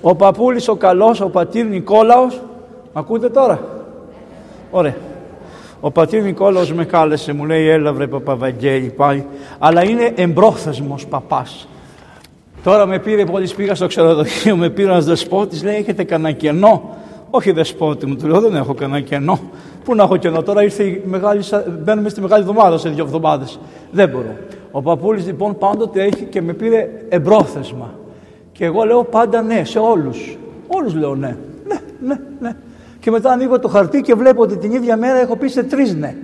[0.00, 2.40] Ο παππούλης ο καλός, ο πατήρ Νικόλαος,
[2.92, 3.60] ακούτε τώρα;
[4.70, 4.94] Ωραία.
[5.80, 9.26] Ο πατήρ Νικόλαος με κάλεσε, μου λέει έλα βρε Παπαβαγγέλη πάλι,
[9.58, 11.68] αλλά είναι εμπρόθεσμος παπάς.
[12.64, 16.82] Τώρα με πήρε μόλις πήγα στο ξεροδοχείο, με πήρε ένας δεσπότης, λέει: Έχετε κανένα κενό;
[17.30, 19.38] Όχι δεσπότη μου, του λέω: Δεν έχω κανένα κενό.
[19.84, 21.42] Πού να έχω κενό, τώρα ήρθε η μεγάλη,
[21.84, 23.58] μπαίνουμε στη μεγάλη εβδομάδα σε δύο εβδομάδες.
[23.90, 24.36] Δεν μπορώ.
[24.70, 27.99] Ο παππούλη λοιπόν πάντοτε έχει και με πήρε εμπρόθεσμα.
[28.60, 30.38] Και εγώ λέω πάντα ναι σε όλους.
[30.66, 31.36] Όλους λέω ναι.
[31.66, 32.56] Ναι, ναι, ναι.
[33.00, 35.94] Και μετά ανοίγω το χαρτί και βλέπω ότι την ίδια μέρα έχω πει σε τρεις
[35.94, 36.14] ναι.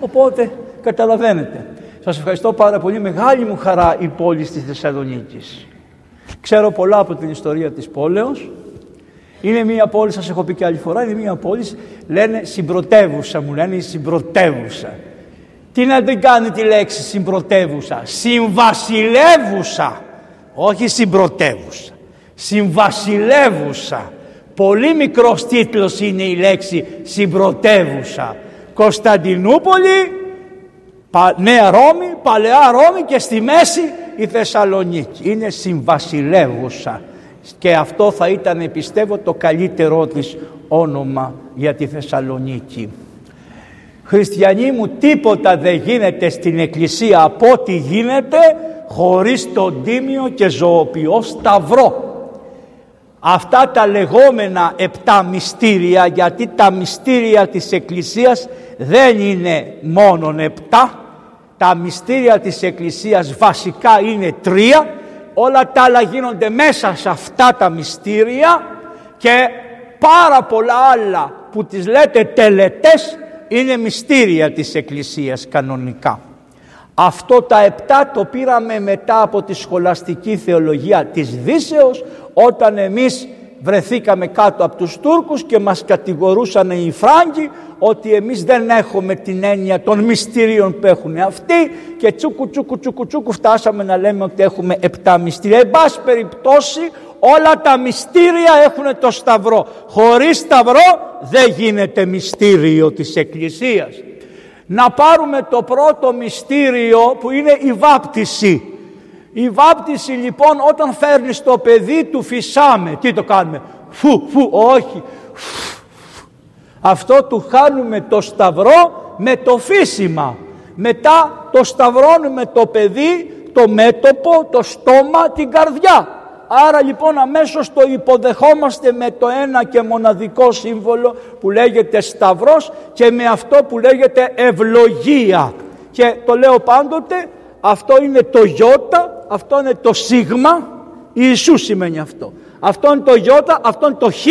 [0.00, 0.50] Οπότε
[0.82, 1.66] καταλαβαίνετε.
[2.00, 3.00] Σας ευχαριστώ πάρα πολύ.
[3.00, 5.66] Μεγάλη μου χαρά η πόλη της Θεσσαλονίκης.
[6.40, 8.50] Ξέρω πολλά από την ιστορία της πόλεως.
[9.40, 11.64] Είναι μια πόλη, σας έχω πει και άλλη φορά, είναι μια πόλη,
[12.08, 14.94] λένε συμπρωτεύουσα, μου λένε η συμπρωτεύουσα.
[15.72, 20.02] Τι να την κάνει τη λέξη συμπρωτεύουσα, συμβασιλεύουσα,
[20.54, 21.92] όχι συμπρωτεύουσα,
[22.34, 24.12] συμβασιλεύουσα.
[24.54, 28.36] Πολύ μικρός τίτλος είναι η λέξη συμπρωτεύουσα.
[28.74, 30.10] Κωνσταντινούπολη,
[31.36, 33.80] Νέα Ρώμη, Παλαιά Ρώμη και στη μέση
[34.16, 35.30] η Θεσσαλονίκη.
[35.30, 37.00] Είναι συμβασιλεύουσα
[37.58, 40.36] και αυτό θα ήταν πιστεύω το καλύτερό της
[40.68, 42.90] όνομα για τη Θεσσαλονίκη.
[44.04, 48.38] Χριστιανοί μου τίποτα δεν γίνεται στην εκκλησία από ό,τι γίνεται
[48.94, 52.12] χωρίς τον τίμιο και ζωοποιό σταυρό.
[53.20, 60.98] Αυτά τα λεγόμενα επτά μυστήρια γιατί τα μυστήρια της Εκκλησίας δεν είναι μόνον επτά
[61.56, 64.88] τα μυστήρια της Εκκλησίας βασικά είναι τρία
[65.34, 68.66] όλα τα άλλα γίνονται μέσα σε αυτά τα μυστήρια
[69.16, 69.48] και
[69.98, 76.20] πάρα πολλά άλλα που τις λέτε τελετές είναι μυστήρια της Εκκλησίας κανονικά.
[76.94, 83.28] Αυτό τα επτά το πήραμε μετά από τη σχολαστική θεολογία της Δύσεως όταν εμείς
[83.60, 89.44] βρεθήκαμε κάτω από τους Τούρκους και μας κατηγορούσαν οι Φράγκοι ότι εμείς δεν έχουμε την
[89.44, 91.54] έννοια των μυστηρίων που έχουν αυτοί
[91.98, 95.58] και τσούκου τσούκου τσούκου τσούκου φτάσαμε να λέμε ότι έχουμε επτά μυστήρια.
[95.58, 96.80] Εν πάση περιπτώσει
[97.18, 99.66] όλα τα μυστήρια έχουν το σταυρό.
[99.86, 104.03] Χωρίς σταυρό δεν γίνεται μυστήριο της Εκκλησίας.
[104.66, 108.78] Να πάρουμε το πρώτο μυστήριο που είναι η βάπτιση.
[109.32, 112.98] Η βάπτιση λοιπόν όταν φέρνεις το παιδί του φυσάμε.
[113.00, 115.02] Τι το κάνουμε; Φου, φου, όχι.
[116.80, 120.36] Αυτό του χάνουμε το σταυρό με το φύσιμα.
[120.74, 126.08] Μετά το σταυρώνουμε το παιδί, το μέτωπο, το στόμα, την καρδιά.
[126.68, 133.10] Άρα λοιπόν αμέσως το υποδεχόμαστε με το ένα και μοναδικό σύμβολο που λέγεται σταυρός και
[133.10, 135.52] με αυτό που λέγεται ευλογία.
[135.90, 137.26] Και το λέω πάντοτε,
[137.60, 140.68] αυτό είναι το γιώτα, αυτό είναι το σίγμα,
[141.12, 142.32] Ιησούς σημαίνει αυτό.
[142.60, 144.26] Αυτό είναι το γιώτα, αυτό είναι το χ,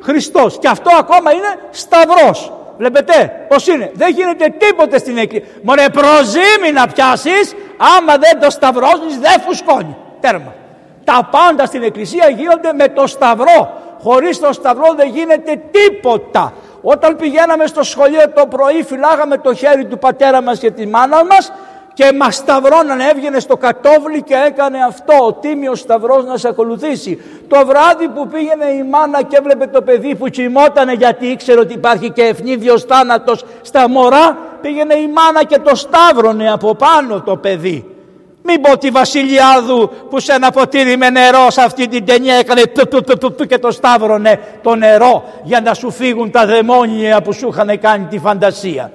[0.00, 0.58] Χριστός.
[0.58, 2.52] Και αυτό ακόμα είναι σταυρός.
[2.78, 3.90] Βλέπετε πώς είναι.
[3.94, 5.48] Δεν γίνεται τίποτε στην εκκλησία.
[5.62, 7.54] Μωρέ προζήμη να πιάσεις,
[7.98, 9.96] άμα δεν το σταυρώσεις δεν φουσκώνει.
[10.20, 10.54] Τέρμα.
[11.06, 13.82] Τα πάντα στην εκκλησία γίνονται με το σταυρό.
[14.02, 16.52] Χωρίς το σταυρό δεν γίνεται τίποτα.
[16.82, 21.24] Όταν πηγαίναμε στο σχολείο το πρωί φυλάγαμε το χέρι του πατέρα μας και τη μάνα
[21.24, 21.52] μας
[21.94, 27.22] και μας σταυρώνανε, έβγαινε στο κατόβλι και έκανε αυτό, ο τίμιος σταυρός να σε ακολουθήσει.
[27.48, 31.74] Το βράδυ που πήγαινε η μάνα και έβλεπε το παιδί που κοιμότανε γιατί ήξερε ότι
[31.74, 37.36] υπάρχει και ευνίδιος θάνατος στα μωρά, πήγαινε η μάνα και το σταύρωνε από πάνω το
[37.36, 37.95] παιδί.
[38.46, 42.62] Μην πω τη Βασιλιάδου που σε ένα ποτήρι με νερό σε αυτή την ταινία έκανε
[43.46, 48.04] και το σταύρωνε το νερό για να σου φύγουν τα δαιμόνια που σου είχαν κάνει
[48.04, 48.92] τη φαντασία.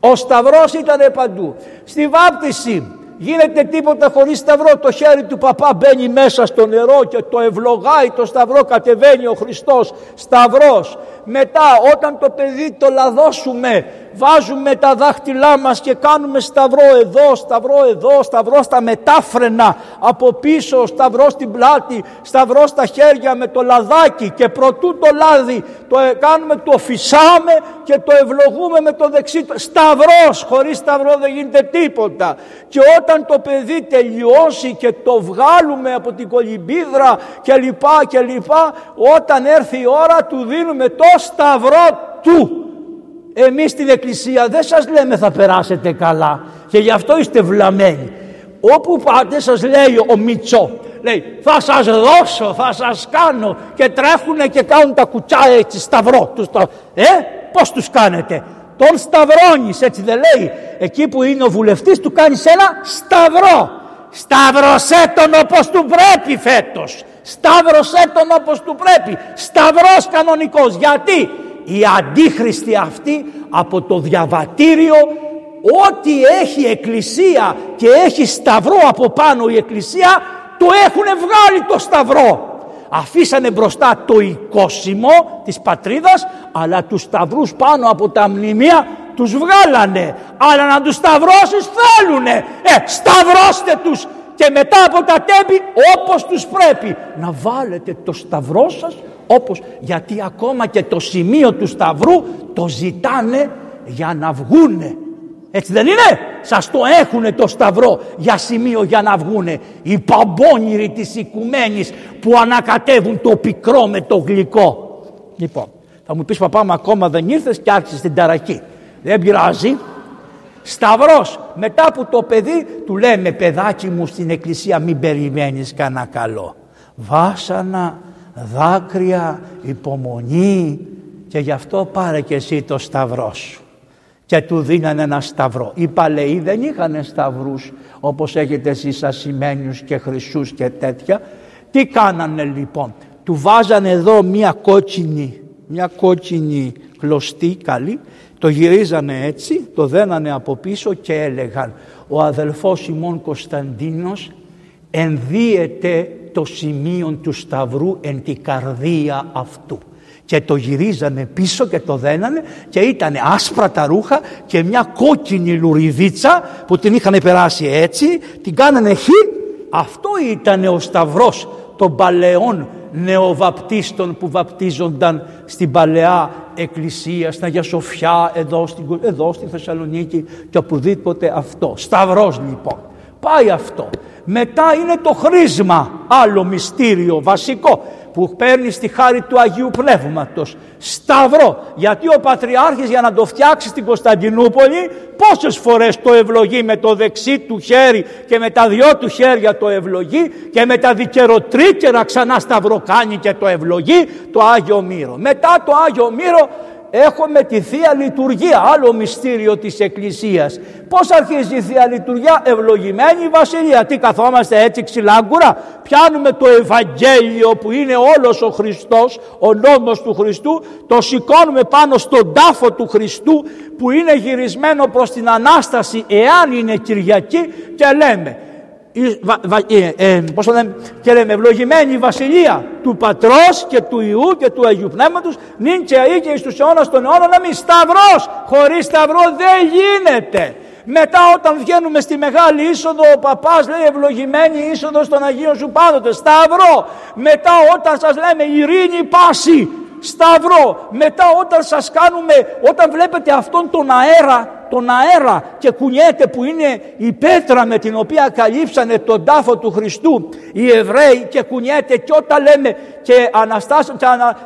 [0.00, 1.56] Ο Σταυρός ήταν παντού.
[1.84, 4.78] Στη βάπτιση γίνεται τίποτα χωρίς Σταυρό.
[4.78, 8.64] Το χέρι του παπά μπαίνει μέσα στο νερό και το ευλογάει το Σταυρό.
[8.64, 10.98] Κατεβαίνει ο Χριστός Σταυρός.
[11.24, 11.60] Μετά
[11.94, 18.22] όταν το παιδί το λαδώσουμε βάζουμε τα δάχτυλά μας και κάνουμε σταυρό εδώ, σταυρό εδώ,
[18.22, 24.48] σταυρό στα μετάφρενα από πίσω, σταυρό στην πλάτη, σταυρό στα χέρια με το λαδάκι και
[24.48, 27.52] προτού το λάδι το ε, κάνουμε, το φυσάμε
[27.84, 29.46] και το ευλογούμε με το δεξί.
[29.54, 32.36] Σταυρός, χωρίς σταυρό δεν γίνεται τίποτα.
[32.68, 38.74] Και όταν το παιδί τελειώσει και το βγάλουμε από την κολυμπίδρα και λοιπά και λοιπά,
[39.16, 42.60] όταν έρθει η ώρα του δίνουμε το σταυρό του
[43.34, 48.12] εμείς στην εκκλησία δεν σας λέμε θα περάσετε καλά και γι' αυτό είστε βλαμμένοι.
[48.60, 50.70] Όπου πάτε σας λέει ο Μιτσό,
[51.02, 56.32] λέει θα σας δώσω, θα σας κάνω και τρέχουνε και κάνουν τα κουτσά έτσι σταυρό.
[56.34, 56.46] Τους,
[56.94, 57.04] ε,
[57.52, 58.42] πώς τους κάνετε;
[58.80, 60.50] Τον σταυρώνεις έτσι δεν λέει.
[60.78, 63.70] Εκεί που είναι ο βουλευτής του κάνεις ένα σταυρό.
[64.10, 67.04] Σταυρωσέ τον όπως του πρέπει φέτος.
[67.22, 69.18] Σταύρωσέ τον όπως του πρέπει.
[69.34, 70.76] Σταυρός κανονικός.
[70.76, 71.30] Γιατί
[71.64, 74.94] οι αντίχριστοι αυτοί από το διαβατήριο
[75.86, 80.22] ό,τι έχει εκκλησία και έχει σταυρό από πάνω η εκκλησία
[80.58, 82.49] το έχουν βγάλει το σταυρό.
[82.90, 90.16] Αφήσανε μπροστά το οικόσιμο της πατρίδας αλλά τους σταυρούς πάνω από τα μνημεία τους βγάλανε.
[90.36, 92.44] Αλλά να τους σταυρώσεις θέλουνε.
[92.62, 95.60] Ε, σταυρώστε τους και μετά από τα τέμπη
[95.96, 96.96] όπως τους πρέπει.
[97.20, 98.96] Να βάλετε το σταυρό σας
[99.26, 103.50] όπως γιατί ακόμα και το σημείο του σταυρού το ζητάνε
[103.84, 104.96] για να βγούνε.
[105.50, 109.58] Έτσι δεν είναι; Σας το έχουνε το σταυρό για σημείο για να βγούνε.
[109.82, 115.00] Οι παμπώνυροι της οικουμένης που ανακατεύουν το πικρό με το γλυκό.
[115.36, 115.66] Λοιπόν,
[116.06, 118.60] θα μου πεις παπά μου ακόμα δεν ήρθες και άρχισες την ταρακή.
[119.02, 119.76] Δεν πειράζει.
[120.62, 121.38] Σταυρός.
[121.54, 126.56] Μετά που το παιδί του λέμε παιδάκι μου στην εκκλησία μην περιμένεις κανένα καλό.
[126.94, 127.98] Βάσανα,
[128.54, 130.78] δάκρυα, υπομονή
[131.28, 133.62] και γι' αυτό πάρε και εσύ το σταυρό σου.
[134.30, 135.72] Και του δίνανε ένα σταυρό.
[135.74, 141.20] Οι παλαιοί δεν είχαν σταυρούς όπως έχετε εσείς ασημένιους και χρυσούς και τέτοια.
[141.70, 142.94] Τι κάνανε λοιπόν;
[143.24, 147.98] Του βάζανε εδώ μια κότσινη, μια κότσινη κλωστή καλή
[148.38, 151.72] το γυρίζανε έτσι, το δένανε από πίσω και έλεγαν
[152.08, 154.30] ο αδελφός ημών Κωνσταντίνος
[154.90, 159.78] ενδύεται το σημείο του σταυρού εν τη καρδία αυτού.
[160.30, 165.52] Και το γυρίζανε πίσω και το δένανε και ήταν άσπρα τα ρούχα και μια κόκκινη
[165.52, 168.06] λουριδίτσα που την είχαν περάσει έτσι,
[168.42, 169.08] την κάνανε χ.
[169.70, 178.30] Αυτό ήταν ο σταυρός των παλαιών νεοβαπτίστων που βαπτίζονταν στην Παλαιά Εκκλησία, στην Αγία Σοφιά,
[178.34, 181.74] εδώ, στην, εδώ στη Θεσσαλονίκη και οπουδήποτε αυτό.
[181.76, 182.78] Σταυρός λοιπόν.
[183.20, 183.88] Πάει αυτό.
[184.24, 187.82] Μετά είναι το χρήσμα, άλλο μυστήριο βασικό
[188.12, 190.56] που παίρνεις στη χάρη του Αγίου Πνεύματος.
[190.78, 196.76] Σταυρό, γιατί ο Πατριάρχης για να το φτιάξεις στην Κωνσταντινούπολη πόσες φορές το ευλογεί με
[196.76, 200.94] το δεξί του χέρι και με τα δυο του χέρια το ευλογεί και με τα
[200.94, 205.14] δικαιροτρίκερα ξανά σταυροκάνει και το ευλογεί το Άγιο Μύρο.
[205.16, 206.48] Μετά το Άγιο Μύρο
[206.90, 210.60] έχουμε τη Θεία Λειτουργία, άλλο μυστήριο της Εκκλησίας.
[210.88, 213.84] Πώς αρχίζει η Θεία Λειτουργία, ευλογημένη η Βασιλεία.
[213.84, 220.14] Τι καθόμαστε έτσι ξυλάγκουρα, πιάνουμε το Ευαγγέλιο που είναι όλος ο Χριστός, ο νόμος του
[220.14, 223.44] Χριστού, το σηκώνουμε πάνω στον τάφο του Χριστού
[223.78, 228.49] που είναι γυρισμένο προς την Ανάσταση εάν είναι Κυριακή και λέμε ε, ε,
[230.34, 234.66] πώς το λέμε, και λέμε ευλογημένη η βασιλεία του Πατρός και του Ιού και του
[234.66, 238.84] Αγίου Πνεύματος νυν και αεί και εις τους αιώνας των αιώνων να μην σταυρός χωρίς
[238.84, 240.54] σταυρό δεν γίνεται.
[240.84, 246.12] Μετά όταν βγαίνουμε στη μεγάλη είσοδο ο παπάς λέει ευλογημένη είσοδος των Αγίων σου πάντοτε
[246.12, 246.88] σταυρό.
[247.14, 249.68] Μετά όταν σας λέμε ειρήνη πάση
[250.00, 250.88] σταυρό.
[250.90, 252.34] Μετά όταν σας κάνουμε
[252.70, 257.96] όταν βλέπετε αυτόν τον αέρα τον αέρα και κουνιέται που είναι η πέτρα με την
[257.96, 263.98] οποία καλύψανε τον τάφο του Χριστού οι Εβραίοι και κουνιέται και όταν λέμε και αναστάσεων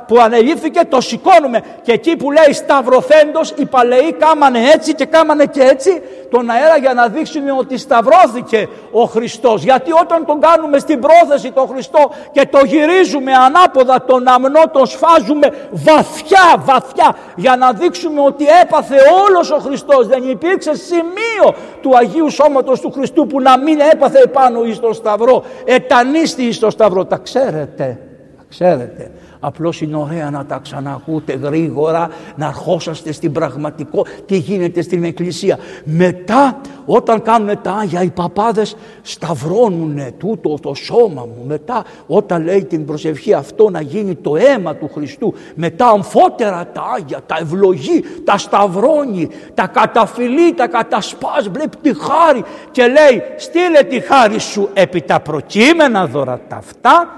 [0.06, 1.60] που ανελήφθηκε το σηκώνουμε.
[1.82, 6.76] Και εκεί που λέει σταυρωθέντος οι παλαιοί κάμανε έτσι και κάμανε και έτσι τον αέρα
[6.76, 12.10] για να δείξουν ότι σταυρώθηκε ο Χριστός γιατί όταν τον κάνουμε στην πρόθεση τον Χριστό
[12.32, 18.96] και το γυρίζουμε ανάποδα τον αμνό τον σφάζουμε βαθιά βαθιά για να δείξουμε ότι έπαθε
[19.26, 24.18] όλος ο Χριστός δεν υπήρξε σημείο του Αγίου Σώματος του Χριστού που να μην έπαθε
[24.18, 25.44] επάνω εις τον Σταυρό.
[25.64, 27.04] Ετανίστη εις τον Σταυρό.
[27.04, 27.98] Τα ξέρετε
[28.36, 29.10] τα ξέρετε
[29.46, 35.58] Απλώς είναι ωραία να τα ξανακούτε γρήγορα, να αρχόσαστε στην πραγματικό, τι γίνεται στην εκκλησία.
[35.84, 41.44] Μετά όταν κάνουν τα Άγια οι παπάδες σταυρώνουν τούτο το σώμα μου.
[41.46, 45.34] Μετά όταν λέει την προσευχή αυτό να γίνει το αίμα του Χριστού.
[45.54, 52.44] Μετά αμφότερα τα Άγια, τα ευλογεί, τα σταυρώνει, τα καταφυλεί, τα κατασπάς, βλέπει τη χάρη
[52.70, 57.08] και λέει στείλε τη χάρη σου επί τα προκείμενα δώρα τα αυτά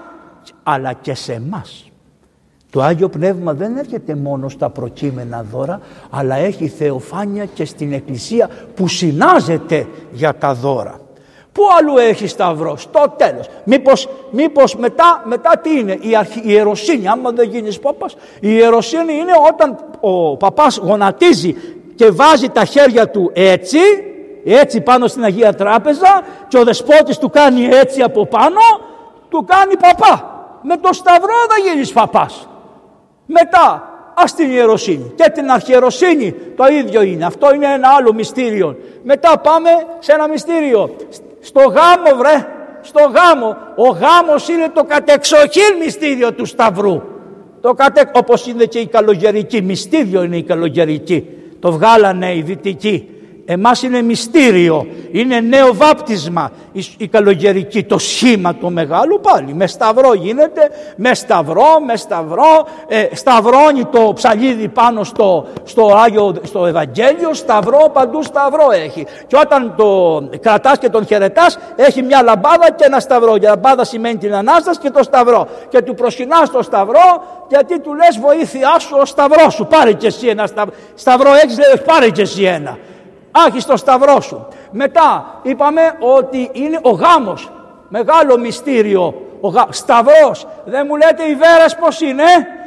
[0.62, 1.90] αλλά και σε εμάς
[2.76, 5.80] το Άγιο Πνεύμα δεν έρχεται μόνο στα προκείμενα δώρα,
[6.10, 11.00] αλλά έχει θεοφάνεια και στην Εκκλησία που συνάζεται για τα δώρα.
[11.52, 13.48] Πού αλλού έχει σταυρό, στο τέλος.
[13.64, 18.48] Μήπως, μήπως μετά, μετά τι είναι, η, αρχι, η ιεροσύνη, άμα δεν γίνεις πάπας, η
[18.52, 21.54] ιεροσύνη είναι όταν ο παπάς γονατίζει
[21.94, 23.78] και βάζει τα χέρια του έτσι,
[24.44, 28.60] έτσι πάνω στην Αγία Τράπεζα και ο δεσπότης του κάνει έτσι από πάνω,
[29.28, 30.30] του κάνει παπά.
[30.62, 32.48] Με το σταυρό θα γίνεις παπάς.
[33.26, 37.24] Μετά ας την ιεροσύνη και την αρχιεροσύνη το ίδιο είναι.
[37.24, 38.76] Αυτό είναι ένα άλλο μυστήριο.
[39.02, 40.96] Μετά πάμε σε ένα μυστήριο.
[41.40, 42.46] Στο γάμο βρε,
[42.80, 43.56] στο γάμο.
[43.76, 47.02] Ο γάμος είναι το κατεξοχήν μυστήριο του Σταυρού.
[47.60, 48.10] Το κατε...
[48.14, 51.26] Όπως είναι και η καλογερική, μυστήριο είναι η καλογερική.
[51.60, 53.15] Το βγάλανε οι δυτικοί
[53.48, 56.50] Εμάς είναι μυστήριο, είναι νέο βάπτισμα
[56.96, 59.54] η καλογερική, το σχήμα το μεγάλο πάλι.
[59.54, 66.34] Με σταυρό γίνεται, με σταυρό, με σταυρό, ε, σταυρώνει το ψαλίδι πάνω στο, στο, Άγιο,
[66.42, 69.06] στο Ευαγγέλιο, σταυρό παντού σταυρό έχει.
[69.26, 73.34] Και όταν το κρατάς και τον χαιρετάς έχει μια λαμπάδα και ένα σταυρό.
[73.34, 75.48] Η λαμπάδα σημαίνει την Ανάσταση και το σταυρό.
[75.68, 79.66] Και του προσκυνάς το σταυρό γιατί του λες βοήθειά σου ο σταυρός σου.
[79.66, 80.72] Πάρε και εσύ ένα σταυρό.
[80.94, 82.78] Σταυρό έχεις λέει πάρε και εσύ ένα
[83.46, 84.46] άχι στο σταυρό σου.
[84.70, 87.50] Μετά είπαμε ότι είναι ο γάμος,
[87.88, 89.14] μεγάλο μυστήριο.
[89.40, 89.66] Ο γα...
[89.70, 92.24] Σταυρός, δεν μου λέτε οι βέρες πως είναι,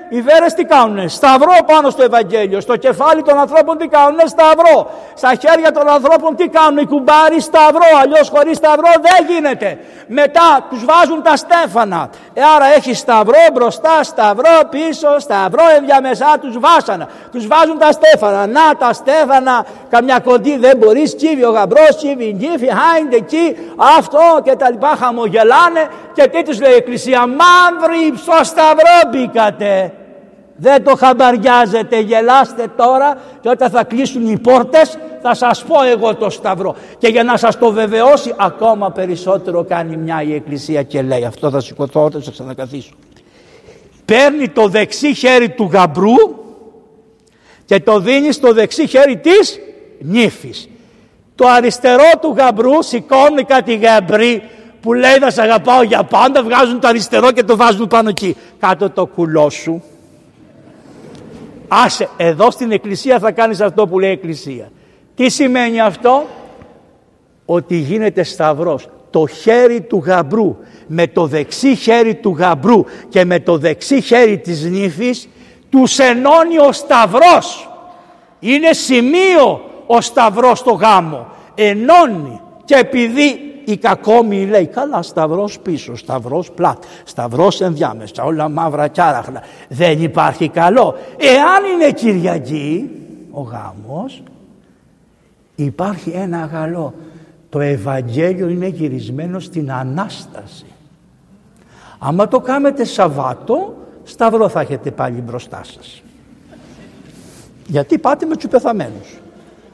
[0.10, 4.92] οι βέρες τι κάνουνε, σταυρό πάνω στο Ευαγγέλιο, στο κεφάλι των ανθρώπων τι κάνουνε, σταυρό.
[5.13, 9.78] Στα χέρια των ανθρώπων τι κάνουν, οι κουμπάροι σταυρό, αλλιώς χωρίς σταυρό δεν γίνεται.
[10.08, 16.60] Μετά τους βάζουν τα στέφανα, ε, άρα έχει σταυρό μπροστά, σταυρό πίσω, σταυρό ενδιαμεσά τους
[16.60, 17.08] βάσανα.
[17.32, 22.38] Τους βάζουν τα στέφανα, να τα στέφανα, καμιά κοντή δεν μπορείς, κύβει ο γαμπρός, κύβει
[22.39, 23.58] νύφη, χάιντε εκεί,
[23.98, 29.94] αυτό και τα λοιπά χαμογελάνε και τι τους λέει η Εκκλησία, μαύροι στο σταυρό μπήκατε.
[30.62, 36.16] Δεν το χαμπαριάζετε, γελάστε τώρα και όταν θα κλείσουν οι πόρτες θα σας πω εγώ
[36.16, 36.75] το σταυρό.
[36.98, 41.50] Και για να σας το βεβαιώσει ακόμα περισσότερο κάνει μια η Εκκλησία και λέει αυτό
[41.50, 42.92] θα σηκωθώ, θα ξανακαθίσω.
[44.06, 46.16] Παίρνει το δεξί χέρι του γαμπρού
[47.66, 49.60] και το δίνει στο δεξί χέρι της
[50.00, 50.70] νύφης.
[51.36, 54.44] Το αριστερό του γαμπρού σηκώνει κάτι γαμπρί
[54.82, 58.36] που λέει να σε αγαπάω για πάντα, βγάζουν το αριστερό και το βάζουν πάνω εκεί.
[58.60, 59.84] Κάτω το κουλό σου
[61.72, 64.72] Άσε, εδώ στην εκκλησία θα κάνεις αυτό που λέει η εκκλησία.
[65.16, 66.26] Τι σημαίνει αυτό;
[67.46, 68.88] Ότι γίνεται σταυρός.
[69.10, 70.58] Το χέρι του γαμπρού
[70.88, 75.30] με το δεξί χέρι του γαμπρού και με το δεξί χέρι της νύφης
[75.70, 77.70] τους ενώνει ο σταυρός.
[78.40, 81.28] Είναι σημείο ο σταυρός στο γάμο.
[81.56, 88.88] Ενώνει και επειδή η κακόμοι λέει καλά σταυρός πίσω, σταυρός πλάτ, σταυρός ενδιάμεσα, όλα μαύρα
[88.88, 89.44] κι άραχνα.
[89.70, 90.96] Δεν υπάρχει καλό.
[91.18, 92.90] Εάν είναι Κυριακή
[93.32, 94.24] ο γάμος
[95.56, 96.94] υπάρχει ένα καλό.
[97.50, 100.66] Το Ευαγγέλιο είναι γυρισμένο στην Ανάσταση.
[102.00, 106.02] Άμα το κάνετε Σαββάτο, σταυρό θα έχετε πάλι μπροστά σας.
[107.68, 109.18] Γιατί πάτε με τους πεθαμένους.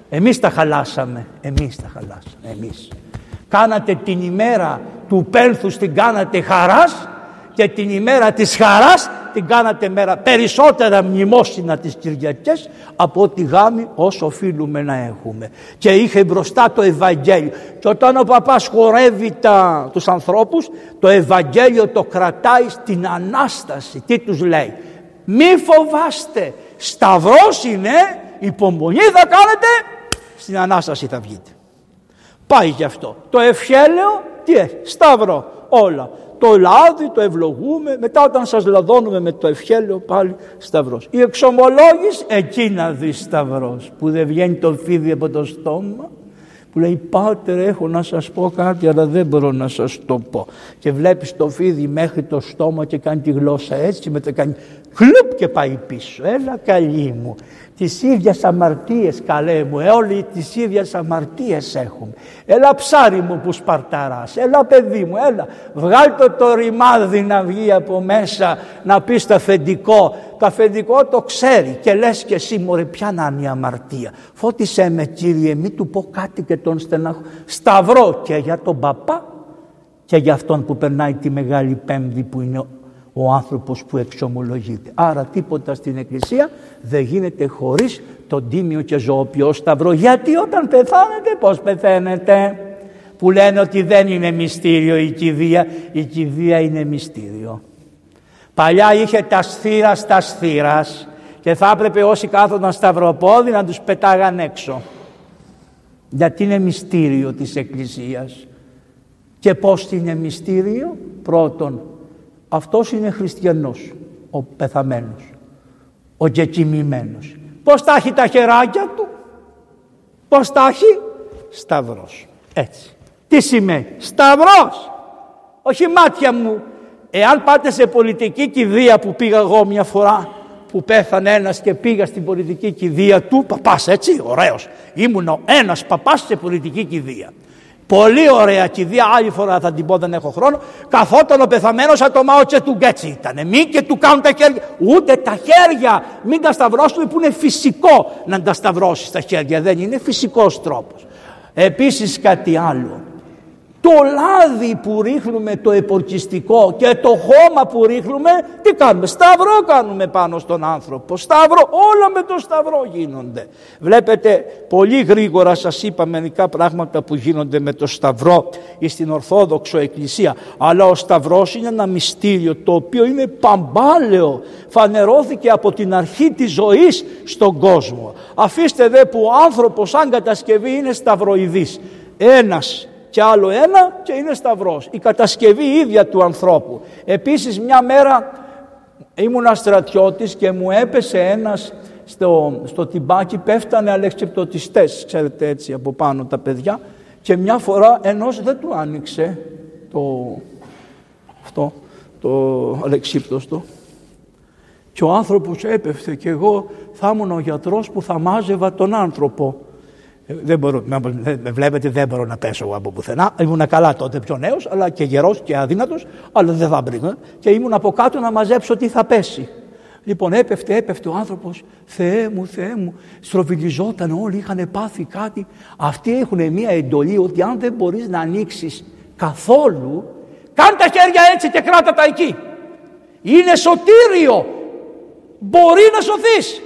[0.10, 2.88] Εμείς τα χαλάσαμε, εμείς τα χαλάσαμε, εμείς
[3.56, 7.08] κάνατε την ημέρα του πένθους την κάνατε χαράς
[7.54, 13.88] και την ημέρα της χαράς την κάνατε μέρα περισσότερα μνημόσυνα τις Κυριακές από ό,τι γάμι
[13.96, 15.50] όσο οφείλουμε να έχουμε.
[15.78, 17.52] Και είχε μπροστά το Ευαγγέλιο.
[17.80, 20.70] Και όταν ο παπάς χορεύει τα, τους ανθρώπους
[21.00, 24.04] το Ευαγγέλιο το κρατάει στην Ανάσταση.
[24.06, 24.74] Τι τους λέει;
[25.26, 26.54] Μη φοβάστε.
[26.78, 27.92] Σταυρός είναι.
[28.40, 29.68] Υπομονή θα κάνετε.
[30.38, 31.55] Στην Ανάσταση θα βγείτε
[32.48, 33.16] Πάει γι' αυτό.
[33.30, 36.10] Το ευχέλαιο τι έχει, σταυρό όλα.
[36.38, 41.08] Το λάδι το ευλογούμε, μετά όταν σας λαδώνουμε με το ευχέλαιο πάλι σταυρός.
[41.12, 46.10] Η εξομολόγηση εκεί να δεις σταυρός που δεν βγαίνει το φίδι από το στόμα
[46.75, 50.48] που λέει πάτερ έχω να σας πω κάτι αλλά δεν μπορώ να σας το πω
[50.79, 54.55] και βλέπεις το φίδι μέχρι το στόμα και κάνει τη γλώσσα έτσι και μετά κάνει
[54.94, 57.36] χλουπ και πάει πίσω έλα καλή μου
[57.77, 62.13] τις ίδιες αμαρτίες καλέ μου, ε, όλοι τις ίδιες αμαρτίες έχουμε.
[62.46, 65.48] Έλα ψάρι μου που σπαρταράς, έλα παιδί μου, έλα.
[65.74, 70.15] Βγάλ το το ρημάδι να βγει από μέσα, να πεις στο αφεντικό.
[70.39, 74.12] Το αφεντικό το ξέρει και λες και εσύ μωρέ ποια να είναι η αμαρτία.
[74.34, 77.22] Φώτισέ με κύριε, μη του πω κάτι και τον στεναχώ.
[77.46, 79.25] Σταυρό και για τον παπά
[80.06, 82.63] και για αυτόν που περνάει τη Μεγάλη Πέμπτη που είναι
[83.13, 84.92] ο άνθρωπος που εξομολογείται.
[84.94, 86.50] Άρα τίποτα στην Εκκλησία
[86.82, 89.92] δεν γίνεται χωρίς τον τίμιο και ζωοποιό σταυρό.
[89.92, 92.60] Γιατί όταν πεθάνετε πώς πεθαίνετε;
[93.18, 95.68] Που λένε ότι δεν είναι μυστήριο η κηδεία.
[95.92, 97.62] Η κηδεία είναι μυστήριο.
[98.56, 101.08] Παλιά είχε τα σθήρα στα σθήρας
[101.40, 104.82] και θα έπρεπε όσοι κάθονταν σταυροπόδι να τους πετάγαν έξω.
[106.10, 108.48] Γιατί είναι μυστήριο της Εκκλησίας.
[109.40, 111.82] Και πώς είναι μυστήριο; Πρώτον,
[112.50, 113.94] αυτός είναι χριστιανός,
[114.30, 115.30] ο πεθαμένος,
[116.18, 117.36] ο κεκοιμημένος.
[117.64, 119.08] Πώς τα έχει τα χεράκια του,
[120.28, 121.00] πώς τα έχει,
[121.50, 122.28] σταυρός.
[122.54, 122.96] Έτσι.
[123.28, 124.92] Τι σημαίνει, σταυρός,
[125.62, 126.62] όχι μάτια μου.
[127.17, 130.29] Εάν πάτε σε πολιτική κηδεία που πήγα εγώ μια φορά,
[130.72, 134.67] που πέθανε ένας και πήγα στην πολιτική κηδεία του, παπάς έτσι, ωραίος.
[134.93, 137.34] Ήμουν ένας παπάς σε πολιτική κηδεία.
[137.88, 140.60] Πολύ ωραία κηδεία, άλλη φορά θα την πω δεν έχω χρόνο.
[140.89, 143.48] Καθόταν ο πεθαμένος σαν το Μάο του έτσι ήταν.
[143.48, 146.03] Μην και του κάνουν τα χέρια, ούτε τα χέρια.
[146.24, 149.62] Μην τα σταυρώσουν που είναι φυσικό να τα σταυρώσεις τα χέρια.
[149.62, 151.05] Δεν είναι φυσικός τρόπος.
[151.53, 153.01] Επίσης κάτι άλλο
[153.86, 158.30] το λάδι που ρίχνουμε το επορκιστικό και το χώμα που ρίχνουμε
[158.62, 161.18] τι κάνουμε; Σταυρό κάνουμε πάνω στον άνθρωπο.
[161.18, 163.48] Σταυρό όλα με το σταυρό γίνονται.
[163.80, 169.77] Βλέπετε πολύ γρήγορα σας είπα μερικά πράγματα που γίνονται με το σταυρό ή στην Ορθόδοξο
[169.77, 170.36] Εκκλησία.
[170.58, 174.42] Αλλά ο σταυρός είναι ένα μυστήριο το οποίο είναι παμπάλαιο.
[174.68, 178.13] Φανερώθηκε από την αρχή της ζωής στον κόσμο.
[178.36, 181.80] Αφήστε δε που ο άνθρωπος σαν κατασκευή είναι σταυροειδής.
[182.18, 184.88] Ένας και άλλο ένα και είναι σταυρός.
[184.91, 186.81] Η κατασκευή ίδια του ανθρώπου.
[187.05, 188.31] Επίσης μια μέρα
[189.15, 191.74] ήμουν στρατιώτης και μου έπεσε ένας
[192.05, 196.79] στο, στο τυμπάκι, πέφτανε αλεξιπτωτιστές, ξέρετε έτσι από πάνω τα παιδιά
[197.22, 199.38] και μια φορά ενός δεν του άνοιξε
[199.91, 200.01] το,
[201.43, 201.74] αυτό,
[202.22, 202.29] το
[202.84, 203.63] αλεξίπτωστο
[204.93, 209.55] και ο άνθρωπος έπεφτε και εγώ θα ήμουν ο γιατρός που θα μάζευα τον άνθρωπο
[210.27, 210.84] δεν μπορώ,
[211.41, 213.36] με βλέπετε δεν μπορώ να πέσω από πουθενά.
[213.39, 217.17] Ήμουν καλά τότε πιο νέος, αλλά και γερός και αδύνατος, αλλά δεν θα μπρήγα.
[217.39, 219.50] Και ήμουν από κάτω να μαζέψω τι θα πέσει.
[220.03, 221.63] Λοιπόν, έπεφτε, έπεφτε ο άνθρωπος.
[221.86, 222.94] Θεέ μου, Θεέ μου.
[223.20, 225.48] Στροβιλιζόταν όλοι, είχαν πάθει κάτι.
[225.77, 228.84] Αυτοί έχουν μία εντολή ότι αν δεν μπορείς να ανοίξεις
[229.15, 230.03] καθόλου,
[230.53, 232.36] κάνε τα χέρια έτσι και κράτα τα εκεί.
[233.22, 234.46] Είναι σωτήριο.
[235.39, 236.62] Μπορεί να σωθείς.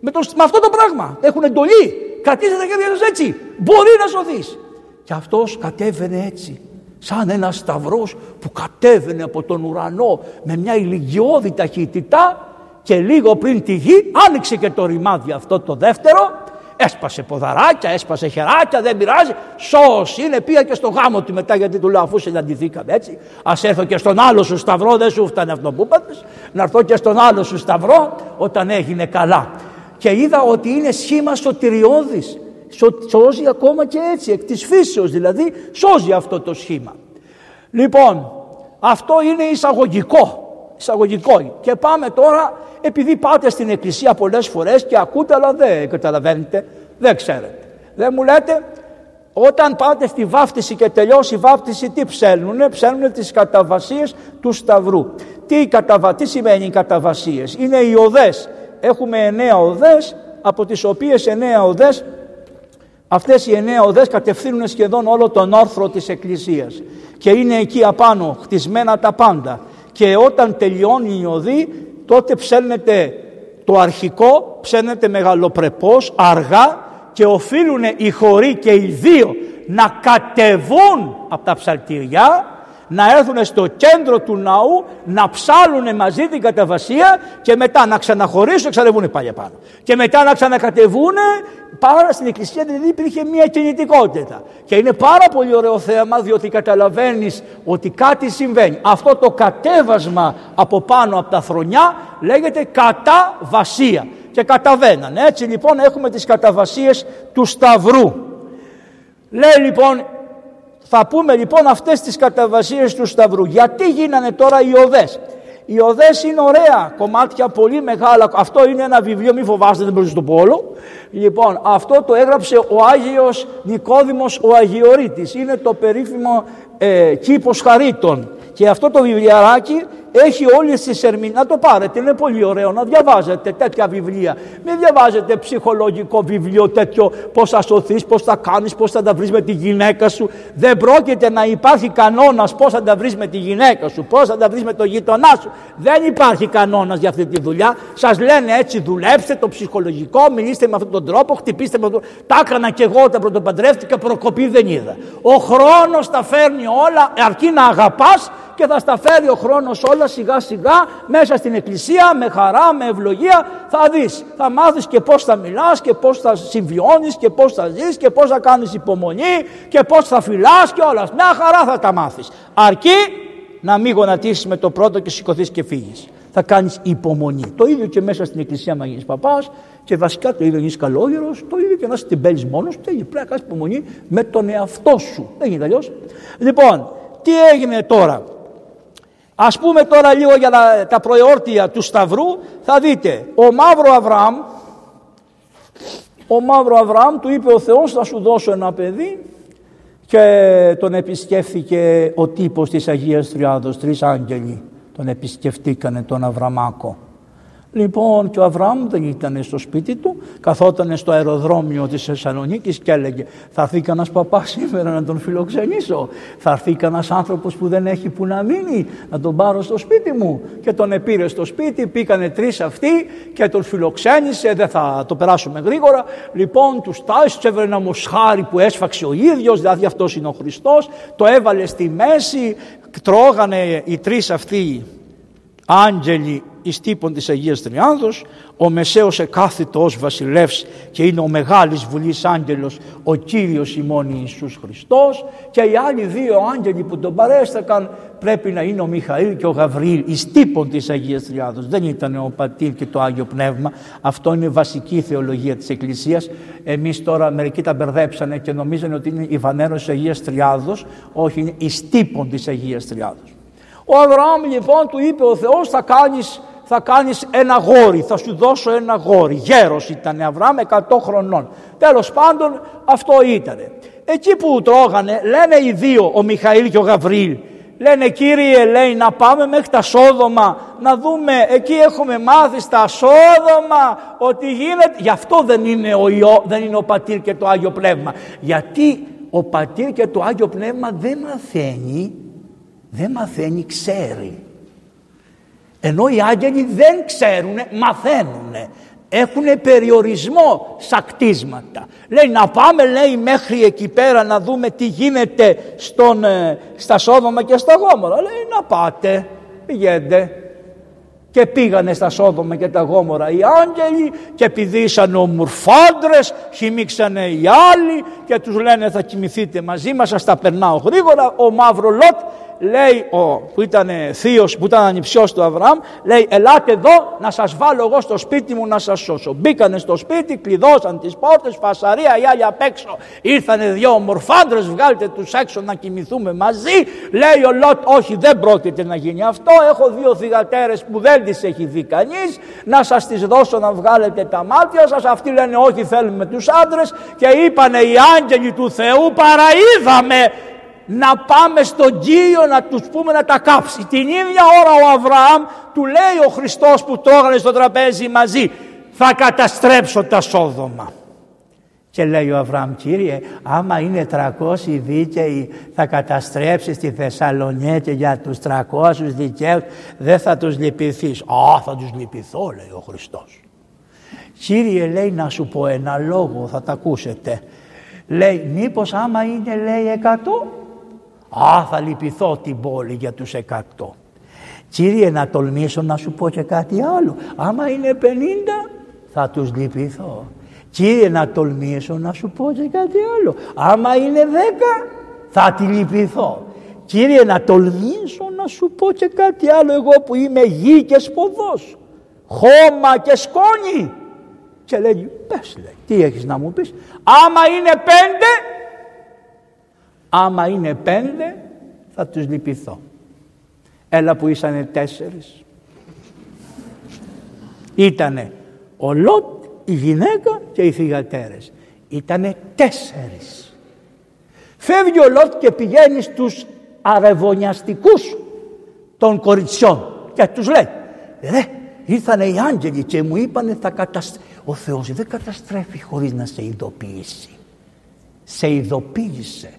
[0.00, 1.18] Με, με αυτό το πράγμα.
[1.20, 2.13] Έχουν εντολή.
[2.24, 3.34] Κρατήστε τα χέρια σας έτσι.
[3.58, 4.58] Μπορεί να σωθείς.
[5.04, 6.60] Και αυτός κατέβαινε έτσι.
[6.98, 12.48] Σαν ένα σταυρός που κατέβαινε από τον ουρανό με μια ηλικιώδη ταχύτητα
[12.82, 16.42] και λίγο πριν τη γη άνοιξε και το ρημάδι αυτό το δεύτερο
[16.76, 19.32] Έσπασε ποδαράκια, έσπασε χεράκια, δεν πειράζει.
[19.56, 23.18] Σώ είναι, πήγα και στο γάμο του μετά γιατί του λέω αφού συναντηθήκαμε έτσι.
[23.42, 26.14] Α έρθω και στον άλλο σου σταυρό, δεν σου φτάνει αυτό που είπατε.
[26.52, 29.50] Να έρθω και στον άλλο σου σταυρό όταν έγινε καλά
[30.04, 32.38] και είδα ότι είναι σχήμα σωτηριώδης.
[33.08, 36.96] Σώζει ακόμα και έτσι, εκ της φύσεως δηλαδή, σώζει αυτό το σχήμα.
[37.70, 38.32] Λοιπόν,
[38.80, 40.48] αυτό είναι εισαγωγικό.
[40.78, 41.58] Εισαγωγικό.
[41.60, 46.66] Και πάμε τώρα, επειδή πάτε στην εκκλησία πολλές φορές και ακούτε αλλά δεν καταλαβαίνετε,
[46.98, 47.58] δεν ξέρετε.
[47.94, 48.62] Δεν μου λέτε,
[49.32, 55.14] όταν πάτε στη βάφτιση και τελειώσει η βάφτιση, τι ψέλνουνε, ψέλνουνε τις καταβασίες του Σταυρού.
[55.46, 56.14] Τι, καταβα...
[56.14, 58.48] τι σημαίνει οι καταβασίες, είναι οι οδές
[58.84, 62.04] έχουμε εννέα οδές, από τις οποίες εννέα οδές,
[63.08, 66.82] αυτές οι εννέα οδές κατευθύνουν σχεδόν όλο τον όρθρο της Εκκλησίας.
[67.18, 69.60] Και είναι εκεί απάνω χτισμένα τα πάντα.
[69.92, 71.68] Και όταν τελειώνει η οδή
[72.06, 73.12] τότε ψέλνεται
[73.64, 76.78] το αρχικό, ψέλνεται μεγαλοπρεπώς, αργά
[77.12, 79.34] και οφείλουν οι χωροί και οι δύο
[79.66, 82.53] να κατεβούν από τα ψαλτήριά
[82.88, 88.62] να έρθουν στο κέντρο του ναού, να ψάλουν μαζί την καταβασία και μετά να ξαναχωρήσουν
[88.62, 89.52] και ξανεβούν πάλι πάνω.
[89.82, 91.14] Και μετά να ξανακατεβούν
[91.78, 94.42] πάρα στην εκκλησία δηλαδή υπήρχε μια κινητικότητα.
[94.64, 98.78] Και είναι πάρα πολύ ωραίο θέμα διότι καταλαβαίνεις ότι κάτι συμβαίνει.
[98.82, 104.06] Αυτό το κατέβασμα από πάνω από τα θρονιά λέγεται καταβασία.
[104.30, 105.24] Και καταβαίνανε.
[105.28, 108.12] Έτσι λοιπόν έχουμε τις καταβασίες του Σταυρού.
[109.30, 110.04] Λέει λοιπόν
[110.96, 113.44] θα πούμε λοιπόν αυτές τις καταβασίες του Σταυρού.
[113.44, 115.20] Γιατί γίνανε τώρα οι οδές;
[115.64, 118.30] Οι οδές είναι ωραία κομμάτια πολύ μεγάλα.
[118.34, 120.74] Αυτό είναι ένα βιβλίο, μην φοβάστε δεν μπορείτε το πω όλο.
[121.10, 125.34] Λοιπόν, αυτό το έγραψε ο Άγιος Νικόδημος ο Αγιορείτης.
[125.34, 126.44] Είναι το περίφημο
[126.78, 128.28] ε, κήπος χαρίτων.
[128.52, 129.84] Και αυτό το βιβλιαράκι
[130.22, 131.32] έχει όλες τις ερμηνείες.
[131.34, 134.36] Να το πάρετε, είναι πολύ ωραίο να διαβάζετε τέτοια βιβλία.
[134.64, 139.30] Μην διαβάζετε ψυχολογικό βιβλίο τέτοιο πώς θα σωθείς, πώς θα κάνεις, πώς θα τα βρεις
[139.30, 140.30] με τη γυναίκα σου.
[140.54, 144.36] Δεν πρόκειται να υπάρχει κανόνας πώς θα τα βρεις με τη γυναίκα σου, πώς θα
[144.36, 145.50] τα βρεις με το γείτονά σου.
[145.76, 147.76] Δεν υπάρχει κανόνας για αυτή τη δουλειά.
[147.94, 152.10] Σας λένε έτσι δουλέψτε το ψυχολογικό, μιλήστε με αυτόν τον τρόπο, χτυπήστε με αυτόν τον
[152.26, 154.96] Τα έκανα και εγώ όταν πρωτοπαντρεύτηκα, προκοπή δεν είδα.
[155.22, 160.03] Ο χρόνος τα φέρνει όλα, αρκεί να αγαπάς και θα στα φέρει ο χρόνος όλα
[160.06, 160.72] σιγά σιγά
[161.06, 164.24] μέσα στην εκκλησία με χαρά, με ευλογία θα δεις.
[164.36, 168.10] Θα μάθεις και πώς θα μιλάς και πώς θα συμβιώνεις και πώς θα ζεις και
[168.10, 169.22] πώς θα κάνεις υπομονή
[169.68, 171.08] και πώς θα φυλάς και όλα.
[171.14, 172.30] Μια χαρά θα τα μάθεις.
[172.54, 172.98] Αρκεί
[173.60, 176.08] να μην γονατίσεις με το πρώτο και σηκωθείς και φύγεις.
[176.32, 177.52] Θα κάνεις υπομονή.
[177.56, 179.50] Το ίδιο και μέσα στην εκκλησία μα γίνεις παπάς
[179.84, 183.04] και βασικά το ίδιο γίνεις καλόγερος, το ίδιο και να την μπέλεις μόνος, το ίδιο
[183.04, 185.30] πρέπει να κάνεις υπομονή με τον εαυτό σου.
[185.38, 185.92] Δεν γίνεται αλλιώς.
[186.38, 186.88] Λοιπόν,
[187.22, 188.22] τι έγινε τώρα;
[189.34, 192.24] Ας πούμε τώρα λίγο για τα, τα προεόρτια του Σταυρού,
[192.62, 194.34] θα δείτε, ο Μαύρο Αβραάμ,
[196.26, 199.18] ο Μαύρο Αβραάμ του είπε ο Θεός θα σου δώσω ένα παιδί
[200.06, 204.62] και τον επισκέφθηκε ο τύπος της Αγίας Τριάδος, τρεις άγγελοι.
[204.96, 206.96] Τον επισκεφτήκανε τον Αβραμάκο.
[207.76, 212.92] Λοιπόν και ο Αβραάμ δεν ήταν στο σπίτι του, καθόταν στο αεροδρόμιο της Θεσσαλονίκης και
[212.92, 216.08] έλεγε θα έρθει κανένας παπάς σήμερα να τον φιλοξενήσω,
[216.38, 220.12] θα έρθει κανένας άνθρωπος που δεν έχει που να μείνει να τον πάρω στο σπίτι
[220.12, 225.14] μου και τον επήρε στο σπίτι, πήγανε τρεις αυτοί και τον φιλοξένησε, δεν θα το
[225.14, 230.16] περάσουμε γρήγορα, λοιπόν τους τάσεις, του έβρε ένα μοσχάρι που έσφαξε ο ίδιος, δηλαδή αυτός
[230.16, 232.56] είναι ο Χριστός, το έβαλε στη μέση,
[233.02, 234.84] τρώγανε οι τρεις αυτοί
[235.66, 238.24] άγγελοι εις τύπων της Αγίας Τριάνδος,
[238.56, 244.58] ο Μεσαίος εκάθητος ως βασιλεύς και είναι ο μεγάλης βουλής άγγελος, ο Κύριος ημών Ιησούς
[244.62, 249.46] Χριστός και οι άλλοι δύο άγγελοι που τον παρέστακαν πρέπει να είναι ο Μιχαήλ και
[249.46, 251.68] ο Γαβριήλ εις τύπων της Αγίας Τριάδος.
[251.68, 253.72] Δεν ήταν ο Πατήρ και το Άγιο Πνεύμα.
[254.00, 256.30] Αυτό είναι βασική θεολογία της Εκκλησίας.
[256.64, 260.86] Εμείς τώρα μερικοί τα μπερδέψανε και νομίζανε ότι είναι η φανέρωση της Αγίας Τριάδος.
[261.12, 263.33] Όχι, είναι εις τύπων της Αγίας Τριάδος.
[263.84, 268.34] Ο Αβραάμ λοιπόν του είπε ο Θεός θα κάνεις θα κάνεις ένα γόρι, θα σου
[268.34, 269.34] δώσω ένα γόρι.
[269.34, 271.48] Γέρος ήταν Αβραάμ 100 χρονών.
[271.78, 273.58] Τέλος πάντων αυτό ήταν.
[274.04, 277.36] Εκεί που τρώγανε λένε οι δύο, ο Μιχαήλ και ο Γαβρίλ,
[277.78, 283.98] λένε κύριε λέει να πάμε μέχρι τα Σόδομα να δούμε εκεί έχουμε μάθει στα Σόδομα
[284.18, 287.70] ότι γίνεται γι' αυτό δεν είναι ο, Υιό, δεν είναι ο Πατήρ και το Άγιο
[287.70, 292.14] Πνεύμα γιατί ο Πατήρ και το Άγιο Πνεύμα δεν μαθαίνει
[292.96, 294.44] δεν μαθαίνει ξέρει
[295.86, 298.54] ενώ οι άγγελοι δεν ξέρουν, μαθαίνουν.
[299.08, 301.86] Έχουν περιορισμό στα κτίσματα.
[302.08, 307.42] Λέει να πάμε λέει μέχρι εκεί πέρα να δούμε τι γίνεται στον, ε, στα Σόδομα
[307.42, 308.14] και στα Γόμορα.
[308.14, 309.26] Λέει να πάτε,
[309.66, 310.38] πηγαίνετε.
[311.30, 317.42] Και πήγανε στα Σόδομα και τα Γόμορα οι άγγελοι και επειδή ήσαν ομορφάντρες χυμίξανε οι
[317.72, 321.34] άλλοι και τους λένε θα κοιμηθείτε μαζί μας, σας τα περνάω γρήγορα.
[321.36, 322.18] Ο Μαύρο Λότ
[322.58, 327.56] λέει ο που ήταν θείος, που ήταν ανιψιός του Αβραάμ, λέει ελάτε εδώ να σας
[327.56, 329.32] βάλω εγώ στο σπίτι μου να σας σώσω.
[329.32, 332.96] Μπήκανε στο σπίτι, κλειδώσαν τις πόρτες, φασαρία, οι άλλοι απ' έξω.
[333.22, 336.86] Ήρθανε δυο ομορφάντρες, βγάλτε τους έξω να κοιμηθούμε μαζί.
[337.10, 341.42] Λέει ο Λότ, όχι δεν πρόκειται να γίνει αυτό, έχω δύο θυγατέρες που δεν τις
[341.42, 345.04] έχει δει κανείς, να σας τις δώσω να βγάλετε τα μάτια σας.
[345.04, 350.32] Αυτοί λένε όχι θέλουμε τους άντρες και είπανε οι άγγελοι του Θεού παραείδαμε
[350.86, 353.84] να πάμε στον Κύριο να τους πούμε να τα κάψει.
[353.84, 355.42] Την ίδια ώρα ο Αβραάμ
[355.74, 358.50] του λέει ο Χριστός που τρώγανε στο τραπέζι μαζί
[358.92, 360.92] θα καταστρέψω τα Σόδομα.
[361.90, 368.38] Και λέει ο Αβραάμ, κύριε, άμα είναι 300 δίκαιοι θα καταστρέψεις τη Θεσσαλονίκη για τους
[368.38, 369.62] 300 δικαίους,
[369.98, 371.20] δεν θα τους λυπηθείς.
[371.20, 373.40] Α, θα τους λυπηθώ, λέει ο Χριστός.
[374.38, 377.40] Κύριε, λέει να σου πω ένα λόγο, θα τα ακούσετε.
[378.06, 380.46] Λέει, μήπως άμα είναι, λέει, 100,
[381.34, 383.94] Α, θα λυπηθώ την πόλη για τους εκατό.
[384.68, 387.16] Κύριε να τολμήσω να σου πω και κάτι άλλο.
[387.36, 388.70] Άμα είναι πενήντα
[389.12, 390.24] θα τους λυπηθώ.
[390.70, 393.34] Κύριε να τολμήσω να σου πω και κάτι άλλο.
[393.54, 394.72] Άμα είναι δέκα
[395.30, 396.46] θα τη λυπηθώ.
[396.84, 401.76] Κύριε να τολμήσω να σου πω και κάτι άλλο εγώ που είμαι γη και σποδός.
[402.26, 403.92] Χώμα και σκόνη.
[404.64, 408.30] Και λέει πες λέει τι έχεις να μου πεις; Άμα είναι πέντε
[410.16, 411.42] Άμα είναι πέντε
[411.94, 412.80] θα τους λυπηθώ.
[413.88, 415.44] Έλα που ήσανε τέσσερις.
[417.74, 418.32] Ήτανε
[418.76, 421.52] ο Λότ, η γυναίκα και οι θυγατέρες.
[421.88, 423.56] Ήτανε τέσσερις.
[424.56, 426.46] Φεύγει ο Λότ και πηγαίνει στους
[426.82, 428.16] αρεβωνιαστικούς
[428.98, 430.68] των κοριτσιών και τους λέει
[431.22, 431.46] ρε
[431.84, 434.28] ήρθανε οι άγγελοι και μου είπανε θα καταστρέφει.
[434.44, 437.28] Ο Θεός δεν καταστρέφει χωρίς να σε ειδοποιήσει.
[438.24, 439.50] Σε ειδοποίησε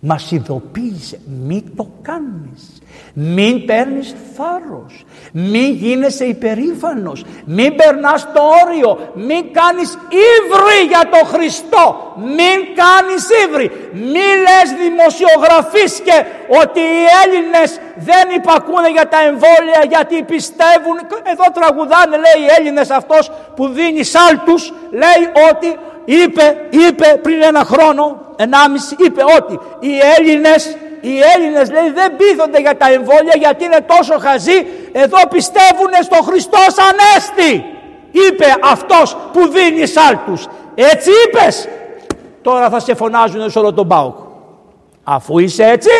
[0.00, 2.82] μας ειδοποίησε μην το κάνεις.
[3.12, 5.04] Μην παίρνεις θάρρος.
[5.32, 7.24] Μην γίνεσαι υπερήφανος.
[7.44, 9.12] Μην περνάς το όριο.
[9.14, 9.98] Μην κάνεις
[10.34, 12.14] ύβρι για το Χριστό.
[12.16, 13.70] Μην κάνεις ύβρι.
[13.92, 16.16] Μην λες δημοσιογραφείς και
[16.60, 20.96] ότι οι Έλληνες δεν υπακούνε για τα εμβόλια γιατί πιστεύουν.
[21.32, 24.72] Εδώ τραγουδάνε λέει οι Έλληνες αυτός που δίνει σάλτους.
[24.90, 25.68] Λέει ότι
[26.06, 32.60] είπε, είπε πριν ένα χρόνο, ενάμιση, είπε ότι οι Έλληνες, οι Έλληνες λέει δεν πείθονται
[32.60, 37.64] για τα εμβόλια γιατί είναι τόσο χαζοί, εδώ πιστεύουν στο Χριστός Ανέστη.
[38.10, 40.46] Είπε αυτός που δίνει σάλτους.
[40.74, 41.68] Έτσι είπες.
[42.42, 44.16] Τώρα θα σε φωνάζουν σε όλο τον Πάοκ.
[45.04, 45.90] Αφού είσαι έτσι,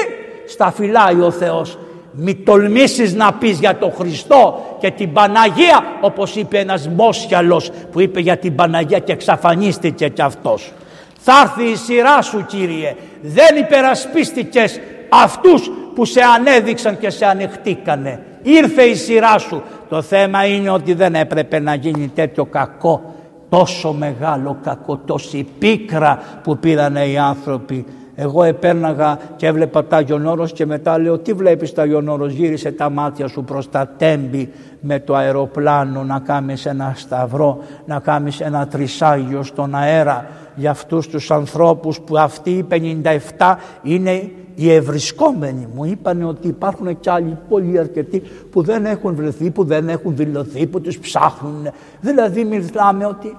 [0.47, 1.79] στα φυλάει ο Θεός
[2.17, 8.01] μη τολμήσεις να πεις για τον Χριστό και την Παναγία όπως είπε ένας Μόσιαλος που
[8.01, 10.73] είπε για την Παναγία και εξαφανίστηκε κι αυτός.
[11.19, 12.95] Θα έρθει η σειρά σου Κύριε.
[13.23, 18.21] Δεν υπερασπίστηκες αυτούς που σε ανέδειξαν και σε ανεχτήκανε.
[18.43, 19.63] Ήρθε η σειρά σου.
[19.89, 23.15] Το θέμα είναι ότι δεν έπρεπε να γίνει τέτοιο κακό.
[23.49, 27.85] Τόσο μεγάλο κακό, τόση πίκρα που πήρανε οι άνθρωποι
[28.17, 32.91] εγώ επέρναγα και έβλεπα τα Όρος και μετά λέω τι βλέπεις τα Όρος γύρισε τα
[32.91, 38.67] μάτια σου προς τα τέμπη με το αεροπλάνο να κάνεις ένα σταυρό, να κάνεις ένα
[38.67, 45.69] τρισάγιο στον αέρα για αυτούς τους ανθρώπους που αυτοί οι 57 είναι οι ευρισκόμενοι.
[45.75, 50.17] Μου είπαν ότι υπάρχουν και άλλοι πολύ αρκετοί που δεν έχουν βρεθεί, που δεν έχουν
[50.17, 51.69] δηλωθεί, που τους ψάχνουν.
[52.01, 53.37] Δηλαδή μιλάμε ότι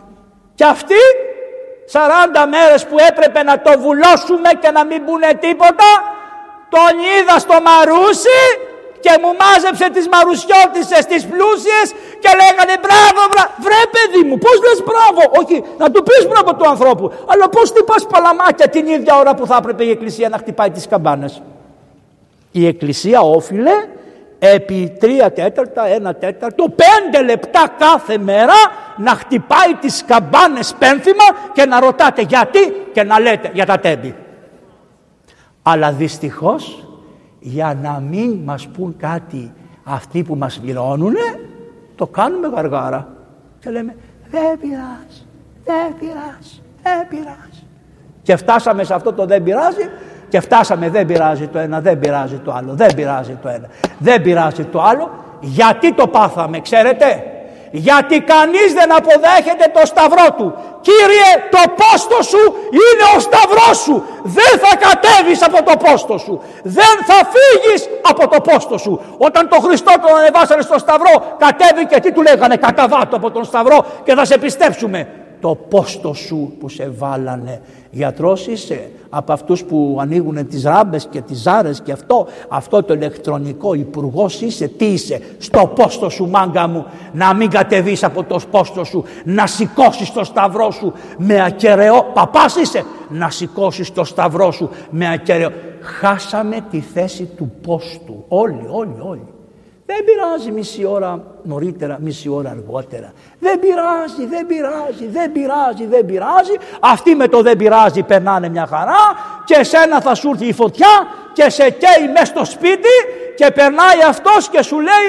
[0.55, 0.95] και αυτοί
[1.91, 1.99] 40
[2.55, 5.89] μέρες που έπρεπε να το βουλώσουμε και να μην μπουνε τίποτα
[6.75, 8.41] τον είδα στο Μαρούσι
[9.03, 11.87] και μου μάζεψε τις μαρουσιώτισες τις πλούσιες
[12.23, 16.49] και λέγανε μπράβο μπράβο βρε παιδί μου πως λες μπράβο όχι να του πεις μπράβο
[16.57, 20.29] του ανθρώπου αλλά πως τι πας παλαμάκια την ίδια ώρα που θα έπρεπε η εκκλησία
[20.29, 21.41] να χτυπάει τις καμπάνες
[22.51, 23.75] η εκκλησία όφιλε
[24.39, 28.53] επί τρία τέταρτα, ένα τέταρτο, πέντε λεπτά κάθε μέρα
[28.97, 31.23] να χτυπάει τις καμπάνες πένθυμα
[31.53, 32.59] και να ρωτάτε γιατί
[32.93, 34.15] και να λέτε για τα τέμπη.
[35.61, 36.87] Αλλά δυστυχώς
[37.39, 41.39] για να μην μας πούν κάτι αυτοί που μας βιλώνουνε
[41.95, 43.07] το κάνουμε γαργάρα
[43.59, 43.95] και λέμε
[44.29, 45.25] δεν πειράζει,
[45.63, 47.63] δεν πειράζει, δεν πειράζει.
[48.21, 49.89] Και φτάσαμε σε αυτό το δεν πειράζει
[50.29, 54.21] και φτάσαμε δεν πειράζει το ένα, δεν πειράζει το άλλο, δεν πειράζει το ένα, δεν
[54.21, 55.09] πειράζει το άλλο.
[55.39, 57.23] Γιατί το πάθαμε, ξέρετε;
[57.71, 60.53] Γιατί κανείς δεν αποδέχεται το σταυρό του.
[60.81, 62.43] Κύριε το πόστο σου
[62.81, 64.03] είναι ο σταυρός σου.
[64.23, 66.41] Δεν θα κατέβεις από το πόστο σου.
[66.63, 69.01] Δεν θα φύγεις από το πόστο σου.
[69.17, 73.85] Όταν το Χριστό τον ανεβάσανε στο σταυρό κατέβηκε τι του λέγανε καταβάτω από τον σταυρό
[74.03, 75.07] και θα σε πιστέψουμε
[75.39, 77.61] το πόστο σου που σε βάλανε.
[77.91, 82.93] Γιατρός είσαι από αυτούς που ανοίγουν τις ράμπες και τις ζάρες και αυτό, αυτό το
[82.93, 88.39] ηλεκτρονικό υπουργός είσαι, τι είσαι, στο πόστο σου μάγκα μου, να μην κατεβείς από το
[88.51, 94.51] πόστο σου, να σηκώσεις το σταυρό σου με ακεραιό, παπάς είσαι, να σηκώσεις το σταυρό
[94.51, 95.51] σου με ακεραιό.
[95.81, 99.36] Χάσαμε τη θέση του πόστου, όλοι, όλοι, όλοι.
[99.89, 103.13] Δεν πειράζει μισή ώρα νωρίτερα, μισή ώρα αργότερα.
[103.39, 106.53] Δεν πειράζει, δεν πειράζει, δεν πειράζει, δεν πειράζει.
[106.79, 109.03] Αυτοί με το δεν πειράζει περνάνε μια χαρά
[109.45, 110.87] και σένα θα σου έρθει η φωτιά
[111.33, 112.93] και σε καίει μέσα στο σπίτι
[113.35, 115.07] και περνάει αυτός και σου λέει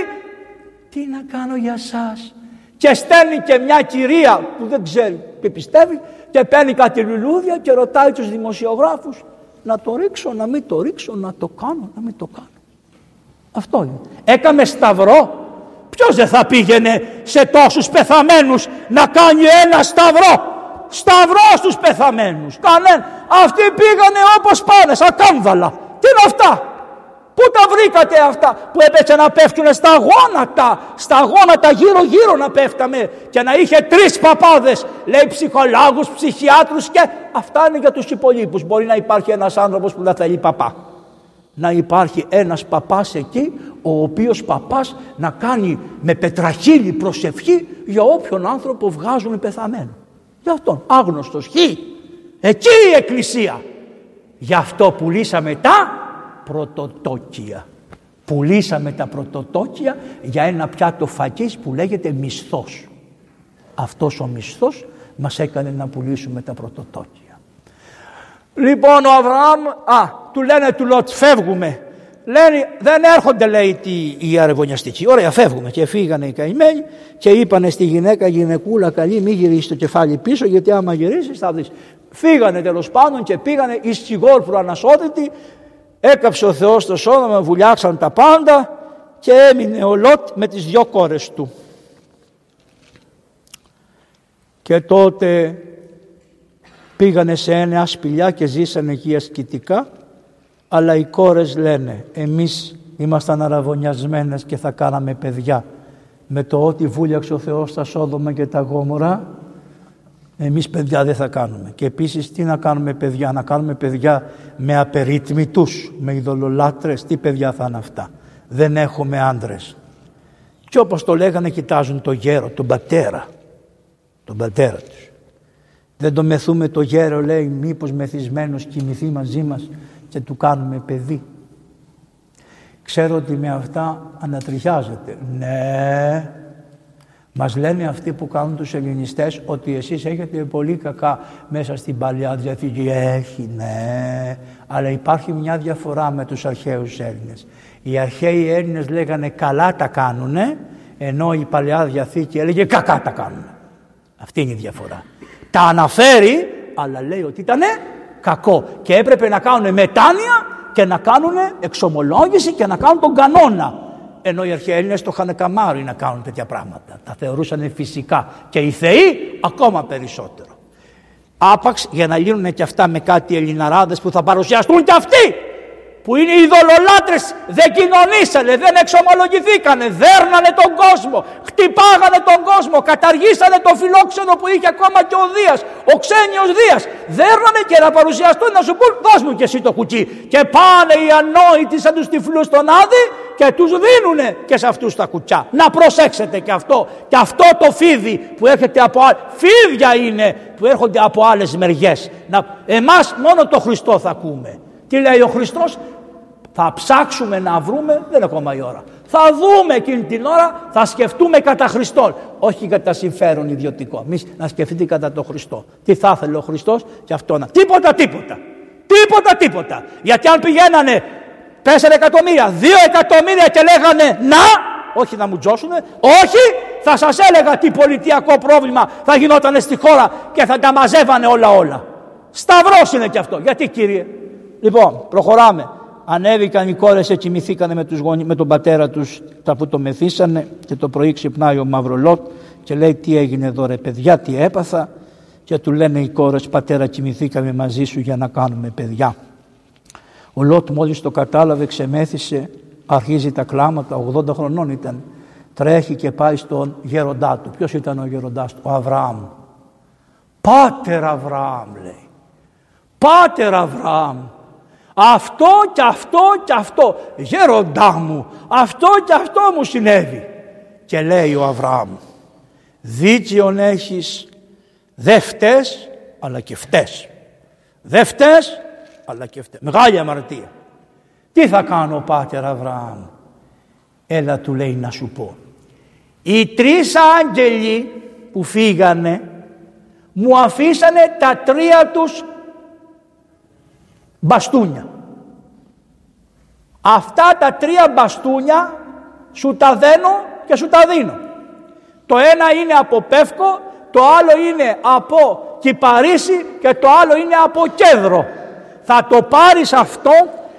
[0.91, 2.35] τι να κάνω για σας;
[2.77, 7.73] Και στέλνει και μια κυρία που δεν ξέρει τι πιστεύει και παίρνει κάτι λουλούδια και
[7.73, 9.25] ρωτάει τους δημοσιογράφους
[9.63, 12.58] να το ρίξω, να μην το ρίξω, να το κάνω, να μην το κάνω.
[13.53, 14.01] Αυτό είναι.
[14.25, 15.47] Έκαμε σταυρό.
[15.91, 20.57] Ποιος δεν θα πήγαινε σε τόσους πεθαμένους να κάνει ένα σταυρό;
[20.89, 22.59] Σταυρό στους πεθαμένους.
[22.61, 23.07] Κανένα.
[23.45, 25.69] Αυτοί πήγανε όπως πάνε, σαν κάμβαλα.
[26.01, 26.63] Τι είναι αυτά;
[27.35, 32.51] Πού τα βρήκατε αυτά που έπαιξε να πέφτουν στα γόνατα, στα γόνατα γύρω γύρω να
[32.51, 38.63] πέφταμε και να είχε τρεις παπάδες, λέει ψυχολάγους, ψυχιάτρους και αυτά είναι για τους υπολείπους.
[38.63, 40.88] Μπορεί να υπάρχει ένας άνθρωπος που δεν θέλει παπά
[41.59, 48.47] να υπάρχει ένας παπάς εκεί ο οποίος παπάς να κάνει με πετραχύλι προσευχή για όποιον
[48.47, 49.91] άνθρωπο βγάζουν πεθαμένο.
[50.43, 51.55] Για αυτόν άγνωστος χ.
[52.41, 53.61] Εκεί η εκκλησία.
[54.39, 55.91] Γι' αυτό πουλήσαμε τα
[56.45, 57.67] πρωτοτόκια.
[58.25, 62.89] Πουλήσαμε τα πρωτοτόκια για ένα πιάτο φακής που λέγεται μισθός.
[63.75, 67.28] Αυτός ο μισθός μας έκανε να πουλήσουμε τα πρωτοτόκια.
[68.59, 71.83] Λοιπόν ο Αβραάμ, α, του λένε του Λότ φεύγουμε.
[72.25, 73.79] Λένε, δεν έρχονται λέει
[74.19, 75.09] οι αρεβωνιαστικοί.
[75.09, 76.85] Ωραία φεύγουμε και φύγανε οι καημένοι
[77.19, 81.53] και είπανε στη γυναίκα γυναικούλα καλή μη γυρίσεις το κεφάλι πίσω γιατί άμα γυρίσεις θα
[81.53, 81.71] δεις.
[82.11, 85.31] Φύγανε τέλος πάντων και πήγανε εις Τσιγόρ προανασώτητη.
[86.01, 88.79] Έκαψε ο Θεός το σώμα, βουλιάξαν τα πάντα
[89.19, 91.53] και έμεινε ο Λότ με τις δυο κόρες του.
[94.63, 95.59] Και τότε
[96.99, 99.87] πήγανε σε ένα σπηλιά και ζήσανε εκεί ασκητικά
[100.69, 105.65] αλλά οι κόρες λένε εμείς ήμασταν αραβωνιασμένες και θα κάναμε παιδιά.
[106.27, 109.27] Με το ότι βούλιαξε ο Θεός τα Σόδομα και τα Γόμορα
[110.37, 111.73] εμείς παιδιά δεν θα κάνουμε.
[111.75, 117.05] Και επίσης τι να κάνουμε παιδιά; Να κάνουμε παιδιά με απερίτμητους με ειδωλολάτρες.
[117.05, 118.09] Τι παιδιά θα είναι αυτά;
[118.49, 119.77] Δεν έχουμε άντρες
[120.69, 123.27] και όπως το λέγανε κοιτάζουν το γέρο τον πατέρα
[124.25, 125.08] τον πατέρα τους
[125.99, 129.71] δεν το μεθούμε το γέρο λέει μήπως μεθυσμένος κοιμηθεί μαζί μας
[130.09, 131.23] και του κάνουμε παιδί.
[132.83, 135.19] Ξέρω ότι με αυτά ανατριχιάζεται.
[135.39, 136.31] Ναι,
[137.41, 142.37] Μας λένε αυτοί που κάνουν τους ελληνιστές ότι εσείς έχετε πολύ κακά μέσα στην Παλιά
[142.37, 142.89] Διαθήκη.
[142.91, 144.39] Έχει, ναι.
[144.67, 147.47] Αλλά υπάρχει μια διαφορά με τους αρχαίους Έλληνες.
[147.83, 150.57] Οι αρχαίοι Έλληνες λέγανε καλά τα κάνουνε,
[150.99, 153.45] ενώ η Παλιά Διαθήκη έλεγε κακά τα κάνουν.
[154.17, 155.05] Αυτή είναι η διαφορά.
[155.51, 157.61] Τα αναφέρει, αλλά λέει ότι ήταν
[158.21, 158.65] κακό.
[158.83, 163.75] Και έπρεπε να κάνουν μετάνοια και να κάνουν εξομολόγηση και να κάνουν τον κανόνα.
[164.23, 167.01] Ενώ οι αρχαίοι Έλληνες το είχαν καμάρι να κάνουν τέτοια πράγματα.
[167.05, 168.29] Τα θεωρούσαν φυσικά.
[168.49, 170.49] Και οι θεοί ακόμα περισσότερο.
[171.39, 175.35] Άπαξ για να λύνουν και αυτά με κάτι ελληναράδες που θα παρουσιαστούν και αυτοί
[176.09, 177.23] που είναι οι ειδωλολάτρες
[177.59, 181.19] δεν κοινωνήσανε, δεν εξομολογηθήκανε, δέρνανε τον κόσμο,
[181.49, 185.61] χτυπάγανε τον κόσμο, καταργήσανε το φιλόξενο που είχε ακόμα και ο Δίας,
[185.93, 186.83] ο ξένιος Δίας.
[187.19, 190.03] Δέρνανε και να παρουσιαστούν να σου πούν δώσ' μου και εσύ το κουκί.
[190.33, 193.03] Και πάνε οι ανόητοι σαν τους τυφλούς στον Άδη
[193.39, 195.41] και τους δίνουνε και σε αυτούς τα κουτσιά.
[195.61, 196.89] Να προσέξετε και αυτό.
[197.09, 202.11] Και αυτό το φίδι που έρχεται από άλλες, φίδια είναι που έρχονται από άλλες μεριές.
[202.29, 202.39] Να...
[202.67, 204.61] Εμάς μόνο το Χριστό θα ακούμε.
[204.89, 205.79] Τι λέει ο Χριστός,
[206.61, 208.85] θα ψάξουμε να βρούμε, δεν είναι ακόμα η ώρα.
[209.07, 212.15] Θα δούμε εκείνη την ώρα, θα σκεφτούμε κατά Χριστόν.
[212.39, 214.03] Όχι κατά συμφέρον ιδιωτικό.
[214.07, 215.65] Εμείς να σκεφτείτε κατά τον Χριστό.
[215.85, 217.47] Τι θα ήθελε ο Χριστός; Και αυτό να.
[217.47, 218.39] Τίποτα, τίποτα.
[218.87, 219.85] Τίποτα, τίποτα.
[220.03, 221.03] Γιατί αν πηγαίνανε
[221.63, 224.37] 4 εκατομμύρια, 2 εκατομμύρια και λέγανε να,
[224.95, 226.43] όχι να μου τζώσουνε, όχι,
[226.83, 231.51] θα σας έλεγα τι πολιτιακό πρόβλημα θα γινόταν στη χώρα και θα τα μαζεύανε όλα
[231.51, 231.85] όλα.
[232.31, 233.39] Σταυρός είναι και αυτό.
[233.39, 234.07] Γιατί κύριε;
[234.61, 235.69] Λοιπόν, προχωράμε
[236.11, 240.49] ανέβηκαν οι κόρες και κοιμηθήκανε με, τους με τον πατέρα τους τα που το μεθύσανε
[240.67, 242.21] και το πρωί ξυπνάει ο Μαυρολότ
[242.63, 244.89] και λέει τι έγινε εδώ ρε παιδιά, τι έπαθα
[245.45, 249.15] και του λένε οι κόρες πατέρα κοιμηθήκαμε μαζί σου για να κάνουμε παιδιά.
[250.33, 252.51] Ο Λότ μόλις το κατάλαβε ξεμέθησε,
[252.87, 255.03] αρχίζει τα κλάματα, 80 χρονών ήταν.
[255.55, 257.51] Τρέχει και πάει στον γέροντά του.
[257.57, 259.17] Ποιος ήταν ο γέροντάς του, ο Αβραάμ.
[260.41, 262.09] Πάτερ Αβραάμ λέει.
[262.99, 264.17] Πάτερ Αβραάμ.
[265.01, 266.97] Αυτό και αυτό και αυτό.
[267.17, 270.29] Γέροντά μου, αυτό και αυτό μου συνέβη.
[270.85, 271.89] Και λέει ο Αβραάμ,
[272.81, 274.29] δίκαιον έχεις
[274.95, 277.09] δε φταίς, αλλά και φταίς.
[277.83, 278.61] Δε φταίς,
[279.05, 279.61] αλλά και φταίς.
[279.61, 280.51] Μεγάλη αμαρτία.
[281.33, 283.05] Τι θα κάνω πάτερ Αβραάμ;
[284.07, 285.37] Έλα του λέει να σου πω.
[286.23, 289.23] Οι τρεις άγγελοι που φύγανε
[290.13, 292.25] μου αφήσανε τα τρία τους
[294.19, 294.87] μπαστούνια.
[296.81, 298.73] Αυτά τα τρία μπαστούνια
[299.33, 300.11] σου τα δένω
[300.47, 301.19] και σου τα δίνω.
[302.07, 307.63] Το ένα είναι από Πεύκο, το άλλο είναι από Κυπαρίσι και το άλλο είναι από
[307.75, 308.25] Κέδρο.
[308.83, 310.13] Θα το πάρεις αυτό,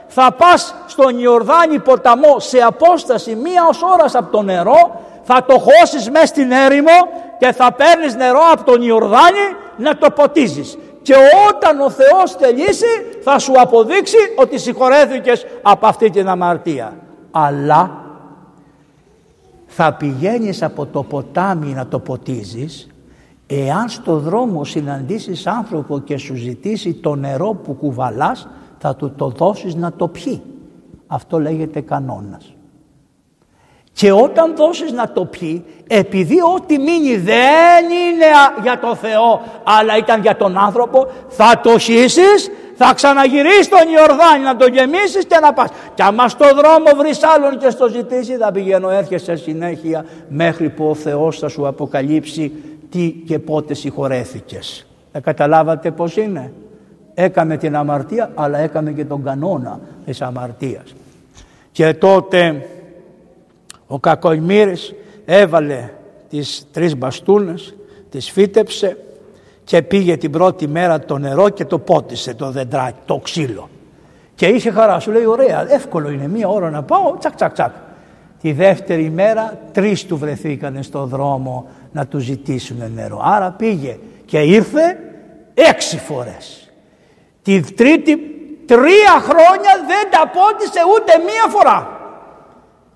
[0.07, 5.59] θα πας στον Ιορδάνη ποταμό σε απόσταση μία ως ώρας από το νερό, θα το
[5.59, 6.97] χώσεις μέσα στην έρημο
[7.39, 11.13] και θα παίρνεις νερό από τον Ιορδάνη να το ποτίζεις και
[11.49, 12.85] όταν ο Θεός θελήσει
[13.21, 16.97] θα σου αποδείξει ότι συγχωρέθηκες από αυτή την αμαρτία.
[17.31, 18.03] Αλλά
[19.67, 22.87] θα πηγαίνεις από το ποτάμι να το ποτίζεις
[23.47, 29.29] εάν στο δρόμο συναντήσεις άνθρωπο και σου ζητήσει το νερό που κουβαλάς θα του το
[29.29, 30.41] δώσεις να το πιει.
[31.07, 32.53] Αυτό λέγεται κανόνας.
[33.93, 38.25] Και όταν δώσεις να το πει, επειδή ό,τι μείνει δεν είναι
[38.61, 44.43] για το Θεό, αλλά ήταν για τον άνθρωπο, θα το χύσεις, θα ξαναγυρίσεις τον Ιορδάνη
[44.43, 45.69] να το γεμίσεις και να πας.
[45.93, 50.89] Και άμα στο δρόμο βρεις άλλον και στο ζητήσει, θα πηγαίνω έρχεσαι συνέχεια μέχρι που
[50.89, 52.51] ο Θεός θα σου αποκαλύψει
[52.89, 54.87] τι και πότε συγχωρέθηκες.
[55.11, 56.53] Ε, καταλάβατε πώς είναι;
[57.13, 60.95] Έκαμε την αμαρτία, αλλά έκαμε και τον κανόνα της αμαρτίας.
[61.71, 62.67] Και τότε
[63.91, 64.93] ο Κακοημύρης
[65.25, 65.89] έβαλε
[66.29, 67.75] τις τρεις μπαστούνες,
[68.09, 68.97] τις φύτεψε
[69.63, 73.69] και πήγε την πρώτη μέρα το νερό και το πότισε το δεντράκι, το ξύλο.
[74.35, 77.71] Και είχε χαρά, σου λέει ωραία, εύκολο είναι μία ώρα να πάω, τσακ τσακ τσακ.
[78.41, 83.21] Τη δεύτερη μέρα τρεις του βρεθήκανε στο δρόμο να του ζητήσουν νερό.
[83.23, 84.97] Άρα πήγε και ήρθε
[85.53, 86.71] έξι φορές.
[87.41, 88.17] Τη τρίτη
[88.65, 91.98] τρία χρόνια δεν τα πότισε ούτε μία φορά.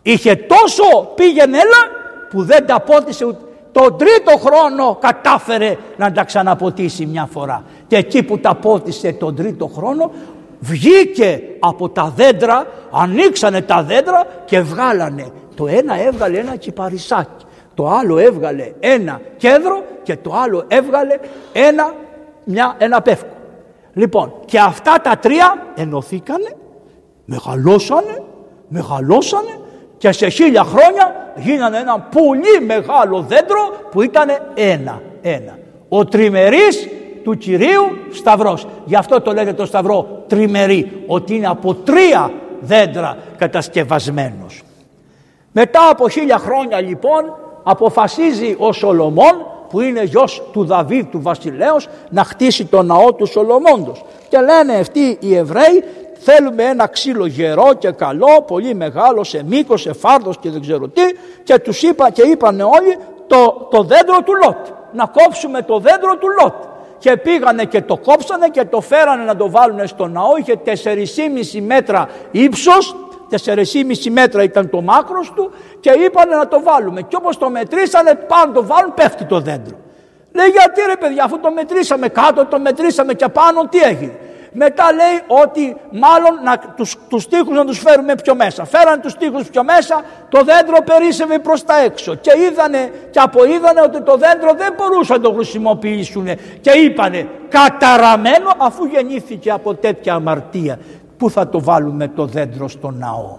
[0.04, 1.92] Είχε τόσο πήγαινε έλα
[2.30, 3.38] που δεν τα πότισε ούτε.
[3.72, 7.64] Τον τρίτο χρόνο κατάφερε να τα ξαναποτίσει μια φορά.
[7.88, 10.12] Και εκεί που τα πότισε τον τρίτο χρόνο
[10.60, 15.28] βγήκε από τα δέντρα, ανοίξανε τα δέντρα και βγάλανε.
[15.56, 21.20] Το ένα έβγαλε ένα κυπαρισάκι, το άλλο έβγαλε ένα κέντρο και το άλλο έβγαλε
[21.54, 21.94] ένα,
[22.44, 23.34] μια, ένα πεύκο.
[23.94, 26.56] Λοιπόν, και αυτά τα τρία ενωθήκανε,
[27.26, 28.24] μεγαλώσανε,
[28.68, 29.60] μεγαλώσανε
[30.04, 35.58] Και σε χίλια χρόνια γίνανε ένα πολύ μεγάλο δέντρο που ήταν ένα, ένα.
[35.90, 36.88] Ο τριμερής
[37.24, 38.68] του Κυρίου Σταυρός.
[38.86, 44.62] Γι' αυτό το λέτε το Σταυρό τριμερή, ότι είναι από τρία δέντρα κατασκευασμένος.
[45.52, 49.34] Μετά από χίλια χρόνια λοιπόν αποφασίζει ο Σολομών
[49.70, 54.04] που είναι γιος του Δαβίδ του βασιλέως να χτίσει το ναό του Σολομώντος.
[54.30, 55.84] Και λένε αυτοί οι Εβραίοι
[56.20, 60.88] θέλουμε ένα ξύλο γερό και καλό, πολύ μεγάλο σε μήκος, σε φάρδος και δεν ξέρω
[60.88, 61.02] τι
[61.44, 62.98] και τους είπα και είπαν όλοι
[63.28, 64.68] το, το δέντρο του Λότ.
[64.92, 66.54] Να κόψουμε το δέντρο του Λότ.
[66.98, 70.38] Και πήγανε και το κόψανε και το φέρανε να το βάλουν στο ναό.
[70.38, 72.96] Είχε 4,5 μέτρα ύψος
[73.46, 77.02] 4,5 μέτρα ήταν το μάκρος του και είπανε να το βάλουμε.
[77.02, 79.78] Και όπως το μετρήσανε πάνω το βάλουν πέφτει το δέντρο.
[80.32, 84.18] Λέει γιατί ρε παιδιά αφού το μετρήσαμε κάτω το μετρήσαμε και πάνω τι έγινε;
[84.54, 88.66] Μετά λέει ότι μάλλον να, τους, τους τείχους να τους φέρουμε πιο μέσα.
[88.66, 92.16] Φέραν τους τείχους πιο μέσα, το δέντρο περίσευε προς τα έξω.
[92.16, 96.26] Και είδανε και αποείδανε ότι το δέντρο δεν μπορούσαν να το χρησιμοποιήσουν.
[96.62, 100.80] Και είπανε καταραμένο αφού γεννήθηκε από τέτοια αμαρτία
[101.18, 103.38] πού θα το βάλουμε το δέντρο στο ναό;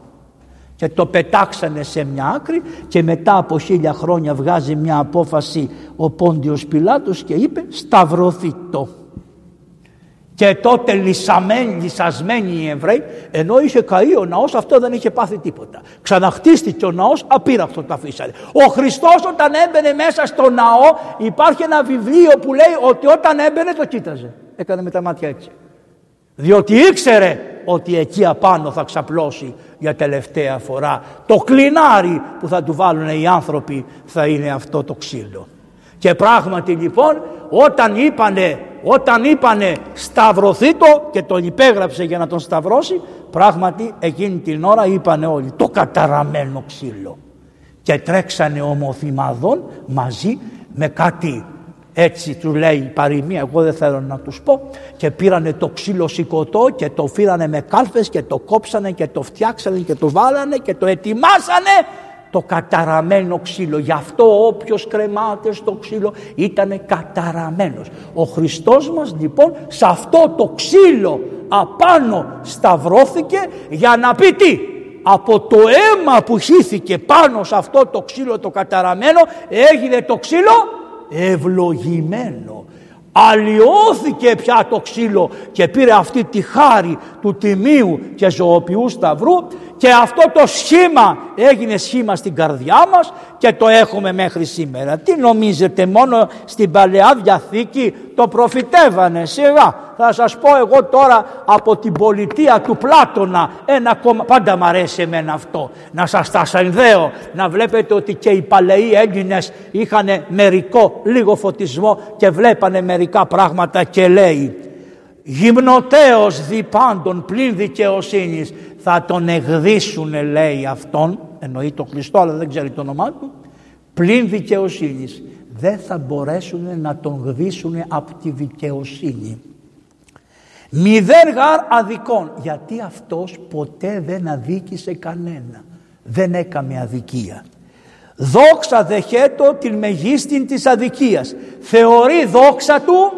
[0.77, 6.11] Και το πετάξανε σε μια άκρη και μετά από χίλια χρόνια βγάζει μια απόφαση ο
[6.11, 8.89] Πόντιος Πιλάτος και είπε σταυρωθεί το.
[10.35, 15.39] Και τότε λυσαμένοι, λυσασμένοι οι Εβραίοι, ενώ είχε καεί ο ναός αυτό δεν είχε πάθει
[15.39, 15.81] τίποτα.
[16.03, 18.33] Ξαναχτίστηκε ο ναός, απείραχτο το αφήσανε.
[18.53, 23.73] Ο Χριστός όταν έμπαινε μέσα στο ναό υπάρχει ένα βιβλίο που λέει ότι όταν έμπαινε
[23.73, 24.33] το κοίταζε.
[24.57, 25.49] Έκανε με τα μάτια έτσι.
[26.35, 31.03] Διότι ήξερε ότι εκεί απάνω θα ξαπλώσει για τελευταία φορά.
[31.27, 35.49] Το κλινάρι που θα του βάλουν οι άνθρωποι θα είναι αυτό το ξύλο.
[36.05, 42.39] Και πράγματι λοιπόν όταν είπανε, όταν είπανε σταυρωθεί το και τον υπέγραψε για να τον
[42.39, 43.01] σταυρώσει
[43.31, 47.19] πράγματι εκείνη την ώρα είπανε όλοι το καταραμένο ξύλο.
[47.83, 50.39] Και τρέξανε ομοθυμαδόν μαζί
[50.75, 51.45] με κάτι
[51.93, 56.09] έτσι του λέει η παροιμία, εγώ δεν θέλω να τους πω και πήρανε το ξύλο
[56.09, 60.57] σηκωτό και το φύρανε με κάλφες και το κόψανε και το φτιάξανε και το βάλανε
[60.57, 61.71] και το ετοιμάσανε
[62.35, 63.79] το καταραμένο ξύλο.
[63.79, 67.89] Γι' αυτό όποιος κρεμάται στο ξύλο ήταν καταραμένος.
[68.15, 73.39] Ο Χριστός μας λοιπόν σε αυτό το ξύλο απάνω σταυρώθηκε
[73.71, 74.59] για να πει τι;
[75.03, 80.69] Από το αίμα που χύθηκε πάνω σε αυτό το ξύλο το καταραμένο έγινε το ξύλο
[81.11, 82.64] ευλογημένο.
[83.17, 89.47] Αλλοιώθηκε πια το ξύλο και πήρε αυτή τη χάρη του τιμίου και ζωοποιού σταυρού
[89.77, 94.99] και αυτό το σχήμα έγινε σχήμα στην καρδιά μας και το έχουμε μέχρι σήμερα.
[94.99, 99.75] Τι νομίζετε μόνο στην Παλαιά Διαθήκη το προφητεύανε σιγά.
[99.97, 104.25] Θα σας πω εγώ τώρα από την πολιτεία του Πλάτωνα ένα κόμμα.
[104.25, 105.71] Πάντα μ' αρέσει εμένα αυτό.
[105.93, 107.13] Να σας τα συνδέω.
[107.35, 113.85] Να βλέπετε ότι και οι παλαιοί Έλληνες είχαν μερικό λίγο φωτισμό και βλέπανε μερικά πράγματα
[113.85, 114.59] και λέει
[115.25, 122.71] γυμνοτέος διπάντων πλην δικαιοσύνης θα τον εγδίσουνε λέει αυτόν εννοεί το Χριστό αλλά δεν ξέρει
[122.71, 123.33] το όνομά του
[123.95, 125.23] πλην δικαιοσύνης
[125.59, 129.41] δεν θα μπορέσουν να τον γδίσουν από τη δικαιοσύνη.
[130.71, 135.65] Μηδέν γάρ αδικών γιατί αυτός ποτέ δεν αδίκησε κανένα.
[136.03, 137.45] Δεν έκαμε αδικία.
[138.17, 141.35] Δόξα δεχέτω την μεγίστην της αδικίας.
[141.61, 143.13] Θεωρεί δόξα του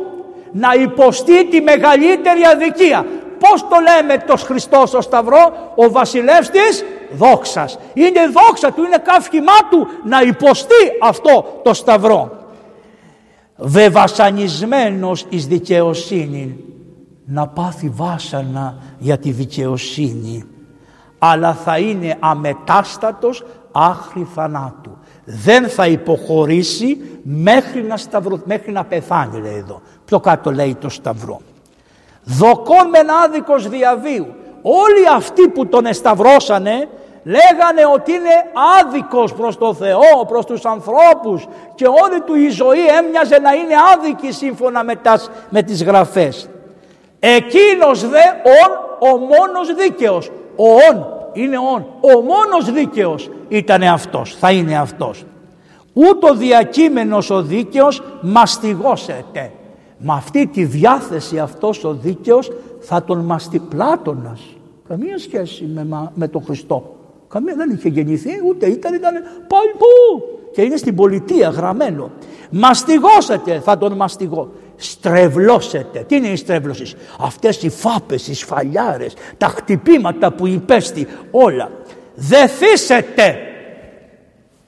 [0.53, 3.07] να υποστεί τη μεγαλύτερη αδικία.
[3.39, 6.85] Πώς το λέμε το Χριστό στο Σταυρό, ο βασιλεύς της
[7.17, 7.79] δόξας.
[7.95, 12.31] Είναι δόξα του, είναι καύχημά του να υποστεί αυτό το Σταυρό.
[13.57, 16.65] Βεβασανισμένος εις δικαιοσύνη,
[17.25, 20.45] να πάθει βάσανα για τη δικαιοσύνη,
[21.19, 24.99] αλλά θα είναι αμετάστατος άχρη θανάτου.
[25.25, 28.41] Δεν θα υποχωρήσει μέχρι να, σταυρω...
[28.45, 29.81] μέχρι να πεθάνει λέει εδώ.
[30.05, 31.41] Πιο κάτω λέει το σταυρό.
[32.25, 34.27] Δοκόν μεν άδικος διαβίου.
[34.69, 36.89] Όλοι αυτοί που τον εσταυρώσανε
[37.25, 38.35] λέγανε ότι είναι
[38.81, 43.75] άδικος προς το Θεό, προς τους ανθρώπους και όλη του η ζωή έμοιαζε να είναι
[43.95, 46.49] άδικη σύμφωνα με, τας, με τις γραφές.
[47.21, 48.23] Εκείνος δε
[48.63, 50.31] ον ο μόνος δίκαιος.
[50.57, 51.87] Ο ον είναι ον.
[52.01, 55.25] Ο μόνος δίκαιος ήταν αυτός, θα είναι αυτός.
[55.93, 59.53] Ούτω διακείμενος ο δίκαιος μαστιγώσετε.
[59.99, 62.51] Με αυτή τη διάθεση αυτός ο δίκαιος
[62.81, 64.56] θα τον μαστι Πλάτωνας.
[64.89, 66.97] Καμία σχέση με, με τον Χριστό.
[67.29, 69.13] Καμία δεν είχε γεννηθεί ούτε ήταν, ήταν
[69.49, 70.23] πάει πού.
[70.53, 72.11] Και είναι στην πολιτεία γραμμένο.
[72.51, 74.53] Μαστιγώσετε θα τον μαστιγώ.
[74.77, 76.05] Στρεβλώσετε.
[76.09, 76.97] Τι είναι η στρέβλωση.
[77.21, 81.71] Αυτές οι φάπες, οι σφαλιάρες, τα χτυπήματα που υπέστη όλα.
[82.15, 83.39] δεθήσετε.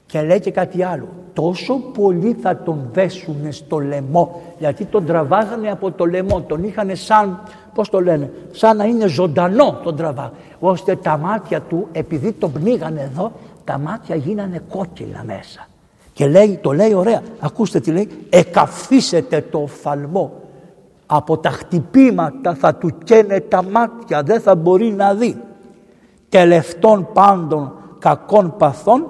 [0.05, 1.18] Και λέει και κάτι άλλο.
[1.39, 4.41] Τόσο πολύ θα τον δέσουν στο λαιμό.
[4.59, 6.41] Γιατί τον τραβάγανε από το λαιμό.
[6.41, 7.39] Τον είχαν σαν,
[7.73, 10.31] πώς το λένε, σαν να είναι ζωντανό τον τραβά.
[10.59, 13.31] Ώστε τα μάτια του, επειδή τον πνίγανε εδώ,
[13.63, 15.67] τα μάτια γίνανε κόκκινα μέσα.
[16.13, 20.31] Και λέει, το λέει ωραία, ακούστε τι λέει, εκαφίσετε το οφθαλμό.
[21.05, 25.41] Από τα χτυπήματα θα του καίνε τα μάτια, δεν θα μπορεί να δει.
[26.29, 29.07] Τελευτών πάντων κακών παθών,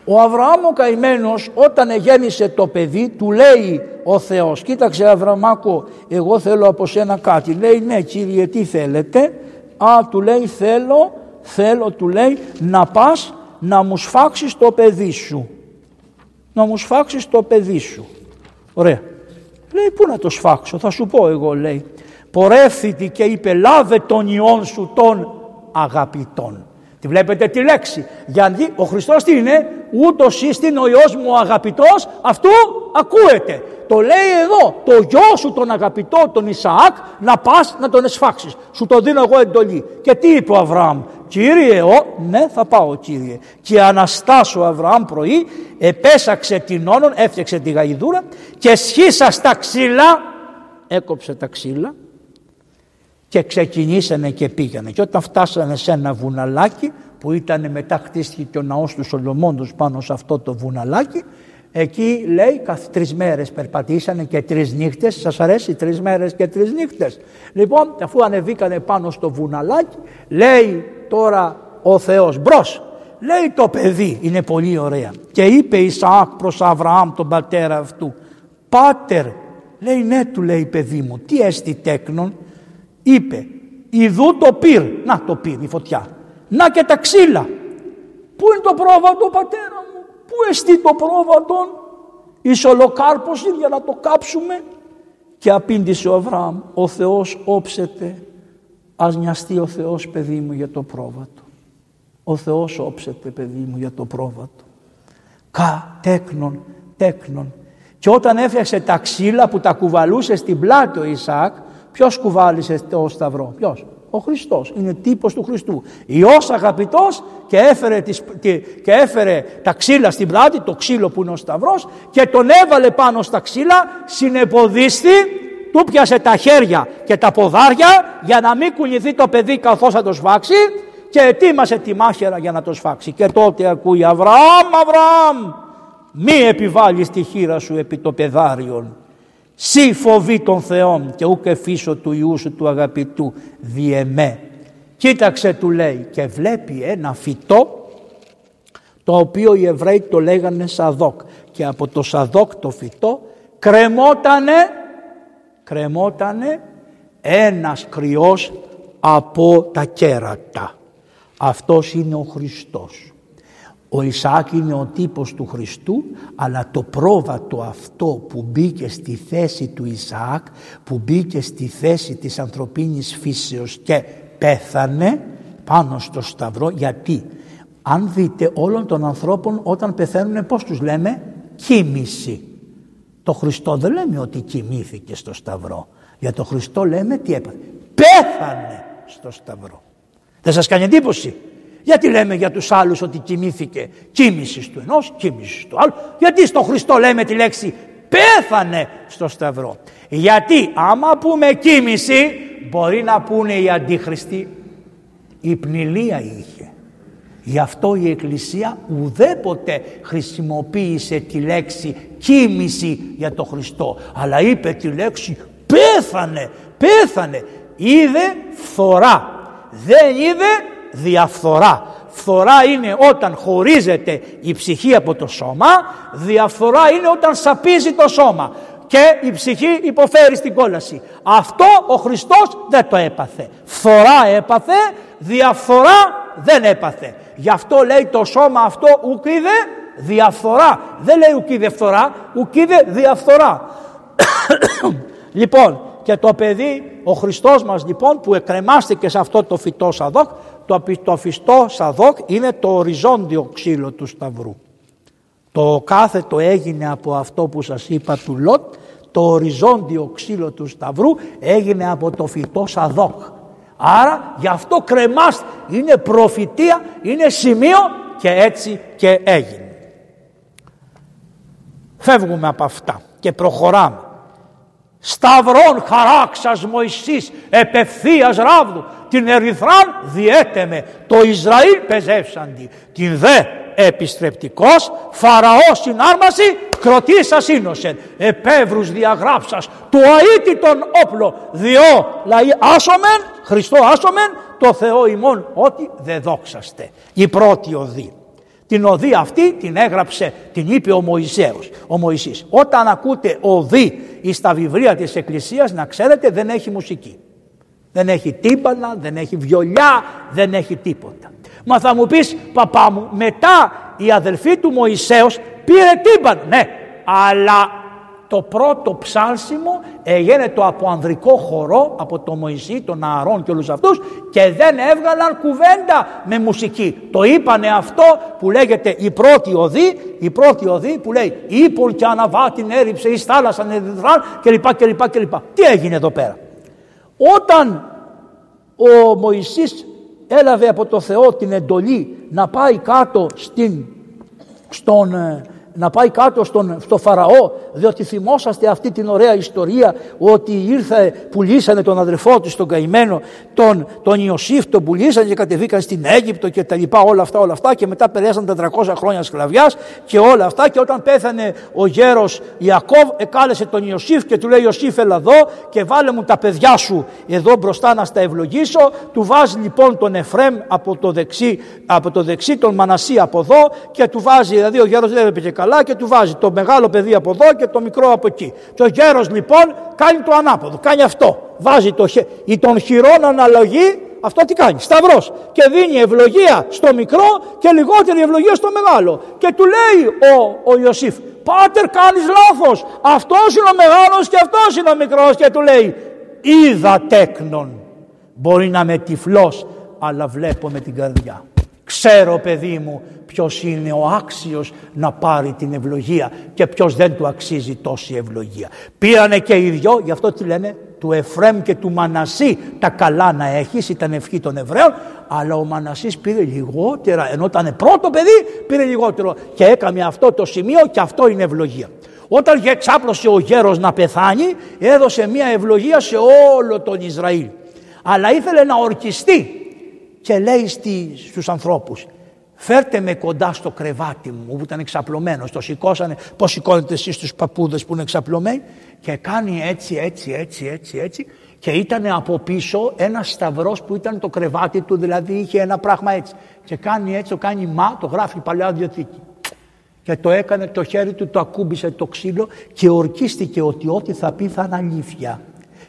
[0.05, 6.39] Ο Αβραάμ ο καημένος όταν γέννησε το παιδί του λέει ο Θεός κοίταξε Αβραμάκο εγώ
[6.39, 9.33] θέλω από σένα κάτι λέει ναι κύριε τι θέλετε;
[9.77, 15.49] Α του λέει θέλω θέλω του λέει να πας να μου σφάξεις το παιδί σου
[16.53, 18.05] να μου σφάξεις το παιδί σου
[18.73, 19.01] ωραία
[19.73, 21.85] λέει πού να το σφάξω θα σου πω εγώ λέει.
[22.31, 25.33] Πορεύθητη και είπε λάβε τον ιόν σου των
[25.71, 26.65] αγαπητών
[27.05, 28.05] Τη βλέπετε τη λέξη.
[28.25, 32.49] Γιατί ο Χριστός τι είναι, ούτως είναι ο Υιός μου ο αγαπητός, αυτού
[32.93, 33.63] ακούεται.
[33.87, 38.55] Το λέει εδώ, το γιο σου τον αγαπητό τον Ισαάκ να πας να τον εσφάξεις.
[38.71, 39.85] Σου το δίνω εγώ εντολή.
[40.01, 43.39] Και τι είπε ο Αβραάμ, Κύριε, ο, ναι θα πάω Κύριε.
[43.61, 45.47] Και αναστάσω ο Αβραάμ πρωί,
[45.77, 48.23] επέσαξε την όνον, έφτιαξε τη γαϊδούρα
[48.57, 50.21] και σχίσα στα ξύλα,
[50.87, 51.93] έκοψε τα ξύλα
[53.35, 54.91] και ξεκινήσανε και πήγανε.
[54.91, 59.73] Και όταν φτάσανε σε ένα βουναλάκι που ήταν μετά χτίστηκε και ο ναός του Σολομόντος
[59.73, 61.23] πάνω σε αυτό το βουναλάκι
[61.71, 65.15] εκεί λέει καθ' τρεις μέρες περπατήσανε και τρεις νύχτες.
[65.15, 67.19] Σας αρέσει τρεις μέρες και τρεις νύχτες;
[67.53, 72.81] Λοιπόν αφού ανεβήκανε πάνω στο βουναλάκι λέει τώρα ο Θεός μπρος!
[73.19, 78.13] Λέει το παιδί είναι πολύ ωραία και είπε Ισαάκ προς Αβραάμ τον πατέρα αυτού
[78.69, 79.25] πάτερ!
[79.79, 82.33] Λέει ναι του λέει παιδί μου τι έστι τέκνον
[83.05, 83.47] είπε
[83.89, 84.83] «Ιδού το πυρ».
[85.05, 86.07] Να το πυρ, η φωτιά.
[86.47, 87.47] Να και τα ξύλα.
[88.35, 90.05] Πού είναι το πρόβατο πατέρα μου.
[90.25, 91.55] Πού εστί το πρόβατο.
[92.41, 94.63] Εις ολοκάρπωση για να το κάψουμε.
[95.37, 96.59] Και απήντησε ο Αβραάμ.
[96.73, 98.21] Ο Θεός όψεται.
[98.95, 101.41] Ας νοιαστεί ο Θεός παιδί μου για το πρόβατο.
[102.23, 104.63] Ο Θεός όψεται παιδί μου για το πρόβατο.
[105.51, 106.59] Κα τέκνον,
[106.97, 107.53] τέκνον.
[107.99, 111.55] Και όταν έφτιαξε τα ξύλα που τα κουβαλούσε στην πλάτη ο Ισάκ,
[111.95, 115.83] Ποιος κουβάλισε το σταυρό, ποιος; Ο Χριστός, είναι τύπος του Χριστού.
[116.05, 118.23] Υιός αγαπητός και έφερε, τις,
[118.83, 122.91] και έφερε τα ξύλα στην πλάτη, το ξύλο που είναι ο σταυρός και τον έβαλε
[122.91, 125.09] πάνω στα ξύλα, συνεποδίστη,
[125.71, 130.03] του πιάσε τα χέρια και τα ποδάρια για να μην κουνηθεί το παιδί καθώς θα
[130.03, 130.55] το σφάξει
[131.09, 133.11] και ετοίμασε τη μάχαιρα για να το σφάξει.
[133.11, 135.53] Και τότε ακούει Αβραάμ, Αβραάμ,
[136.11, 138.95] μη επιβάλλεις τη χείρα σου επί το πεδάριον
[139.55, 144.39] Σύ φοβή των Θεών και ούκ εφήσω του Ιού σου του αγαπητού διεμέ.
[144.97, 147.89] Κοίταξε του λέει και βλέπει ένα φυτό
[149.03, 153.21] το οποίο οι Εβραίοι το λέγανε σαδόκ και από το σαδόκ το φυτό
[153.59, 154.53] κρεμότανε,
[155.63, 156.61] κρεμότανε
[157.21, 158.53] ένας κρυός
[158.99, 160.75] από τα κέρατα.
[161.37, 163.13] Αυτός είναι ο Χριστός.
[163.97, 166.03] Ο Ισαάκ είναι ο τύπος του Χριστού
[166.35, 170.45] αλλά το πρόβατο αυτό που μπήκε στη θέση του Ισαάκ
[170.83, 174.03] που μπήκε στη θέση της ανθρωπίνης φύσεως και
[174.37, 175.21] πέθανε
[175.63, 177.23] πάνω στο σταυρό γιατί;
[177.81, 181.21] Αν δείτε όλων των ανθρώπων όταν πεθαίνουν πώς τους λέμε;
[181.55, 182.47] Κοίμηση.
[183.23, 185.87] Το Χριστό δεν λέμε ότι κοιμήθηκε στο σταυρό.
[186.19, 187.57] Για το Χριστό λέμε τι έπαθε.
[187.95, 189.81] Πέθανε στο σταυρό.
[190.41, 191.35] Δεν σας κάνει εντύπωση;
[191.85, 195.93] Γιατί λέμε για τους άλλους ότι κοιμήθηκε κοίμησης του ενός, κοίμησης του άλλου.
[196.19, 197.73] Γιατί στο Χριστό λέμε τη λέξη
[198.09, 199.77] πέθανε στο σταυρό.
[200.09, 202.31] Γιατί άμα πούμε κοίμηση
[202.69, 204.47] μπορεί να πούνε οι αντίχριστοι
[205.41, 206.71] η πνηλία είχε.
[207.43, 213.97] Γι' αυτό η Εκκλησία ουδέποτε χρησιμοποίησε τη λέξη κοίμηση για το Χριστό.
[214.15, 217.43] Αλλά είπε τη λέξη πέθανε, πέθανε.
[217.75, 219.29] Είδε φθορά.
[219.85, 221.85] Δεν είδε διαφθορά.
[222.07, 225.67] Φθορά είναι όταν χωρίζεται η ψυχή από το σώμα,
[226.13, 228.51] διαφθορά είναι όταν σαπίζει το σώμα
[228.87, 231.01] και η ψυχή υποφέρει στην κόλαση.
[231.23, 233.49] Αυτό ο Χριστός δεν το έπαθε.
[233.65, 234.73] Φθορά έπαθε,
[235.17, 237.15] διαφθορά δεν έπαθε.
[237.35, 239.55] Γι' αυτό λέει το σώμα αυτό ουκίδε
[239.95, 240.79] διαφθορά.
[240.99, 243.69] Δεν λέει ουκίδε φθορά, ουκίδε διαφθορά.
[245.41, 250.29] λοιπόν, και το παιδί, ο Χριστός μας λοιπόν που εκκρεμάστηκε σε αυτό το φυτό σαδόκ,
[250.65, 254.55] το, το φυστό σαδόκ είναι το οριζόντιο ξύλο του σταυρού.
[255.51, 258.73] Το κάθετο έγινε από αυτό που σας είπα του Λότ,
[259.11, 261.09] το οριζόντιο ξύλο του σταυρού
[261.39, 263.21] έγινε από το φυτό σαδόκ.
[263.77, 267.77] Άρα γι' αυτό κρεμάς είναι προφητεία, είναι σημείο
[268.17, 269.75] και έτσι και έγινε.
[271.97, 273.99] Φεύγουμε από αυτά και προχωράμε.
[275.07, 278.83] Σταυρών χαράξας Μωυσής επευθείας ράβδου.
[279.09, 282.69] Την Ερυθράν διέτεμε το Ισραήλ πεζεύσαντι.
[282.93, 283.39] Την δε
[283.75, 289.99] επιστρεπτικός Φαραώς συνάρμαση κροτήσα σύνοσεν επεύρους διαγράψας του
[290.35, 291.49] αίτητον όπλο.
[291.51, 296.89] Διό λαοί άσομεν Χριστό άσομεν το Θεό ημών ότι δεν δόξαστε.
[297.13, 298.13] Η πρώτη οδή
[298.67, 302.45] την οδή αυτή την έγραψε, την είπε ο Μωυσέος, ο Μωυσής.
[302.49, 303.99] Όταν ακούτε οδή
[304.31, 307.17] στα βιβλία της Εκκλησίας να ξέρετε δεν έχει μουσική.
[307.91, 311.31] Δεν έχει τύμπανα, δεν έχει βιολιά, δεν έχει τίποτα.
[311.65, 316.39] Μα θα μου πεις παπά μου μετά η αδελφή του Μωυσέως πήρε τύμπαν.
[316.49, 316.61] Ναι,
[317.03, 317.84] αλλά
[318.35, 323.69] το πρώτο ψάλσιμο έγινε το από ανδρικό χορό από το Μωυσή, τον Ααρών και όλους
[323.69, 326.97] αυτούς και δεν έβγαλαν κουβέντα με μουσική.
[327.11, 328.03] Το είπανε αυτό
[328.39, 333.23] που λέγεται η πρώτη οδή, η πρώτη οδή που λέει «Ήπολ και αναβάτην έριψε εις
[333.23, 334.73] θάλασσαν εδιδράν» κλπ.
[334.75, 335.33] κλπ, κλπ.
[335.53, 336.37] Τι έγινε εδώ πέρα;
[337.35, 337.91] Όταν
[338.75, 339.85] ο Μωυσής
[340.27, 343.85] έλαβε από το Θεό την εντολή να πάει κάτω στην,
[344.69, 345.43] στον ε,
[345.77, 351.81] να πάει κάτω στον, στο Φαραώ διότι θυμόσαστε αυτή την ωραία ιστορία ότι ήρθε, πουλήσανε
[351.81, 353.21] τον αδερφό του στον καημένο
[353.53, 357.53] τον, τον Ιωσήφ τον πουλήσανε και κατεβήκαν στην Αίγυπτο και τα λοιπά όλα αυτά όλα
[357.53, 362.41] αυτά και μετά περάσαν 400 χρόνια σκλαβιάς και όλα αυτά και όταν πέθανε ο γέρος
[362.57, 366.77] Ιακώβ εκάλεσε τον Ιωσήφ και του λέει Ιωσήφ έλα εδώ και βάλε μου τα παιδιά
[366.77, 372.11] σου εδώ μπροστά να στα ευλογήσω του βάζει λοιπόν τον Εφρέμ από το δεξί, από
[372.11, 375.61] το δεξί τον Μανασία από εδώ και του βάζει δηλαδή ο γέρος δεν έπαιζε και
[375.65, 378.53] καλά και του βάζει το μεγάλο παιδί από εδώ και το μικρό από εκεί.
[378.73, 381.55] Και ο γέρος λοιπόν κάνει το ανάποδο, κάνει αυτό.
[381.57, 382.25] Βάζει το χε...
[382.45, 387.27] η των χειρών αναλογή, αυτό τι κάνει, σταυρός και δίνει ευλογία στο μικρό
[387.59, 389.21] και λιγότερη ευλογία στο μεγάλο.
[389.37, 394.77] Και του λέει ο, ο Ιωσήφ, πάτερ κάνεις λάθος, αυτός είναι ο μεγάλος και αυτός
[394.77, 395.95] είναι ο μικρός και του λέει,
[396.41, 397.69] είδα τέκνον,
[398.33, 399.65] μπορεί να είμαι τυφλός,
[399.99, 401.43] αλλά βλέπω με την καρδιά.
[401.85, 407.27] Ξέρω παιδί μου ποιος είναι ο άξιος να πάρει την ευλογία και ποιος δεν του
[407.27, 408.69] αξίζει τόση ευλογία.
[408.97, 413.33] Πήρανε και οι δυο, γι' αυτό τι λένε, του Εφρέμ και του Μανασί τα καλά
[413.33, 414.93] να έχεις, ήταν ευχή των Εβραίων,
[415.27, 420.45] αλλά ο Μανασής πήρε λιγότερα, ενώ ήταν πρώτο παιδί πήρε λιγότερο και έκαμε αυτό το
[420.45, 421.87] σημείο και αυτό είναι ευλογία.
[422.27, 426.15] Όταν ξάπλωσε ο γέρος να πεθάνει έδωσε μια ευλογία σε
[426.57, 427.47] όλο τον Ισραήλ.
[428.03, 429.64] Αλλά ήθελε να ορκιστεί
[430.25, 430.67] και λέει
[431.15, 432.05] στους ανθρώπους
[432.55, 437.33] φέρτε με κοντά στο κρεβάτι μου που ήταν εξαπλωμένος το σηκώσανε πως σηκώνετε εσείς τους
[437.33, 438.61] παππούδες που είναι εξαπλωμένοι;
[438.99, 441.25] Και κάνει έτσι έτσι έτσι έτσι έτσι.
[441.59, 446.11] Και ήταν από πίσω ένας σταυρός που ήταν το κρεβάτι του δηλαδή είχε ένα πράγμα
[446.11, 446.33] έτσι.
[446.63, 449.19] Και κάνει έτσι το κάνει μα το γράφει παλιά διοθήκη
[450.03, 454.31] και το έκανε το χέρι του το ακούμπησε το ξύλο και ορκίστηκε ότι ό,τι θα
[454.31, 455.41] πει θα είναι αλήθεια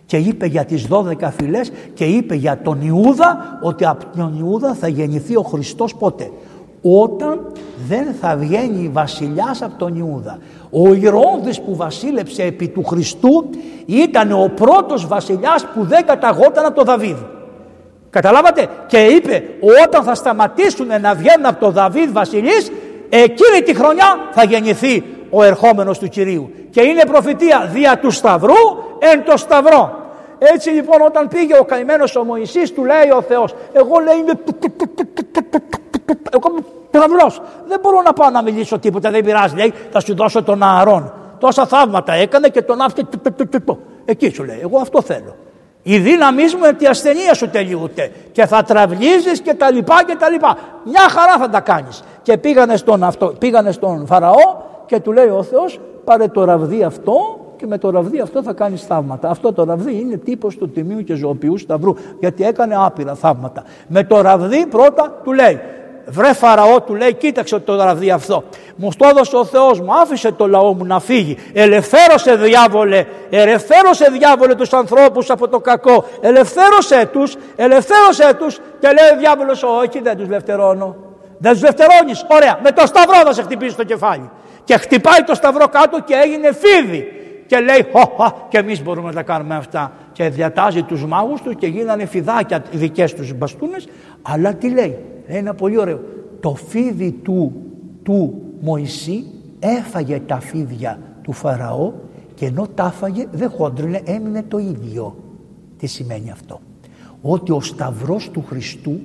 [0.07, 4.75] και είπε για τις 12 φυλές και είπε για τον Ιούδα ότι από τον Ιούδα
[4.75, 6.31] θα γεννηθεί ο Χριστός πότε.
[6.83, 7.53] Όταν
[7.89, 10.39] δεν θα βγαίνει βασιλιάς από τον Ιούδα.
[10.71, 13.49] Ο Ηρώδης που βασίλεψε επί του Χριστού
[13.87, 17.17] ήταν ο πρώτος βασιλιάς που δεν καταγόταν από τον Δαβίδ.
[18.11, 19.43] Καταλάβατε; Και είπε
[19.85, 22.71] όταν θα σταματήσουν να βγαίνουν από τον Δαβίδ βασιλείς
[23.09, 26.51] εκείνη τη χρονιά θα γεννηθεί ο ερχόμενος του Κυρίου.
[26.77, 28.55] Και είναι προφητεία δια του Σταυρού
[28.99, 29.97] εν το Σταυρό.
[30.39, 34.33] Έτσι λοιπόν όταν πήγε ο καημένος ο Μωυσής του λέει ο Θεός εγώ λέει είμαι
[36.31, 37.33] εγώ είμαι
[37.67, 41.13] δεν μπορώ να πάω να μιλήσω τίποτα δεν πειράζει λέει θα σου δώσω τον Ααρών
[41.39, 43.07] τόσα θαύματα έκανε και τον άφησε
[44.05, 45.37] εκεί σου λέει εγώ αυτό θέλω
[45.83, 50.17] η δύναμή μου είναι η ασθενεία σου τελειούται και θα τραυλίζεις και τα λοιπά και
[50.19, 50.59] τα λοιπά.
[50.85, 52.03] Μια χαρά θα τα κάνεις.
[52.23, 54.35] Και πήγανε στον, αυτό, πήγανε στον Φαραώ
[54.87, 57.15] και του λέει ο Θεός πάρε το ραβδί αυτό
[57.57, 59.29] και με το ραβδί αυτό θα κάνεις θαύματα.
[59.29, 63.65] Αυτό το ραβδί είναι τύπος του τιμίου και ζωοποιού σταυρού γιατί έκανε άπειρα θαύματα.
[63.89, 65.61] Με το ραβδί πρώτα του λέει
[66.07, 68.45] βρε Φαραώ του λέει κοίταξε το ραβδί αυτό.
[68.77, 71.37] Μου το έδωσε ο Θεός μου, άφησε το λαό μου να φύγει.
[71.53, 76.05] Ελευθέρωσε διάβολε, ελευθέρωσε διάβολε τους ανθρώπους από το κακό.
[76.21, 81.06] Ελευθέρωσε τους, ελευθέρωσε τους και λέει ο διάβολος όχι δεν τους ελευθερώνω.
[81.39, 84.31] Δεν τους ελευθερώνεις, ωραία, με το σταυρό θα σε χτυπήσει το κεφάλι.
[84.65, 87.07] Και χτυπάει το σταυρό κάτω και έγινε φίδι.
[87.47, 89.93] Και λέει, χω, και εμείς μπορούμε να τα κάνουμε αυτά.
[90.13, 93.89] Και διατάζει τους μάγους του και γίνανε φιδάκια οι δικές τους μπαστούνες.
[94.23, 96.01] Αλλά τι λέει, λέει ένα πολύ ωραίο.
[96.41, 97.53] Το φίδι του,
[98.03, 99.25] του Μωυσή
[99.59, 101.93] έφαγε τα φίδια του Φαραώ
[102.35, 105.17] και ενώ τα έφαγε δεν χόντρινε, έμεινε το ίδιο.
[105.79, 106.61] Τι σημαίνει αυτό.
[107.23, 109.01] Ότι ο σταυρός του Χριστού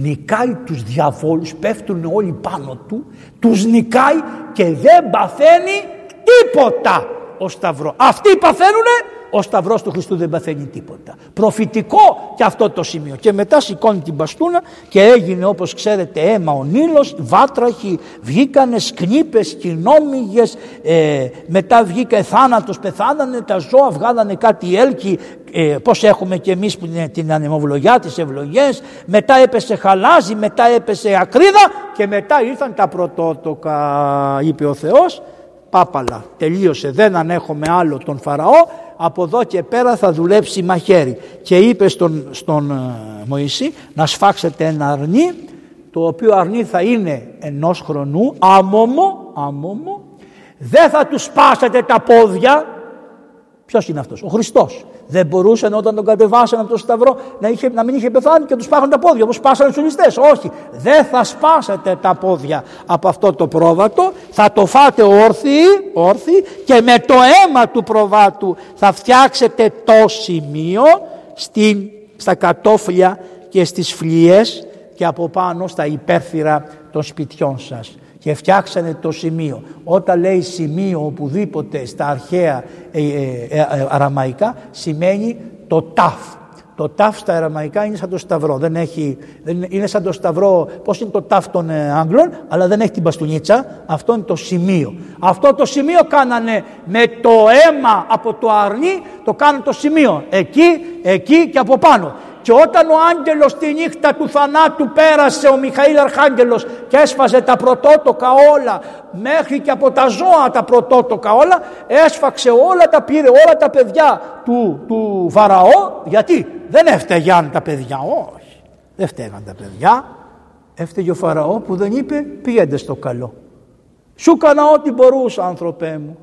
[0.00, 3.06] νικάει τους διαβόλους, πέφτουν όλοι πάνω του,
[3.38, 4.16] τους νικάει
[4.52, 5.84] και δεν παθαίνει
[6.24, 7.06] τίποτα
[7.38, 7.94] ο σταυρό.
[7.96, 8.96] Αυτοί παθαίνουνε,
[9.30, 11.14] ο σταυρός του Χριστού δεν παθαίνει τίποτα.
[11.32, 13.16] Προφητικό και αυτό το σημείο.
[13.16, 19.54] Και μετά σηκώνει την μπαστούνα και έγινε όπως ξέρετε αίμα ο Νείλος, βάτραχοι, βγήκανε σκνήπες,
[19.54, 25.18] κοινόμυγες, ε, μετά βγήκε θάνατος, πεθάνανε τα ζώα, βγάλανε κάτι έλκη,
[25.52, 30.64] ε, πώς έχουμε και εμείς που είναι την ανεμοβλογιά, τις ευλογές, μετά έπεσε χαλάζι, μετά
[30.66, 35.22] έπεσε ακρίδα και μετά ήρθαν τα πρωτότοκα, είπε ο Θεός,
[35.70, 38.66] πάπαλα, τελείωσε, δεν ανέχομαι άλλο τον Φαραώ,
[38.96, 41.18] από εδώ και πέρα θα δουλέψει μαχαίρι.
[41.42, 42.74] Και είπε στον, στον ε,
[43.26, 45.32] Μωυσή να σφάξετε ένα αρνί,
[45.90, 50.02] το οποίο αρνί θα είναι ενός χρονού, άμομο, άμομο,
[50.58, 52.66] δεν θα του σπάσετε τα πόδια.
[53.68, 54.84] Ποιος είναι αυτός, ο Χριστός.
[55.06, 58.56] Δεν μπορούσαν όταν τον κατεβάσαν από το σταυρό να, είχε, να μην είχε πεθάνει και
[58.56, 60.16] τους σπάγαν τα πόδια όπως σπάσανε τους ληστές.
[60.16, 65.62] Όχι, δεν θα σπάσετε τα πόδια από αυτό το πρόβατο, θα το φάτε όρθιοι,
[65.92, 70.82] όρθιοι και με το αίμα του προβάτου θα φτιάξετε το σημείο
[71.34, 77.96] στην, στα κατόφλια και στις φλοιές και από πάνω στα υπέρθυρα των σπιτιών σας
[78.28, 79.62] και φτιάξανε το σημείο.
[79.84, 86.36] Όταν λέει σημείο οπουδήποτε στα αρχαία ε, ε, ε, αραμαϊκά σημαίνει το ταφ.
[86.74, 88.56] Το ταφ στα αραμαϊκά είναι σαν το σταυρό.
[88.58, 92.80] Δεν έχει, δεν είναι σαν το σταυρό, πώς είναι το ταφ των Άγγλων, αλλά δεν
[92.80, 93.66] έχει την μπαστούνιτσα.
[93.86, 94.94] Αυτό είναι το σημείο.
[95.18, 100.24] Αυτό το σημείο κάνανε με το αίμα από το αρνί, το κάνουν το σημείο.
[100.30, 102.14] Εκεί, εκεί και από πάνω.
[102.48, 107.56] Και όταν ο άγγελος τη νύχτα του θανάτου πέρασε ο Μιχαήλ Αρχάγγελος και έσφαζε τα
[107.56, 108.80] πρωτότοκα όλα
[109.12, 114.20] μέχρι και από τα ζώα τα πρωτότοκα όλα έσφαξε όλα τα πήρε όλα τα παιδιά
[114.44, 117.98] του, του Φαραώ γιατί; Δεν έφταιγαν τα παιδιά
[118.34, 118.62] όχι.
[118.96, 120.04] Δεν φταίγαν τα παιδιά.
[120.74, 123.34] Έφταιγε ο Φαραώ που δεν είπε πήγαινε στο καλό
[124.14, 126.18] σου έκανα ό,τι μπορούσα άνθρωπέ μου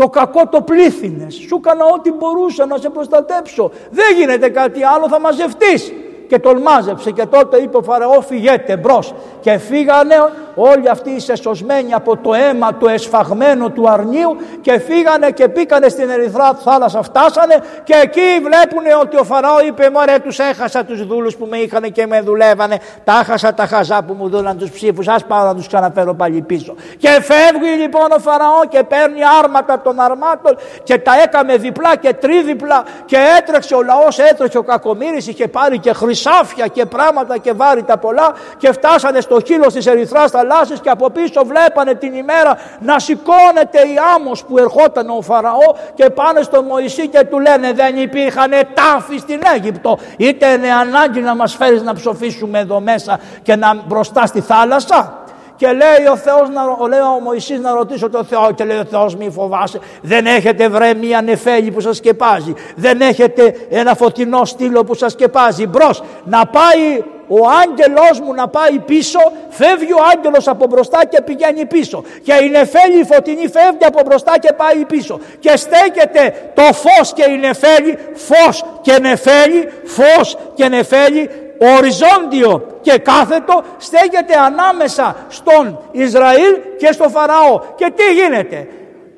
[0.00, 1.34] το κακό το πλήθυνες.
[1.34, 3.70] Σου έκανα ό,τι μπορούσα να σε προστατέψω.
[3.90, 5.92] Δεν γίνεται κάτι άλλο, θα μαζευτείς
[6.30, 9.14] και τον μάζεψε και τότε είπε ο Φαραώ φυγέτε μπρος.
[9.40, 10.14] και φύγανε
[10.54, 15.88] όλοι αυτοί οι σεσωσμένοι από το αίμα το εσφαγμένο του αρνίου και φύγανε και πήκανε
[15.88, 17.02] στην Ερυθρά θάλασσα.
[17.02, 17.54] Φτάσανε
[17.84, 21.92] και εκεί βλέπουν ότι ο Φαραώ είπε μωρέ τους έχασα τους δούλους που με είχαν
[21.92, 22.78] και με δουλεύανε.
[23.04, 25.08] Τα έχασα τα χαζά που μου δούλαν τους ψήφους.
[25.08, 29.80] Ας πάω να τους ξαναφέρω πάλι πίσω και φεύγει λοιπόν ο Φαραώ και παίρνει άρματα
[29.80, 35.26] των αρμάτων και τα έκαμε διπλά και τρίδιπλα και έτρεξε ο λαός έτρεξε ο Κακομύρης
[35.26, 39.86] είχε πάρει και χρυσό σάφια και πράγματα και βάρητα πολλά και φτάσανε στο χείλο της
[39.86, 45.20] Ερυθράς θαλάσσης και από πίσω βλέπανε την ημέρα να σηκώνεται η άμμος που ερχόταν ο
[45.20, 49.98] Φαραώ και πάνε στον Μωυσή και του λένε δεν υπήρχαν τάφοι στην Αίγυπτο.
[50.16, 55.19] Είτε είναι ανάγκη να μας φέρεις να ψοφήσουμε εδώ μέσα και να μπροστά στη θάλασσα
[55.60, 58.84] και λέει ο Θεός, να, λέει ο Μωυσής να ρωτήσω τον Θεό και λέει ο
[58.84, 59.78] Θεός μη φοβάσαι.
[60.02, 62.54] Δεν έχετε βρε μια νεφέλη που σας σκεπάζει.
[62.76, 65.66] Δεν έχετε ένα φωτεινό στήλο που σας σκεπάζει.
[65.66, 71.22] Μπρος να πάει ο άγγελός μου να πάει πίσω, φεύγει ο άγγελος από μπροστά και
[71.22, 72.02] πηγαίνει πίσω.
[72.22, 75.20] Και η νεφέλη φωτεινή φεύγει από μπροστά και πάει πίσω.
[75.38, 81.30] Και στέκεται το φως και η νεφέλη, φως και νεφέλη, φως και νεφέλη
[81.78, 87.60] οριζόντιο και κάθετο στέκεται ανάμεσα στον Ισραήλ και στο Φαραώ.
[87.76, 88.68] Και τι γίνεται;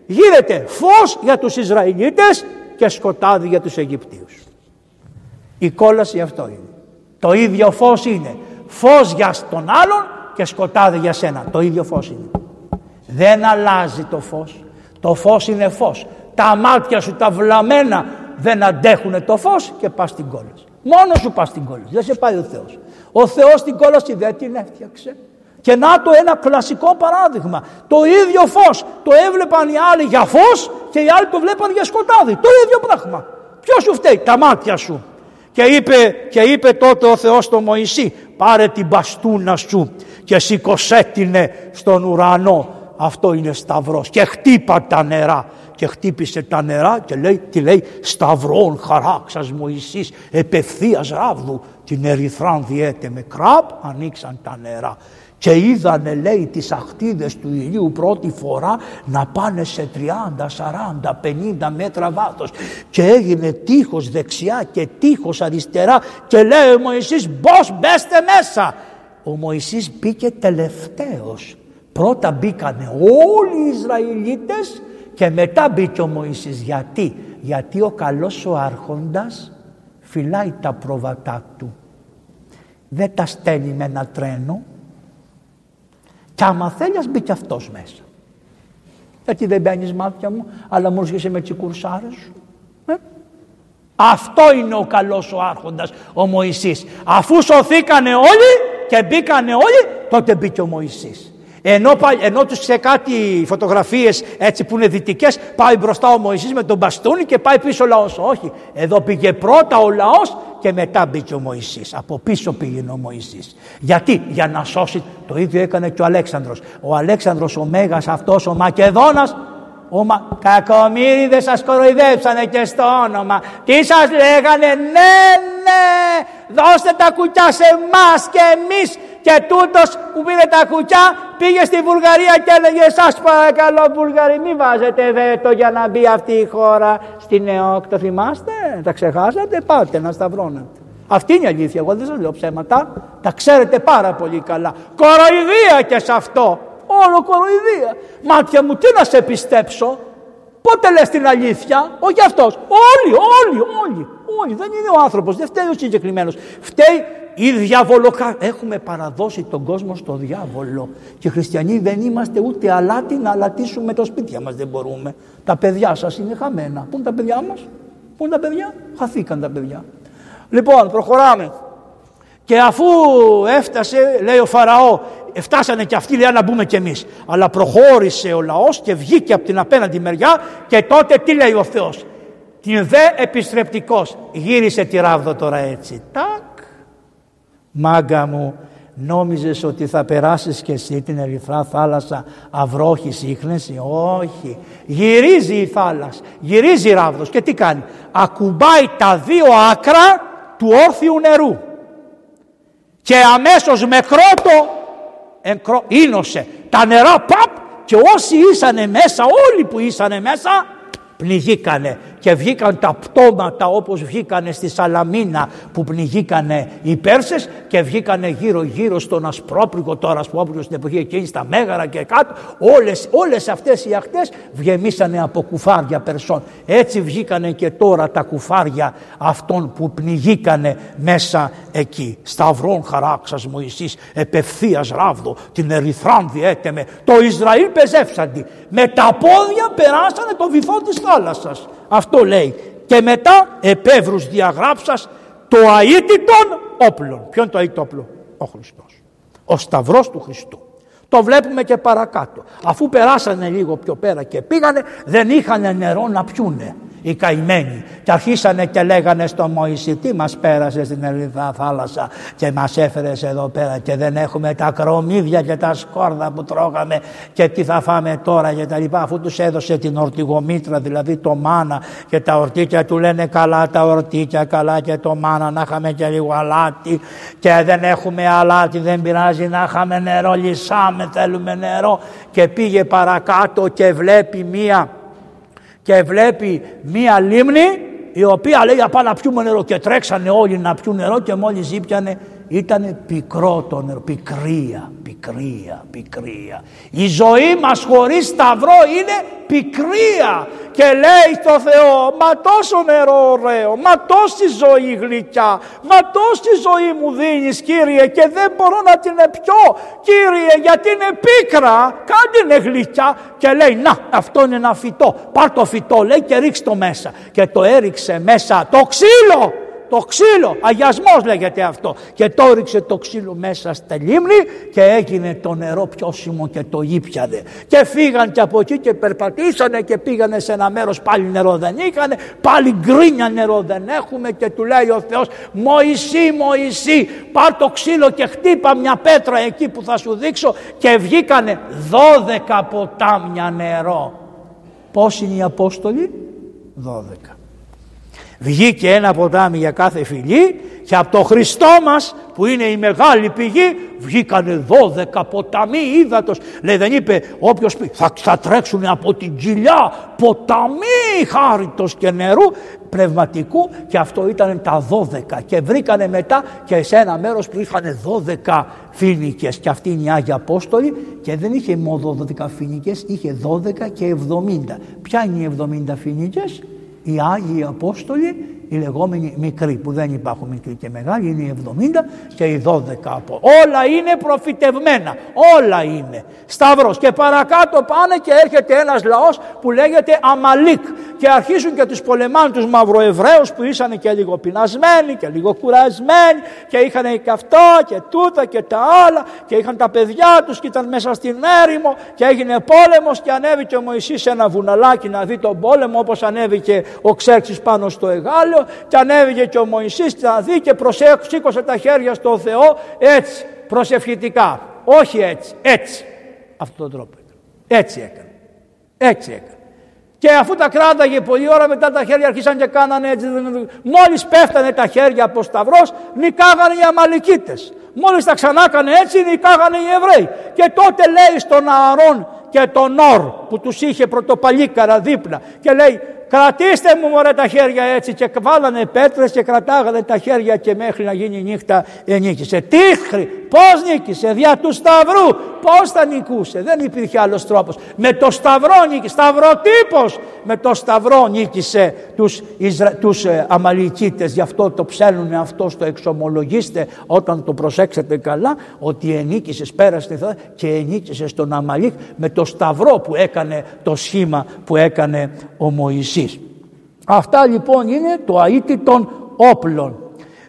[0.07, 2.45] Γίνεται φως για τους Ισραηλίτες
[2.76, 4.43] και σκοτάδι για τους Αιγυπτίους.
[5.59, 6.68] Η κόλαση αυτό είναι.
[7.18, 8.36] Το ίδιο φως είναι.
[8.66, 11.45] Φως για τον άλλον και σκοτάδι για σένα.
[11.51, 12.30] Το ίδιο φως είναι.
[13.07, 14.64] Δεν αλλάζει το φως.
[15.01, 16.07] Το φως είναι φως.
[16.34, 20.64] Τα μάτια σου τα βλαμμένα δεν αντέχουν το φως και πας στην κόλαση.
[20.83, 21.89] Μόνος σου πας στην κόλαση.
[21.91, 22.78] Δεν σε πάει ο Θεός.
[23.12, 25.16] Ο Θεός την κόλαση δεν την έφτιαξε.
[25.61, 27.64] Και να το ένα κλασικό παράδειγμα.
[27.89, 31.85] Το ίδιο φως το έβλεπαν οι άλλοι για φως και οι άλλοι το βλέπαν για
[31.85, 32.37] σκοτάδι.
[32.37, 33.26] Το ίδιο πράγμα.
[33.61, 35.05] Ποιος σου φταίει, τα μάτια σου.
[35.53, 39.93] Και είπε, και είπε τότε ο Θεός στο Μωυσή πάρε την μπαστούνα σου
[40.24, 42.68] και σηκωσέτεινε στον ουρανό.
[42.97, 47.84] Αυτό είναι σταυρός και χτύπα τα νερά και χτύπησε τα νερά και λέει, τι λέει
[48.00, 54.96] σταυρών χαράξας Μωυσής επευθείας ράβδου την ερυθράν διέτε με κράπ ανοίξαν τα νερά
[55.42, 61.70] και είδανε λέει τις αχτίδες του ηλίου πρώτη φορά να πάνε σε 30, 40, 50
[61.76, 62.50] μέτρα βάθος.
[62.90, 68.74] Και έγινε τείχος δεξιά και τείχος αριστερά και λέει ο Μωυσής μπος μπέστε μέσα
[69.24, 71.56] ο Μωυσής μπήκε τελευταίος.
[71.92, 74.82] Πρώτα μπήκανε όλοι οι Ισραηλίτες
[75.14, 79.52] και μετά μπήκε ο Μωυσής γιατί; Γιατί ο καλός ο άρχοντας
[80.00, 81.74] φυλάει τα πρόβατά του
[82.88, 84.62] δεν τα στέλνει με ένα τρένο
[86.34, 88.02] και άμα θέλει ας μπει και αυτός μέσα.
[89.24, 92.32] Γιατί δεν μπαίνει μάτια μου, αλλά μου έρχεσαι με τσικουρσάρες σου.
[92.86, 92.94] Ε;
[93.96, 96.84] Αυτό είναι ο καλός ο άρχοντας, ο Μωυσής.
[97.04, 98.52] Αφού σωθήκανε όλοι
[98.88, 101.32] και μπήκανε όλοι, τότε μπήκε ο Μωυσής.
[101.62, 106.62] Ενώ, ενώ τους σε κάτι φωτογραφίες έτσι που είναι δυτικές πάει μπροστά ο Μωυσής με
[106.62, 108.18] τον μπαστούνι και πάει πίσω ο λαός.
[108.18, 111.94] Όχι, εδώ πήγε πρώτα ο λαός και μετά μπήκε ο Μωυσής.
[111.94, 113.56] Από πίσω πήγαινε ο Μωυσής.
[113.80, 116.60] Γιατί, για να σώσει, το ίδιο έκανε και ο Αλέξανδρος.
[116.80, 119.36] Ο Αλέξανδρος ο Μέγας αυτός ο Μακεδόνας
[119.94, 120.38] ο Μα...
[120.40, 123.42] Κακομύριδες σας κοροϊδέψανε και στο όνομα.
[123.64, 125.12] Τι σας λέγανε, ναι,
[125.66, 125.82] ναι,
[126.48, 131.04] δώστε τα κουκιά σε εμάς και εμείς και τούτος που πήρε τα κουκιά
[131.38, 136.32] πήγε στη Βουλγαρία και έλεγε σας παρακαλώ Βουλγαροί μην βάζετε βέτο για να μπει αυτή
[136.32, 137.86] η χώρα στην ΕΟΚ.
[137.86, 138.52] Το θυμάστε,
[138.84, 140.80] τα ξεχάσατε, πάτε να σταυρώνετε.
[141.08, 142.92] Αυτή είναι η αλήθεια, εγώ δεν σας λέω ψέματα,
[143.22, 144.72] τα ξέρετε πάρα πολύ καλά.
[144.96, 147.96] Κοροϊδία και σε αυτό, όλο κοροϊδία.
[148.22, 149.98] Μάτια μου τι να σε πιστέψω,
[150.62, 154.08] πότε λες την αλήθεια, όχι αυτός, όλοι, όλοι, όλοι.
[154.44, 156.36] Όχι, δεν είναι ο άνθρωπος, δεν φταίει ο συγκεκριμένος.
[156.60, 157.04] Φταίει
[157.35, 158.37] η διαβολοκα...
[158.39, 163.95] Έχουμε παραδώσει τον κόσμο στο διάβολο και οι χριστιανοί δεν είμαστε ούτε αλάτι να αλατίσουμε
[163.95, 165.14] το σπίτια μας δεν μπορούμε.
[165.45, 166.87] Τα παιδιά σας είναι χαμένα.
[166.91, 167.66] Πού είναι τα παιδιά μας,
[168.16, 169.85] πού είναι τα παιδιά, χαθήκαν τα παιδιά.
[170.51, 171.53] Λοιπόν, προχωράμε.
[172.45, 172.85] Και αφού
[173.59, 175.01] έφτασε, λέει ο Φαραώ,
[175.41, 177.07] φτάσανε και αυτοί, λέει να μπούμε κι εμείς.
[177.26, 181.64] Αλλά προχώρησε ο λαός και βγήκε από την απέναντι μεριά και τότε τι λέει ο
[181.64, 182.05] Θεός;
[182.61, 186.03] Την δε επιστρεπτικός γύρισε τη ράβδο τώρα έτσι.
[186.12, 186.51] Τάκ.
[187.72, 188.54] Μάγκα μου
[188.94, 193.80] νόμιζες ότι θα περάσεις και εσύ την ερυθρά θάλασσα αυρόχη σύχνεση.
[194.18, 194.58] Όχι.
[194.86, 196.20] Γυρίζει η θάλασσα.
[196.40, 200.20] Γυρίζει η ράβδος και τι κάνει; Ακουμπάει τα δύο άκρα
[200.58, 201.56] του όρθιου νερού.
[203.02, 204.68] Και αμέσως με κρότο
[205.40, 210.66] εγκρό, ίνωσε τα νερά παπ και όσοι ήσανε μέσα, όλοι που ήσανε μέσα
[211.16, 218.28] πνιγήκανε και βγήκαν τα πτώματα όπως βγήκανε στη Σαλαμίνα που πνιγήκανε οι Πέρσες και βγήκανε
[218.28, 222.34] γύρω γύρω στον Ασπρόπρυγο, τώρα Ασπρόπρυγο στην εποχή εκείνη στα Μέγαρα και κάτω.
[222.58, 226.42] Όλες, όλες αυτές οι αχτές βγεμίσανε από κουφάρια Περσών.
[226.66, 232.18] Έτσι βγήκανε και τώρα τα κουφάρια αυτών που πνιγήκανε μέσα εκεί.
[232.22, 236.86] Σταυρών χαράξας Μωυσής επευθείας ράβδο την ερυθράν διέτεμε.
[237.04, 242.55] Το Ισραήλ πεζεύσαντι με τα πόδια περάσανε το βυθό της θάλασσας αυτό λέει.
[242.86, 245.09] Και μετά επεύρους διαγράψας
[245.49, 247.26] το αίτητον όπλων.
[247.30, 249.03] Ποιο είναι το αίτητο όπλο; Ο Χριστός.
[249.45, 250.59] Ο Σταυρός του Χριστού.
[251.09, 252.45] Το βλέπουμε και παρακάτω.
[252.64, 257.84] Αφού περάσανε λίγο πιο πέρα και πήγανε δεν είχαν νερό να πιούνε οι καημένοι.
[258.03, 263.22] Και αρχίσανε και λέγανε στο Μωυσή τι μας πέρασες στην Ερυθρά θάλασσα και μας έφερες
[263.22, 267.00] εδώ πέρα και δεν έχουμε τα κρομίδια και τα σκόρδα που τρώγαμε
[267.32, 271.34] και τι θα φάμε τώρα και τα λοιπά αφού τους έδωσε την ορτιγομήτρα δηλαδή το
[271.34, 275.92] μάνα και τα ορτίκια του λένε καλά τα ορτίκια καλά και το μάνα να είχαμε
[275.92, 277.00] και λίγο αλάτι
[277.38, 282.00] και δεν έχουμε αλάτι δεν πειράζει να είχαμε νερό λυσάμε θέλουμε νερό
[282.30, 284.88] και πήγε παρακάτω και βλέπει μία
[285.83, 287.61] και βλέπει μία λίμνη
[288.12, 291.72] η οποία λέει απά να πιούμε νερό και τρέξανε όλοι να πιούν νερό και μόλις
[291.72, 292.18] ήπιανε
[292.53, 296.64] ήταν πικρό το νερό, πικρία, πικρία, πικρία.
[296.90, 300.48] Η ζωή μας χωρίς σταυρό είναι πικρία.
[300.70, 306.92] Και λέει στο Θεό μα τόσο νερό ωραίο, μα τόση ζωή γλυκιά, μα τόση ζωή
[307.00, 312.70] μου δίνεις Κύριε και δεν μπορώ να την πιω Κύριε γιατί είναι πίκρα, κάντε είναι
[312.70, 316.74] γλυκιά και λέει να αυτό είναι ένα φυτό, πάρ το φυτό λέει και ρίξ το
[316.74, 319.53] μέσα και το έριξε μέσα το ξύλο
[319.93, 321.97] το ξύλο, αγιασμός λέγεται αυτό.
[322.14, 324.34] Και το ρίξε το ξύλο μέσα στα λίμνη
[324.72, 327.43] και έγινε το νερό πιώσιμο και το ήπιανε.
[327.66, 331.76] Και φύγαν και από εκεί και περπατήσανε και πήγανε σε ένα μέρος πάλι νερό δεν
[331.78, 337.68] είχαν πάλι γκρίνια νερό δεν έχουμε και του λέει ο Θεός Μωυσή Μωυσή πάρ το
[337.68, 341.61] ξύλο και χτύπα μια πέτρα εκεί που θα σου δείξω και βγήκανε
[342.49, 344.12] 12 ποτάμια νερό.
[344.93, 346.11] Πόσοι είναι οι Απόστολοι;
[346.86, 347.41] 12
[348.43, 353.30] Βγήκε ένα ποτάμι για κάθε φυλή και από το Χριστό μας που είναι η μεγάλη
[353.30, 354.64] πηγή βγήκανε
[355.14, 356.38] 12 ποταμοί ύδατος.
[356.62, 362.43] Λέει δεν είπε όποιος πει θα, θα τρέξουν από την κοιλιά ποταμοί χάριτος και νερού
[362.88, 367.99] πνευματικού και αυτό ήταν τα 12 και βρήκανε μετά και σε ένα μέρος που είχαν
[368.45, 373.36] 12 φίνικες και αυτή είναι η Άγια Απόστολη και δεν είχε μόνο 12 φίνικες είχε
[373.43, 374.76] 12 και 70.
[375.03, 375.51] Ποια είναι οι
[375.90, 376.62] 70 φίνικες;
[377.03, 382.04] Οι Άγιοι Απόστολοι, οι λεγόμενοι μικροί που δεν υπάρχουν μικροί και μεγάλοι, είναι οι 70
[382.34, 383.40] και οι 12 από.
[383.64, 385.16] Όλα είναι προφητευμένα,
[385.56, 386.24] όλα είναι.
[386.46, 390.80] Σταυρός και παρακάτω πάνε και έρχεται ένας λαός που λέγεται Αμαλίκ
[391.18, 396.40] και αρχίζουν και τους πολεμάνε τους Μαυροεβραίους που ήσαν και λίγο πεινασμένοι και λίγο κουρασμένοι
[396.68, 400.66] και είχαν και αυτό και τούτα και τα άλλα και είχαν τα παιδιά τους και
[400.66, 405.24] ήταν μέσα στην έρημο και έγινε πόλεμος και ανέβηκε ο Μωυσής σε ένα βουναλάκι να
[405.24, 408.08] δει τον πόλεμο όπως ανέβηκε ο Ξέρξης πάνω στο
[408.62, 410.74] Εγάλιο και ανέβηκε και ο Μωυσής να δει και
[411.20, 416.04] σήκωσε τα χέρια στο Θεό έτσι προσευχητικά όχι έτσι, έτσι
[416.56, 417.16] αυτόν τον τρόπο
[417.66, 418.30] έτσι έκανε
[418.98, 419.56] έτσι έκανε
[420.22, 423.26] και αφού τα κράταγε πολλή ώρα μετά τα χέρια αρχίσαν και κάνανε έτσι.
[423.82, 427.72] Μόλις πέφτανε τα χέρια από σταυρός νικάγανε οι Αμαλικίτες.
[427.94, 430.28] Μόλις τα ξανά έκανε έτσι νικάγανε οι Εβραίοι.
[430.54, 436.00] Και τότε λέει στον Ααρών και τον Ορ που τους είχε πρωτοπαλίκαρα δίπλα και λέει
[436.33, 441.05] Κρατήστε μου μωρέ τα χέρια έτσι και βάλανε πέτρες και κρατάγανε τα χέρια και μέχρι
[441.05, 442.61] να γίνει νύχτα ενίκησε.
[442.61, 445.26] Τίχρη, πώς νίκησε, δια του σταυρού,
[445.61, 447.76] πώς θα νικούσε; Δεν υπήρχε άλλος τρόπος.
[447.97, 450.18] Με το σταυρό νίκησε, σταυροτύπος.
[450.45, 452.95] Με το σταυρό νίκησε τους, Ισρα...
[452.95, 454.33] τους ε, Αμαλικίτες.
[454.33, 460.68] Γι' αυτό το ψέλνουν αυτό στο εξομολογήστε όταν το προσέξετε καλά ότι ενίκησες πέρασε και
[460.68, 466.21] ενίκησες στον Αμαλίκ με το σταυρό που έκανε το σχήμα που έκανε ο Μωυσής.
[467.06, 470.01] Αυτά λοιπόν είναι το αίτητο των όπλων.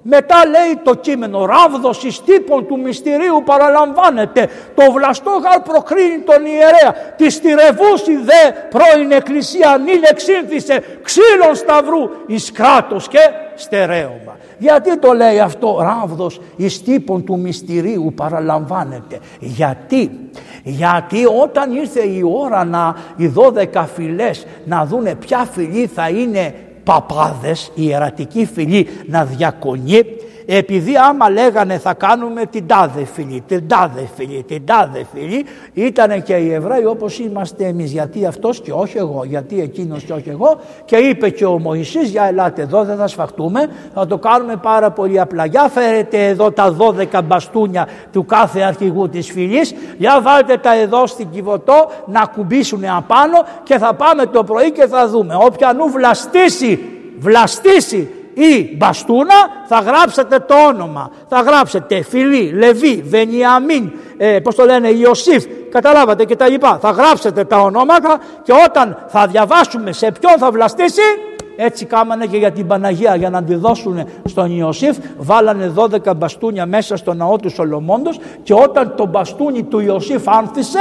[0.06, 6.94] Μετά λέει το κείμενο ράβδος εις τύπων του μυστηρίου παραλαμβάνεται το βλαστόγαρ προκρίνει τον ιερέα
[7.18, 13.20] της στηρευούση δε πρώην εκκλησία νυν εξήνθησε ξύλων σταυρού εις κράτος και
[13.56, 14.38] στερέωμα.
[14.58, 19.20] Γιατί το λέει αυτό ράβδος εις τύπων του μυστηρίου παραλαμβάνεται.
[19.40, 20.30] Γιατί,
[20.64, 26.56] γιατί όταν ήρθε η ώρα να οι δώδεκα φυλές να δούνε ποια φυλή θα είναι
[26.84, 30.02] παπάδες, η ιερατική φυλή να διακονεί
[30.46, 36.24] επειδή άμα λέγανε θα κάνουμε την τάδε φιλή, την τάδε φιλή, την τάδε φιλή, ήταν
[36.24, 37.92] και οι Εβραίοι όπως είμαστε εμείς.
[37.92, 40.60] Γιατί αυτός και όχι εγώ, γιατί εκείνος και όχι εγώ.
[40.86, 44.92] Και είπε και ο Μωυσής, για ελάτε εδώ, δεν θα σφαχτούμε, θα το κάνουμε πάρα
[44.92, 45.46] πολύ απλά.
[45.46, 51.08] Για φέρετε εδώ τα 12 μπαστούνια του κάθε αρχηγού της φυλής, για βάλτε τα εδώ
[51.08, 55.36] στην Κιβωτό να κουμπίσουν απάνω και θα πάμε το πρωί και θα δούμε.
[55.36, 56.80] Όποιανού βλαστήσει,
[57.20, 61.12] βλαστήσει ή μπαστούνα θα γράψετε το όνομα.
[61.28, 66.78] Θα γράψετε Φιλή, Λεβί, Βενιαμίν, ε, πώς το λένε, Ιωσήφ, καταλάβατε και τα λοιπά.
[66.82, 71.02] Θα γράψετε τα ονόματα και όταν θα διαβάσουμε σε ποιον θα βλαστήσει,
[71.56, 76.66] έτσι κάμανε και για την Παναγία για να τη δώσουν στον Ιωσήφ βάλανε 12 μπαστούνια
[76.66, 80.80] μέσα στο ναό του Σολομόντος και όταν το μπαστούνι του Ιωσήφ άνθησε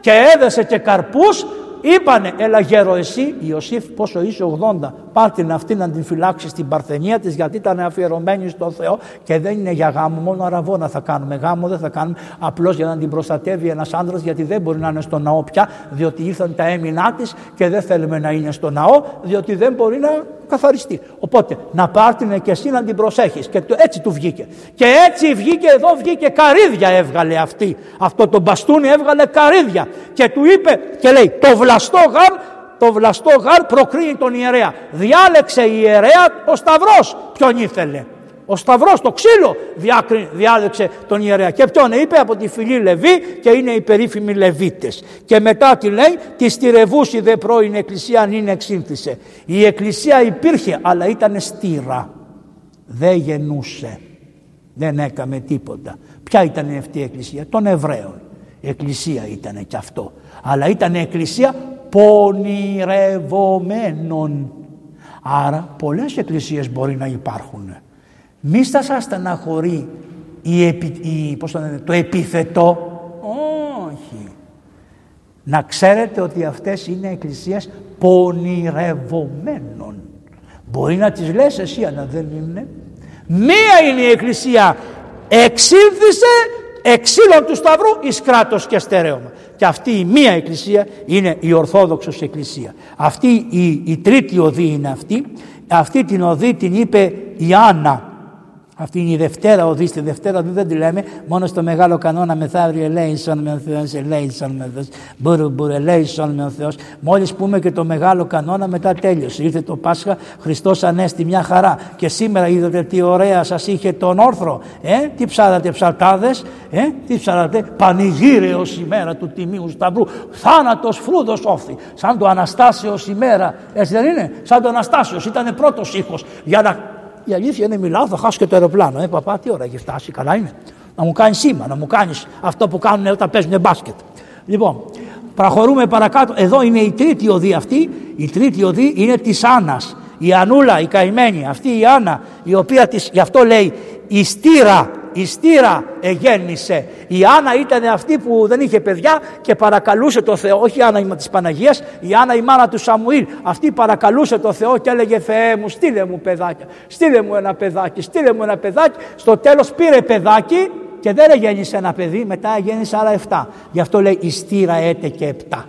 [0.00, 1.46] και έδεσε και καρπούς
[1.80, 4.44] είπανε έλα γέρο εσύ Ιωσήφ πόσο είσαι
[4.82, 8.98] 80 πάρ την αυτή να την φυλάξεις στην παρθενία της γιατί ήταν αφιερωμένη στο Θεό
[9.22, 12.86] και δεν είναι για γάμο μόνο αραβόνα θα κάνουμε γάμο δεν θα κάνουμε απλώς για
[12.86, 16.54] να την προστατεύει ένας άντρας γιατί δεν μπορεί να είναι στο ναό πια διότι ήρθαν
[16.54, 20.08] τα έμεινά της και δεν θέλουμε να είναι στο ναό διότι δεν μπορεί να
[20.48, 21.00] καθαριστεί.
[21.18, 24.46] Οπότε να πάρτινε και εσύ να την προσέχεις και έτσι του βγήκε.
[24.74, 27.76] Και έτσι βγήκε εδώ βγήκε καρύδια έβγαλε αυτή.
[27.98, 33.30] Αυτό το μπαστούνι έβγαλε καρύδια και του είπε και λέει το βλαστό γαρ το βλαστό
[33.40, 34.74] γαρ προκρίνει τον ιερέα.
[34.90, 38.04] Διάλεξε η ιερέα ο Σταυρός ποιον ήθελε;
[38.46, 39.56] Ο Σταυρός το ξύλο
[40.32, 41.50] διάλεξε τον ιερέα.
[41.50, 45.04] Και ποιον; Είπε από τη φυλή Λεβί και είναι οι περίφημοι Λεβίτες.
[45.24, 49.18] Και μετά τι λέει, τη στηρευούση δε πρώην εκκλησία αν είναι εξήνθησε.
[49.44, 52.10] Η εκκλησία υπήρχε αλλά ήταν στήρα.
[52.86, 54.00] Δεν γεννούσε.
[54.74, 55.98] Δεν έκαμε τίποτα.
[56.22, 58.20] Ποια ήταν αυτή η εκκλησία; Των Εβραίων.
[58.62, 60.12] εκκλησία ήταν και αυτό.
[60.42, 61.54] Αλλά ήταν εκκλησία
[61.88, 64.52] πονηρευομένων.
[65.22, 67.76] Άρα πολλές εκκλησίες μπορεί να υπάρχουν
[68.40, 69.88] Μη σας στεναχωρεί
[70.42, 72.92] η, η, πώς το, το επιθετό.
[73.86, 74.28] Όχι.
[75.42, 80.02] Να ξέρετε ότι αυτές είναι εκκλησίες πονηρευομένων.
[80.70, 82.66] Μπορεί να τις λες εσύ αλλά δεν είναι.
[83.26, 84.76] Μία είναι η εκκλησία
[85.28, 86.26] εξήλθησε
[86.82, 89.32] εξήλων του Σταυρού εις κράτος και στερέωμα.
[89.58, 92.74] Και αυτή η μία εκκλησία είναι η Ορθόδοξος Εκκλησία.
[92.96, 95.24] Αυτή η, η τρίτη οδή είναι αυτή.
[95.68, 98.07] Αυτή την οδή την είπε η Άννα
[98.80, 99.86] αυτή είναι η Δευτέρα οδή.
[99.86, 101.04] Στη Δευτέρα οδή δεν τη λέμε.
[101.26, 104.88] Μόνο στο μεγάλο κανόνα μεθαύριο ελέησον με ο Θεός, ελέησον με ο Θεός.
[105.16, 106.76] Μπουρου, μπουρου, ελέησον με ο Θεός.
[107.00, 109.42] Μόλις πούμε και το μεγάλο κανόνα, μετά τέλειωσε.
[109.42, 111.78] Ήρθε το Πάσχα, Χριστός ανέστη μια χαρά.
[111.96, 114.60] Και σήμερα είδατε τι ωραία σας είχε τον όρθρο.
[114.82, 117.62] Ε, τι ψάρατε ψαρτάδες, ε, τι ψάρατε.
[117.76, 120.06] Πανηγύρεω ημέρα του τιμίου Σταυρού.
[120.30, 121.76] Θάνατος φρούδος όφη.
[121.94, 123.54] Σαν το Αναστάσεως ημέρα.
[123.72, 126.96] Έτσι δεν είναι; Σαν το Αναστάσεως ήταν πρώτος ήχος για να
[127.28, 129.02] η αλήθεια είναι μιλάω, θα χάσω και το αεροπλάνο.
[129.02, 130.52] Ε, παπά, τι ώρα έχει φτάσει, καλά είναι.
[130.96, 133.94] Να μου κάνεις σήμα, να μου κάνεις αυτό που κάνουν όταν παίζουν μπάσκετ.
[134.46, 134.82] Λοιπόν,
[135.34, 136.34] προχωρούμε παρακάτω.
[136.36, 137.90] Εδώ είναι η τρίτη οδή αυτή.
[138.16, 139.96] Η τρίτη οδή είναι της Άννας.
[140.18, 143.72] Η Ανούλα, η καημένη, αυτή η Άννα, η οποία της, γι' αυτό λέει
[144.08, 146.84] η στήρα η στήρα εγέννησε.
[147.06, 151.16] Η Άννα ήταν αυτή που δεν είχε παιδιά και παρακαλούσε το Θεό, όχι η Άννα
[151.16, 153.26] της Παναγίας, η Άννα η μάνα του Σαμουήλ.
[153.42, 158.00] Αυτή παρακαλούσε το Θεό και έλεγε Θεέ μου στείλε μου παιδάκια, στείλε μου ένα παιδάκι,
[158.00, 158.98] στείλε μου ένα παιδάκι.
[159.16, 163.46] Στο τέλος πήρε παιδάκι και δεν γέννησε ένα παιδί, μετά γέννησε άλλα 7.
[163.72, 165.64] Γι' αυτό λέει η στήρα έτε και 7.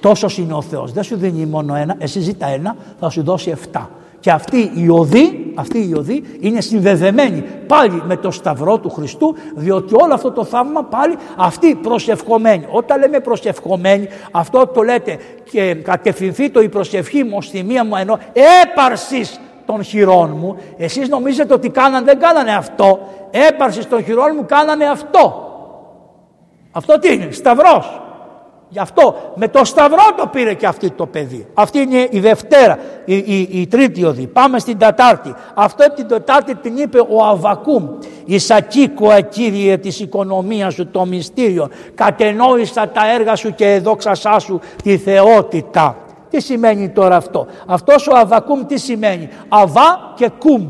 [0.00, 0.92] Τόσος είναι ο Θεός.
[0.92, 3.80] Δεν σου δίνει μόνο ένα, εσύ ζήτα ένα, θα σου δώσει 7.
[4.22, 9.34] Και αυτή η οδή, αυτή η οδή είναι συνδεδεμένη πάλι με το σταυρό του Χριστού
[9.54, 12.66] διότι όλο αυτό το θαύμα πάλι αυτή προσευχομένη.
[12.70, 15.18] Όταν λέμε προσευχομένη αυτό το λέτε
[15.50, 18.18] και κατευθυνθεί το η προσευχή μου στη μία μου ενώ
[18.62, 20.56] έπαρσης των χειρών μου.
[20.76, 23.00] Εσείς νομίζετε ότι κάναν, δεν κάνανε αυτό.
[23.30, 25.50] Έπαρσης των χειρών μου κάνανε αυτό.
[26.72, 28.00] Αυτό τι είναι, σταυρός.
[28.72, 31.46] Γι' αυτό με το σταυρό το πήρε και αυτή το παιδί.
[31.54, 34.26] Αυτή είναι η Δευτέρα, η, η, η τρίτη οδή.
[34.26, 35.34] Πάμε στην Τετάρτη.
[35.54, 37.88] Αυτό την Τετάρτη την είπε ο Αβακούμ.
[38.24, 41.68] Ισακίκοα Κύριε της οικονομίας σου το μυστήριο.
[41.94, 45.96] Κατενόησα τα έργα σου και εδόξασά σου τη θεότητα.
[46.30, 50.68] Τι σημαίνει τώρα αυτό; Αυτός ο Αβακούμ τι σημαίνει; Αβά και κουμ.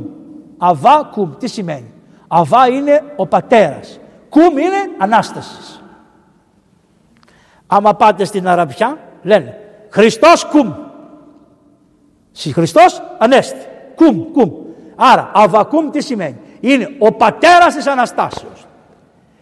[0.58, 1.92] Αβά κουμ τι σημαίνει;
[2.28, 4.00] Αβά είναι ο πατέρας.
[4.28, 5.81] Κουμ είναι Ανάστασης.
[7.74, 9.58] Άμα πάτε στην Αραβιά λένε
[9.90, 10.72] Χριστός κουμ.
[12.52, 13.66] Χριστός ανέστη.
[13.94, 14.50] Κουμ, κουμ.
[14.96, 18.66] Άρα αβακούμ τι σημαίνει; Είναι ο πατέρας της Αναστάσεως.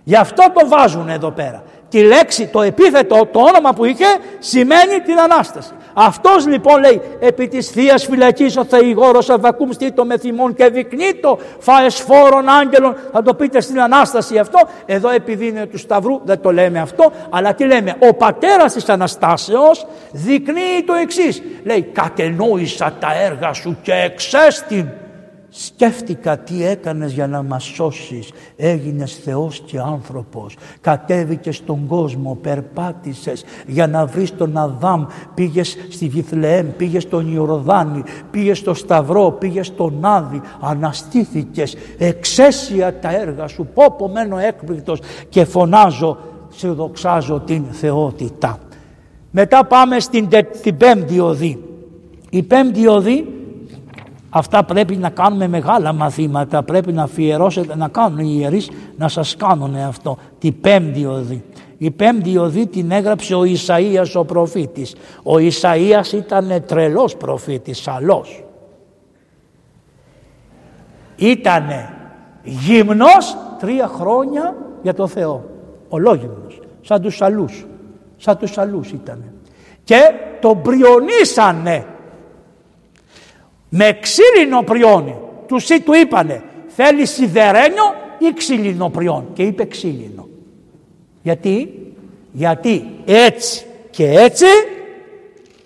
[0.02, 4.06] Γι' αυτό το βάζουν εδώ πέρα τη λέξη, το επίθετο, το όνομα που είχε
[4.38, 5.70] σημαίνει την Ανάσταση.
[5.94, 11.38] Αυτός λοιπόν λέει επί της Θείας Φυλακής ο Θεηγόρος Αβακούμ στήτο με θυμών και δεικνύτο
[11.58, 14.58] φαεσφόρων άγγελων θα το πείτε στην Ανάσταση αυτό.
[14.86, 18.88] Εδώ επειδή είναι του Σταυρού δεν το λέμε αυτό αλλά τι λέμε ο πατέρας της
[18.88, 24.88] Αναστάσεως δεικνύει το εξής λέει κατενόησα τα έργα σου και εξέστην
[25.52, 28.30] Σκέφτηκα τι έκανες για να μας σώσεις.
[28.56, 30.56] Έγινες Θεός και άνθρωπος.
[30.80, 35.04] Κατέβηκες στον κόσμο, περπάτησες για να βρεις τον Αδάμ.
[35.34, 40.40] Πήγες στη Βιθλεέμ, πήγες στον Ιορδάνη, πήγες στο Σταυρό, πήγες στον Άδη.
[40.60, 41.76] Αναστήθηκες.
[41.98, 43.68] Εξαίσια τα έργα σου.
[43.74, 48.58] Πω πω μένω έκπληκτος και φωνάζω, σε δοξάζω την θεότητα.
[49.30, 50.28] Μετά πάμε στην,
[50.62, 51.64] την πέμπτη οδή.
[52.30, 53.39] Η πέμπτη οδή
[54.30, 59.36] Αυτά πρέπει να κάνουμε μεγάλα μαθήματα, πρέπει να αφιερώσετε, να κάνουν οι ιερείς να σας
[59.36, 60.18] κάνουν αυτό.
[60.38, 61.44] Τη πέμπτη οδή.
[61.78, 64.94] Η πέμπτη οδή την έγραψε ο Ισαΐας ο προφήτης.
[65.22, 68.44] Ο Ισαΐας ήταν τρελός προφήτης, σαλός.
[71.16, 71.94] Ήτανε
[72.42, 75.44] γυμνός τρία χρόνια για το Θεό.
[75.88, 77.66] Ολόγυμνος, σαν τους σαλούς.
[78.16, 79.32] Σαν τους σαλούς ήτανε.
[79.84, 80.00] Και
[80.40, 81.86] τον πριονίσανε
[83.70, 85.14] με ξύλινο πριόνι.
[85.46, 90.28] Τους ή του είπανε θέλεις σιδερένιο ή ξύλινο πριόν; Και είπε ξύλινο.
[91.22, 91.74] Γιατί,
[92.32, 94.46] γιατί έτσι και έτσι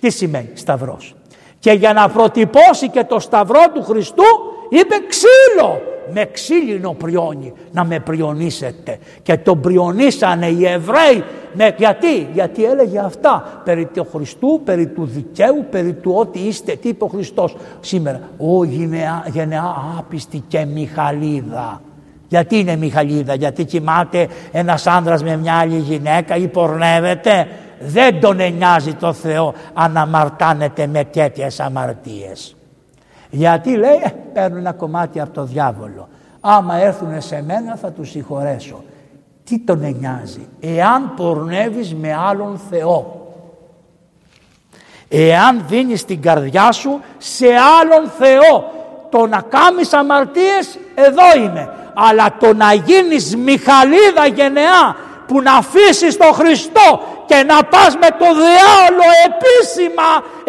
[0.01, 1.15] τι σημαίνει σταυρός.
[1.59, 4.25] Και για να προτυπώσει και το σταυρό του Χριστού
[4.69, 5.81] είπε ξύλο
[6.13, 12.99] με ξύλινο πριόνι να με πριονίσετε και τον πριονίσανε οι Εβραίοι με, γιατί, γιατί έλεγε
[12.99, 17.57] αυτά περί του Χριστού, περί του δικαίου, περί του ότι είστε, τι είπε ο Χριστός
[17.81, 21.81] σήμερα, ο γενεά, γενεά άπιστη και Μιχαλίδα.
[22.29, 27.47] Γιατί είναι Μιχαλίδα, γιατί κοιμάται ένας άνδρας με μια άλλη γυναίκα ή πορνεύεται;
[27.79, 32.57] Δεν τον εννοιάζει το Θεό αν αμαρτάνεται με τέτοιες αμαρτίες.
[33.35, 36.09] Γιατί λέει ε, παίρνω ένα κομμάτι από το διάβολο.
[36.41, 38.85] Άμα έρθουν σε μένα θα τους συγχωρέσω.
[39.45, 40.49] Τι τον νοιάζει.
[40.61, 43.29] Εάν πορνεύεις με άλλον Θεό.
[45.09, 48.73] Εάν δίνεις την καρδιά σου σε άλλον Θεό.
[49.11, 51.75] Το να κάνεις αμαρτίες εδώ είμαι.
[51.95, 54.97] Αλλά το να γίνεις Μιχαλίδα γενεά
[55.27, 60.09] που να αφήσεις τον Χριστό και να πας με το διάολο επίσημα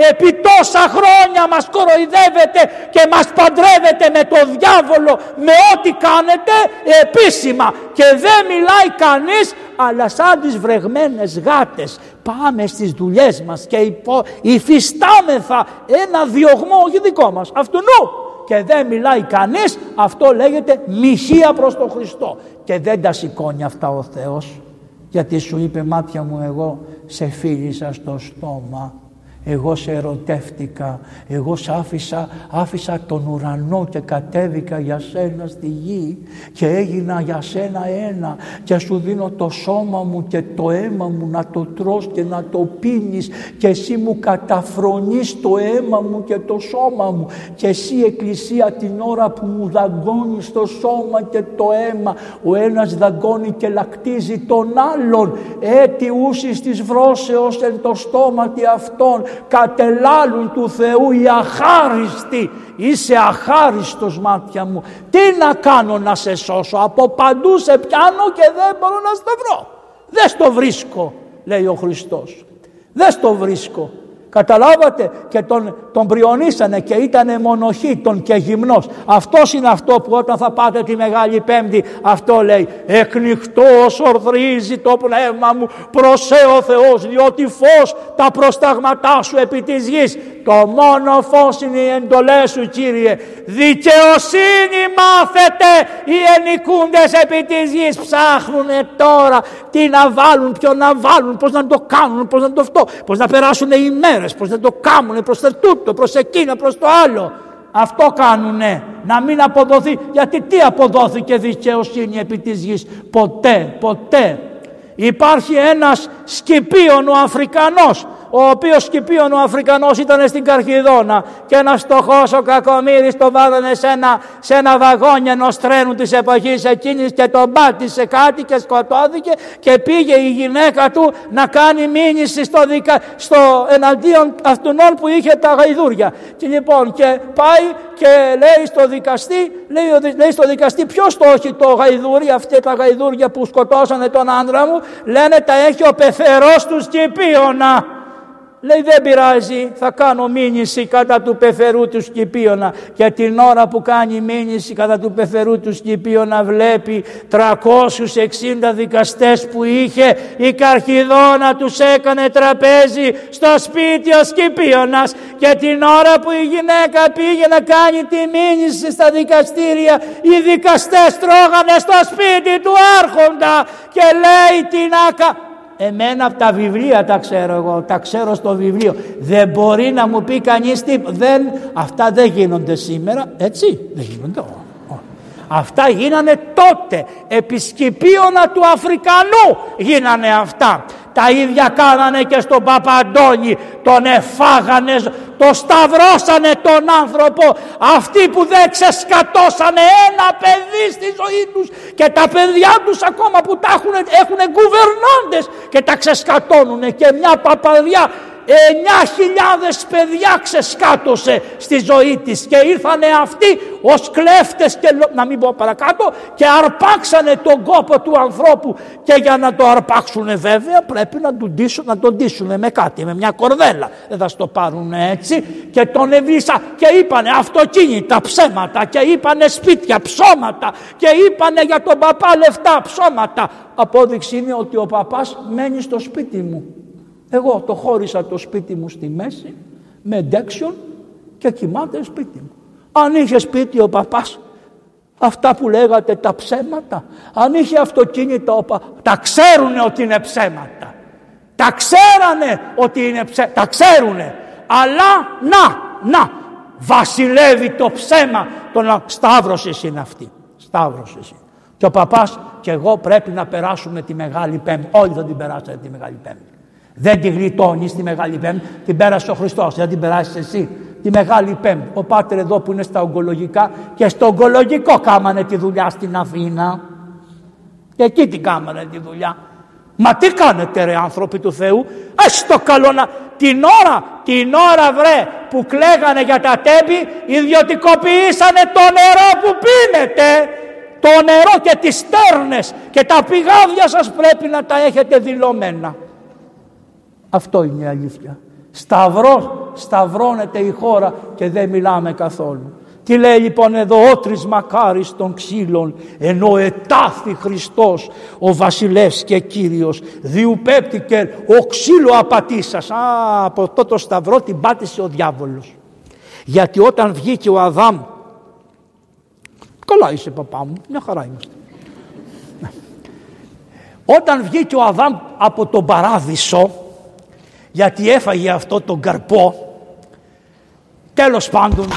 [0.09, 6.53] επί τόσα χρόνια μας κοροϊδεύετε και μας παντρεύετε με το διάβολο με ό,τι κάνετε
[7.03, 7.73] επίσημα.
[7.93, 11.99] Και δεν μιλάει κανείς αλλά σαν τις βρεγμένες γάτες.
[12.23, 15.67] Πάμε στις δουλειές μας και υπο, υφιστάμεθα
[16.05, 18.09] ένα διωγμό όχι δικό μας αυτού νου.
[18.45, 22.37] Και δεν μιλάει κανείς αυτό λέγεται μοιχεία προς τον Χριστό.
[22.63, 24.59] Και δεν τα σηκώνει αυτά ο Θεός
[25.09, 28.93] γιατί σου είπε μάτια μου εγώ σε φίλησα στο στόμα
[29.47, 36.17] εγώ σε ερωτεύτηκα, εγώ σε άφησα, άφησα τον ουρανό και κατέβηκα για σένα στη γη
[36.53, 41.27] και έγινα για σένα ένα και σου δίνω το σώμα μου και το αίμα μου
[41.27, 46.39] να το τρως και να το πίνεις και εσύ μου καταφρονείς το αίμα μου και
[46.39, 51.65] το σώμα μου και εσύ εκκλησία την ώρα που μου δαγκώνεις το σώμα και το
[51.89, 58.53] αίμα ο ένας δαγκώνει και λακτίζει τον άλλον έτι ούσις της βρώσεως εν το στόμα
[58.75, 62.51] αυτών κατελάλουν του Θεού οι αχάριστοι.
[62.75, 64.83] Είσαι αχάριστος μάτια μου.
[65.09, 69.31] Τι να κάνω να σε σώσω; Από παντού σε πιάνω και δεν μπορώ να στο
[69.37, 69.67] βρω.
[70.09, 71.13] Δεν στο βρίσκω
[71.43, 72.45] λέει ο Χριστός.
[72.93, 73.89] Δεν στο βρίσκω.
[74.29, 78.87] Καταλάβατε; Και τον, τον πριονίσανε και ήταν μονοχή τον και γυμνός.
[79.05, 84.97] Αυτός είναι αυτό που όταν θα πάτε τη Μεγάλη Πέμπτη αυτό λέει εκνιχτός ορθρίζει το
[84.97, 90.17] πνεύμα μου προσέ ο Θεός διότι φως τα προσταγματά σου επί της γης.
[90.43, 93.17] Το μόνο φως είναι οι εντολές σου Κύριε.
[93.45, 95.69] Δικαιοσύνη μάθετε
[96.05, 97.97] οι ενικούντες επί της γης.
[97.97, 102.61] Ψάχνουνε τώρα τι να βάλουν, ποιο να βάλουν, πώς να το κάνουν, πώς να το
[102.61, 105.39] αυτό, πώς να περάσουν οι μέρες, πώς να το κάνουν προς
[105.84, 107.31] το τούτο, προς εκείνο, προς το άλλο.
[107.71, 109.99] Αυτό κάνουνε, να μην αποδοθεί.
[110.11, 114.39] Γιατί τι αποδόθηκε δικαιοσύνη επί της γης; Ποτέ, ποτέ.
[114.95, 118.07] Υπάρχει ένας Σκυπίων ο Αφρικανός
[118.37, 123.73] ο οποίος Σκυπίων ο Αφρικανός ήταν στην Καρχιδόνα και ένας φτωχός ο Κακομύρης το βάλανε
[123.73, 128.59] σε ένα, σε ένα βαγόνι ενός τρένου της εποχής εκείνης και τον πάτησε κάτι και
[128.59, 135.07] σκοτώθηκε και πήγε η γυναίκα του να κάνει μήνυση στο, δικα, στο εναντίον αυτών που
[135.07, 136.13] είχε τα γαϊδούρια.
[136.37, 138.07] Και λοιπόν και πάει και
[138.37, 143.29] λέει στο δικαστή, λέει, λέει στο δικαστή ποιος το έχει το γαϊδούρι, αυτή τα γαϊδούρια
[143.29, 148.03] που σκοτώσανε τον άντρα μου, λένε τα έχει ο πεθερός του Σκυπίωνα.
[148.67, 153.81] Λέει δεν πειράζει, θα κάνω μήνυση κατά του πεθερού του Σκυπίωνα και την ώρα που
[153.81, 157.37] κάνει μήνυση κατά του πεθερού του Σκυπίωνα βλέπει 360
[158.73, 165.13] δικαστές που είχε η Καρχιδόνα τους έκανε τραπέζι στο σπίτι ο Σκυπίωνας.
[165.37, 171.17] Και την ώρα που η γυναίκα πήγε να κάνει τη μήνυση στα δικαστήρια οι δικαστές
[171.19, 175.44] τρώγανε στο σπίτι του άρχοντα και λέει την άκα
[175.77, 178.95] Εμένα από τα βιβλία τα ξέρω εγώ, τα ξέρω στο βιβλίο.
[179.19, 181.17] Δεν μπορεί να μου πει κανείς τίποτα.
[181.17, 184.43] Δεν, αυτά δεν γίνονται σήμερα, έτσι, δεν γίνονται.
[185.47, 190.85] Αυτά γίνανε τότε, επισκυπίωνα του Αφρικανού γίνανε αυτά.
[191.17, 194.95] Τα ίδια κάνανε και στον Παπαντώνη, τον εφάγανε,
[195.37, 197.57] το σταυρώσανε τον άνθρωπο.
[197.97, 203.57] Αυτοί που δεν ξεσκατώσανε ένα παιδί στη ζωή τους και τα παιδιά τους ακόμα που
[203.57, 208.11] τα έχουν, έχουν κουβερνώντες και τα ξεσκατώνουνε και μια παπαδιά
[208.47, 208.53] 9.000
[209.89, 216.11] παιδιά ξεσκάτωσε στη ζωή της και ήρθανε αυτοί ως κλέφτες και να μην πω παρακάτω
[216.35, 218.75] και αρπάξανε τον κόπο του ανθρώπου.
[219.03, 223.05] Και για να το αρπάξουν βέβαια πρέπει να τον ντύσουν, να τον ντύσουν με κάτι,
[223.05, 223.89] με μια κορδέλα.
[224.09, 225.41] Δεν θα στο πάρουν έτσι.
[225.71, 228.85] Και τον εβίσα και είπανε αυτοκίνητα ψέματα.
[228.85, 230.73] Και είπανε σπίτια ψώματα.
[230.97, 233.49] Και είπανε για τον παπά λεφτά ψώματα.
[233.75, 236.84] Απόδειξη είναι ότι ο παπάς μένει στο σπίτι μου
[237.29, 239.55] εγώ το χώρισα το σπίτι μου στη μέση
[240.01, 240.73] με ντέξιον
[241.37, 242.51] και κοιμάται σπίτι μου.
[242.91, 244.39] Αν είχε σπίτι ο παπάς
[245.17, 247.03] αυτά που λέγατε τα ψέματα,
[247.33, 250.93] αν είχε αυτοκίνητο ο παπάς, τα ξέρουνε ότι είναι ψέματα.
[251.55, 254.35] Τα ξέρανε ότι είναι ψέματα, τα ξέρουνε.
[254.67, 255.77] Αλλά να,
[256.09, 256.31] να,
[256.79, 260.31] βασιλεύει το ψέμα των σταύρωσης είναι αυτή.
[260.57, 261.39] Σταύρωσης είναι.
[261.77, 264.87] Και ο παπάς και εγώ πρέπει να περάσουμε τη Μεγάλη Πέμπτη.
[264.91, 266.54] Όλοι θα την περάσετε τη Μεγάλη Πέμπτη.
[266.95, 269.75] Δεν τη γλιτώνεις τη Μεγάλη Πέμπτη, την πέρασε ο Χριστός.
[269.75, 270.69] Δεν την περάσεις εσύ.
[271.01, 271.89] τη Μεγάλη Πέμπτη.
[271.93, 276.79] Ο Πάτερ εδώ που είναι στα ογκολογικά και στο ογκολογικό κάμανε τη δουλειά στην Αθήνα.
[277.95, 279.37] Και εκεί την κάμανε τη δουλειά.
[279.95, 281.85] Μα τι κάνετε ρε άνθρωποι του Θεού,
[282.25, 283.07] ας το καλό να...
[283.37, 290.49] Την ώρα, την ώρα βρε που κλαίγανε για τα τέμπη, ιδιωτικοποιήσανε το νερό που πίνετε.
[290.99, 295.95] Το νερό και τις στέρνες και τα πηγάδια σας πρέπει να τα έχετε δηλωμένα.
[297.35, 298.37] Αυτό είναι η αλήθεια.
[298.71, 302.73] Σταυρός, σταυρώνεται η χώρα και δεν μιλάμε καθόλου.
[303.03, 308.09] Τι λέει λοιπόν εδώ ότρις μακάρις των ξύλων ενώ ετάθη Χριστός
[308.39, 312.91] ο βασιλεύς και κύριος διουπέπτηκε ο ξύλο απατήσας.
[312.91, 315.75] Α, από αυτό το σταυρό την πάτησε ο διάβολος.
[316.45, 317.99] Γιατί όταν βγήκε ο Αδάμ
[319.85, 321.51] καλά είσαι παπά μου, μια χαρά είμαστε.
[324.05, 326.71] Όταν βγήκε ο Αδάμ από τον παράδεισο
[327.75, 329.53] γιατί έφαγε αυτό τον καρπό
[331.13, 331.87] τέλος πάντων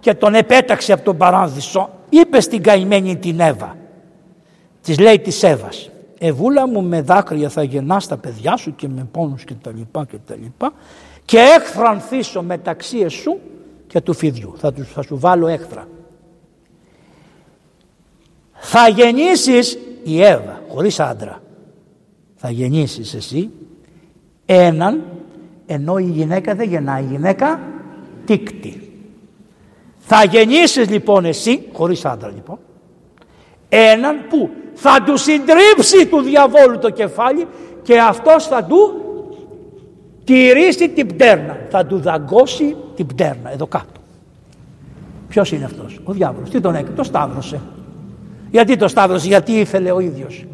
[0.00, 3.76] και τον επέταξε από τον παράδεισο είπε στην καημένη την Εύα.
[4.82, 9.08] Της λέει της Εύας Εβούλα μου με δάκρυα θα γεννάς τα παιδιά σου και με
[9.12, 10.72] πόνους και τα λοιπά και τα λοιπά
[11.24, 13.38] και έχθρανθήσω μεταξύ εσού
[13.86, 14.54] και του φιδιού.
[14.56, 15.88] Θα, τους, θα σου βάλω έχθρα
[18.52, 21.42] θα γεννήσεις η Εύα χωρίς άντρα
[22.36, 23.50] θα γεννήσεις εσύ
[24.46, 25.02] έναν
[25.72, 27.60] ενώ η γυναίκα δεν γεννάει η γυναίκα
[28.24, 28.90] τίκτη
[30.12, 32.58] θα γεννήσεις λοιπόν εσύ, χωρίς άντρα λοιπόν,
[33.68, 37.46] έναν που θα του συντρίψει του διαβόλου το κεφάλι
[37.82, 38.94] και αυτός θα του
[40.24, 41.58] τηρήσει την πτέρνα.
[41.70, 44.00] Θα του δαγκώσει την πτέρνα εδώ κάτω.
[45.28, 46.50] Ποιος είναι αυτός, ο διάβολος.
[46.50, 47.60] Τι τον έκανε, το σταύρωσε.
[48.50, 50.44] Γιατί το σταύρωσε, γιατί ήθελε ο ίδιος;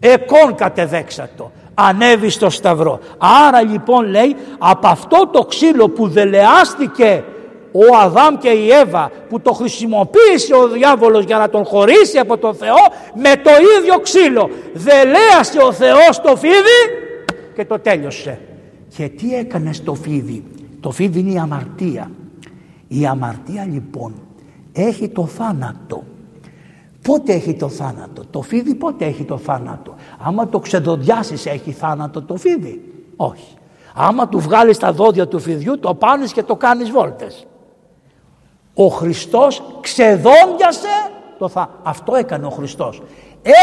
[0.00, 1.52] Εκόν κατεδέξατο.
[1.80, 2.98] Ανέβη στο σταυρό.
[3.46, 7.24] Άρα λοιπόν λέει από αυτό το ξύλο που δελεάστηκε
[7.72, 12.38] ο Αδάμ και η Εύα που το χρησιμοποίησε ο διάβολος για να τον χωρίσει από
[12.38, 12.76] τον Θεό
[13.14, 16.80] με το ίδιο ξύλο δελέασε ο Θεός το φίδι
[17.54, 18.40] και το τέλειωσε.
[18.96, 20.44] Και τι έκανε στο φίδι;
[20.80, 22.10] Το φίδι είναι η αμαρτία.
[22.88, 24.14] Η αμαρτία λοιπόν
[24.72, 26.04] έχει το θάνατο
[27.08, 32.22] Πότε έχει το θάνατο, το φίδι πότε έχει το θάνατο; Άμα το ξεδοντιάσεις έχει θάνατο
[32.22, 33.54] το φίδι; Όχι.
[33.94, 37.46] Άμα του βγάλεις τα δόντια του φιδιού το πάνεις και το κάνεις βόλτες.
[38.74, 41.70] Ο Χριστός ξεδόντιασε το θα...
[41.82, 43.02] Αυτό έκανε ο Χριστός.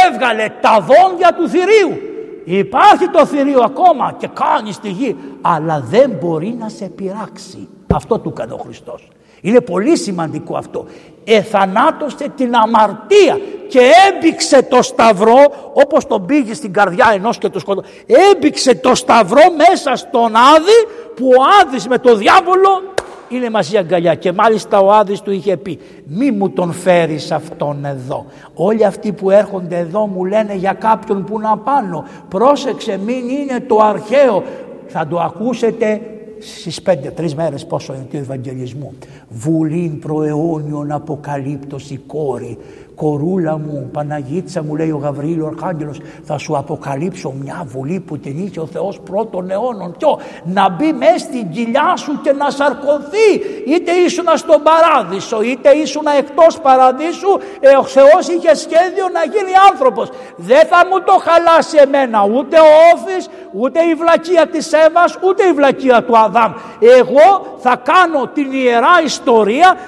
[0.09, 1.97] Έβγαλε τα δόντια του θηρίου.
[2.45, 7.67] Υπάρχει το θηρίο ακόμα και κάνεις στη γη αλλά δεν μπορεί να σε πειράξει.
[7.93, 9.07] Αυτό του έκανε ο Χριστός.
[9.45, 10.85] Είναι πολύ σημαντικό αυτό.
[11.23, 17.59] Εθανάτωσε την αμαρτία και έμπηξε το σταυρό όπως τον πήγε στην καρδιά ενός και το
[17.59, 17.83] σκοτώ.
[18.31, 20.79] Έμπηξε το σταυρό μέσα στον Άδη
[21.15, 22.81] που ο Άδης με το διάβολο
[23.29, 27.85] είναι μαζί αγκαλιά και μάλιστα ο Άδης του είχε πει μη μου τον φέρεις αυτόν
[27.85, 33.29] εδώ όλοι αυτοί που έρχονται εδώ μου λένε για κάποιον που να πάνω πρόσεξε μην
[33.29, 34.43] είναι το αρχαίο
[34.87, 36.01] θα το ακούσετε
[36.39, 38.93] στις πέντε, τρεις μέρες πόσο είναι του Ευαγγελισμού
[39.35, 42.57] βουλήν προαιώνιον αποκαλύπτωση κόρη.
[42.95, 48.17] Κορούλα μου, Παναγίτσα μου λέει ο Γαβρίλ ο Αρχάγγελος θα σου αποκαλύψω μια βουλή που
[48.17, 49.95] την είχε ο Θεός πρώτων αιώνων.
[49.97, 53.29] Ποιο να μπει μέσα στην κοιλιά σου και να σαρκωθεί.
[53.67, 59.53] Είτε ήσουν στον παράδεισο είτε ήσουν εκτός παραδείσου ε, ο Θεός είχε σχέδιο να γίνει
[59.71, 60.09] άνθρωπος.
[60.35, 65.43] Δεν θα μου το χαλάσει εμένα ούτε ο Όφης ούτε η βλακεία της Εύας ούτε
[65.47, 66.51] η βλακεία του Αδάμ.
[66.99, 69.24] Εγώ θα κάνω την ιερά ιστορία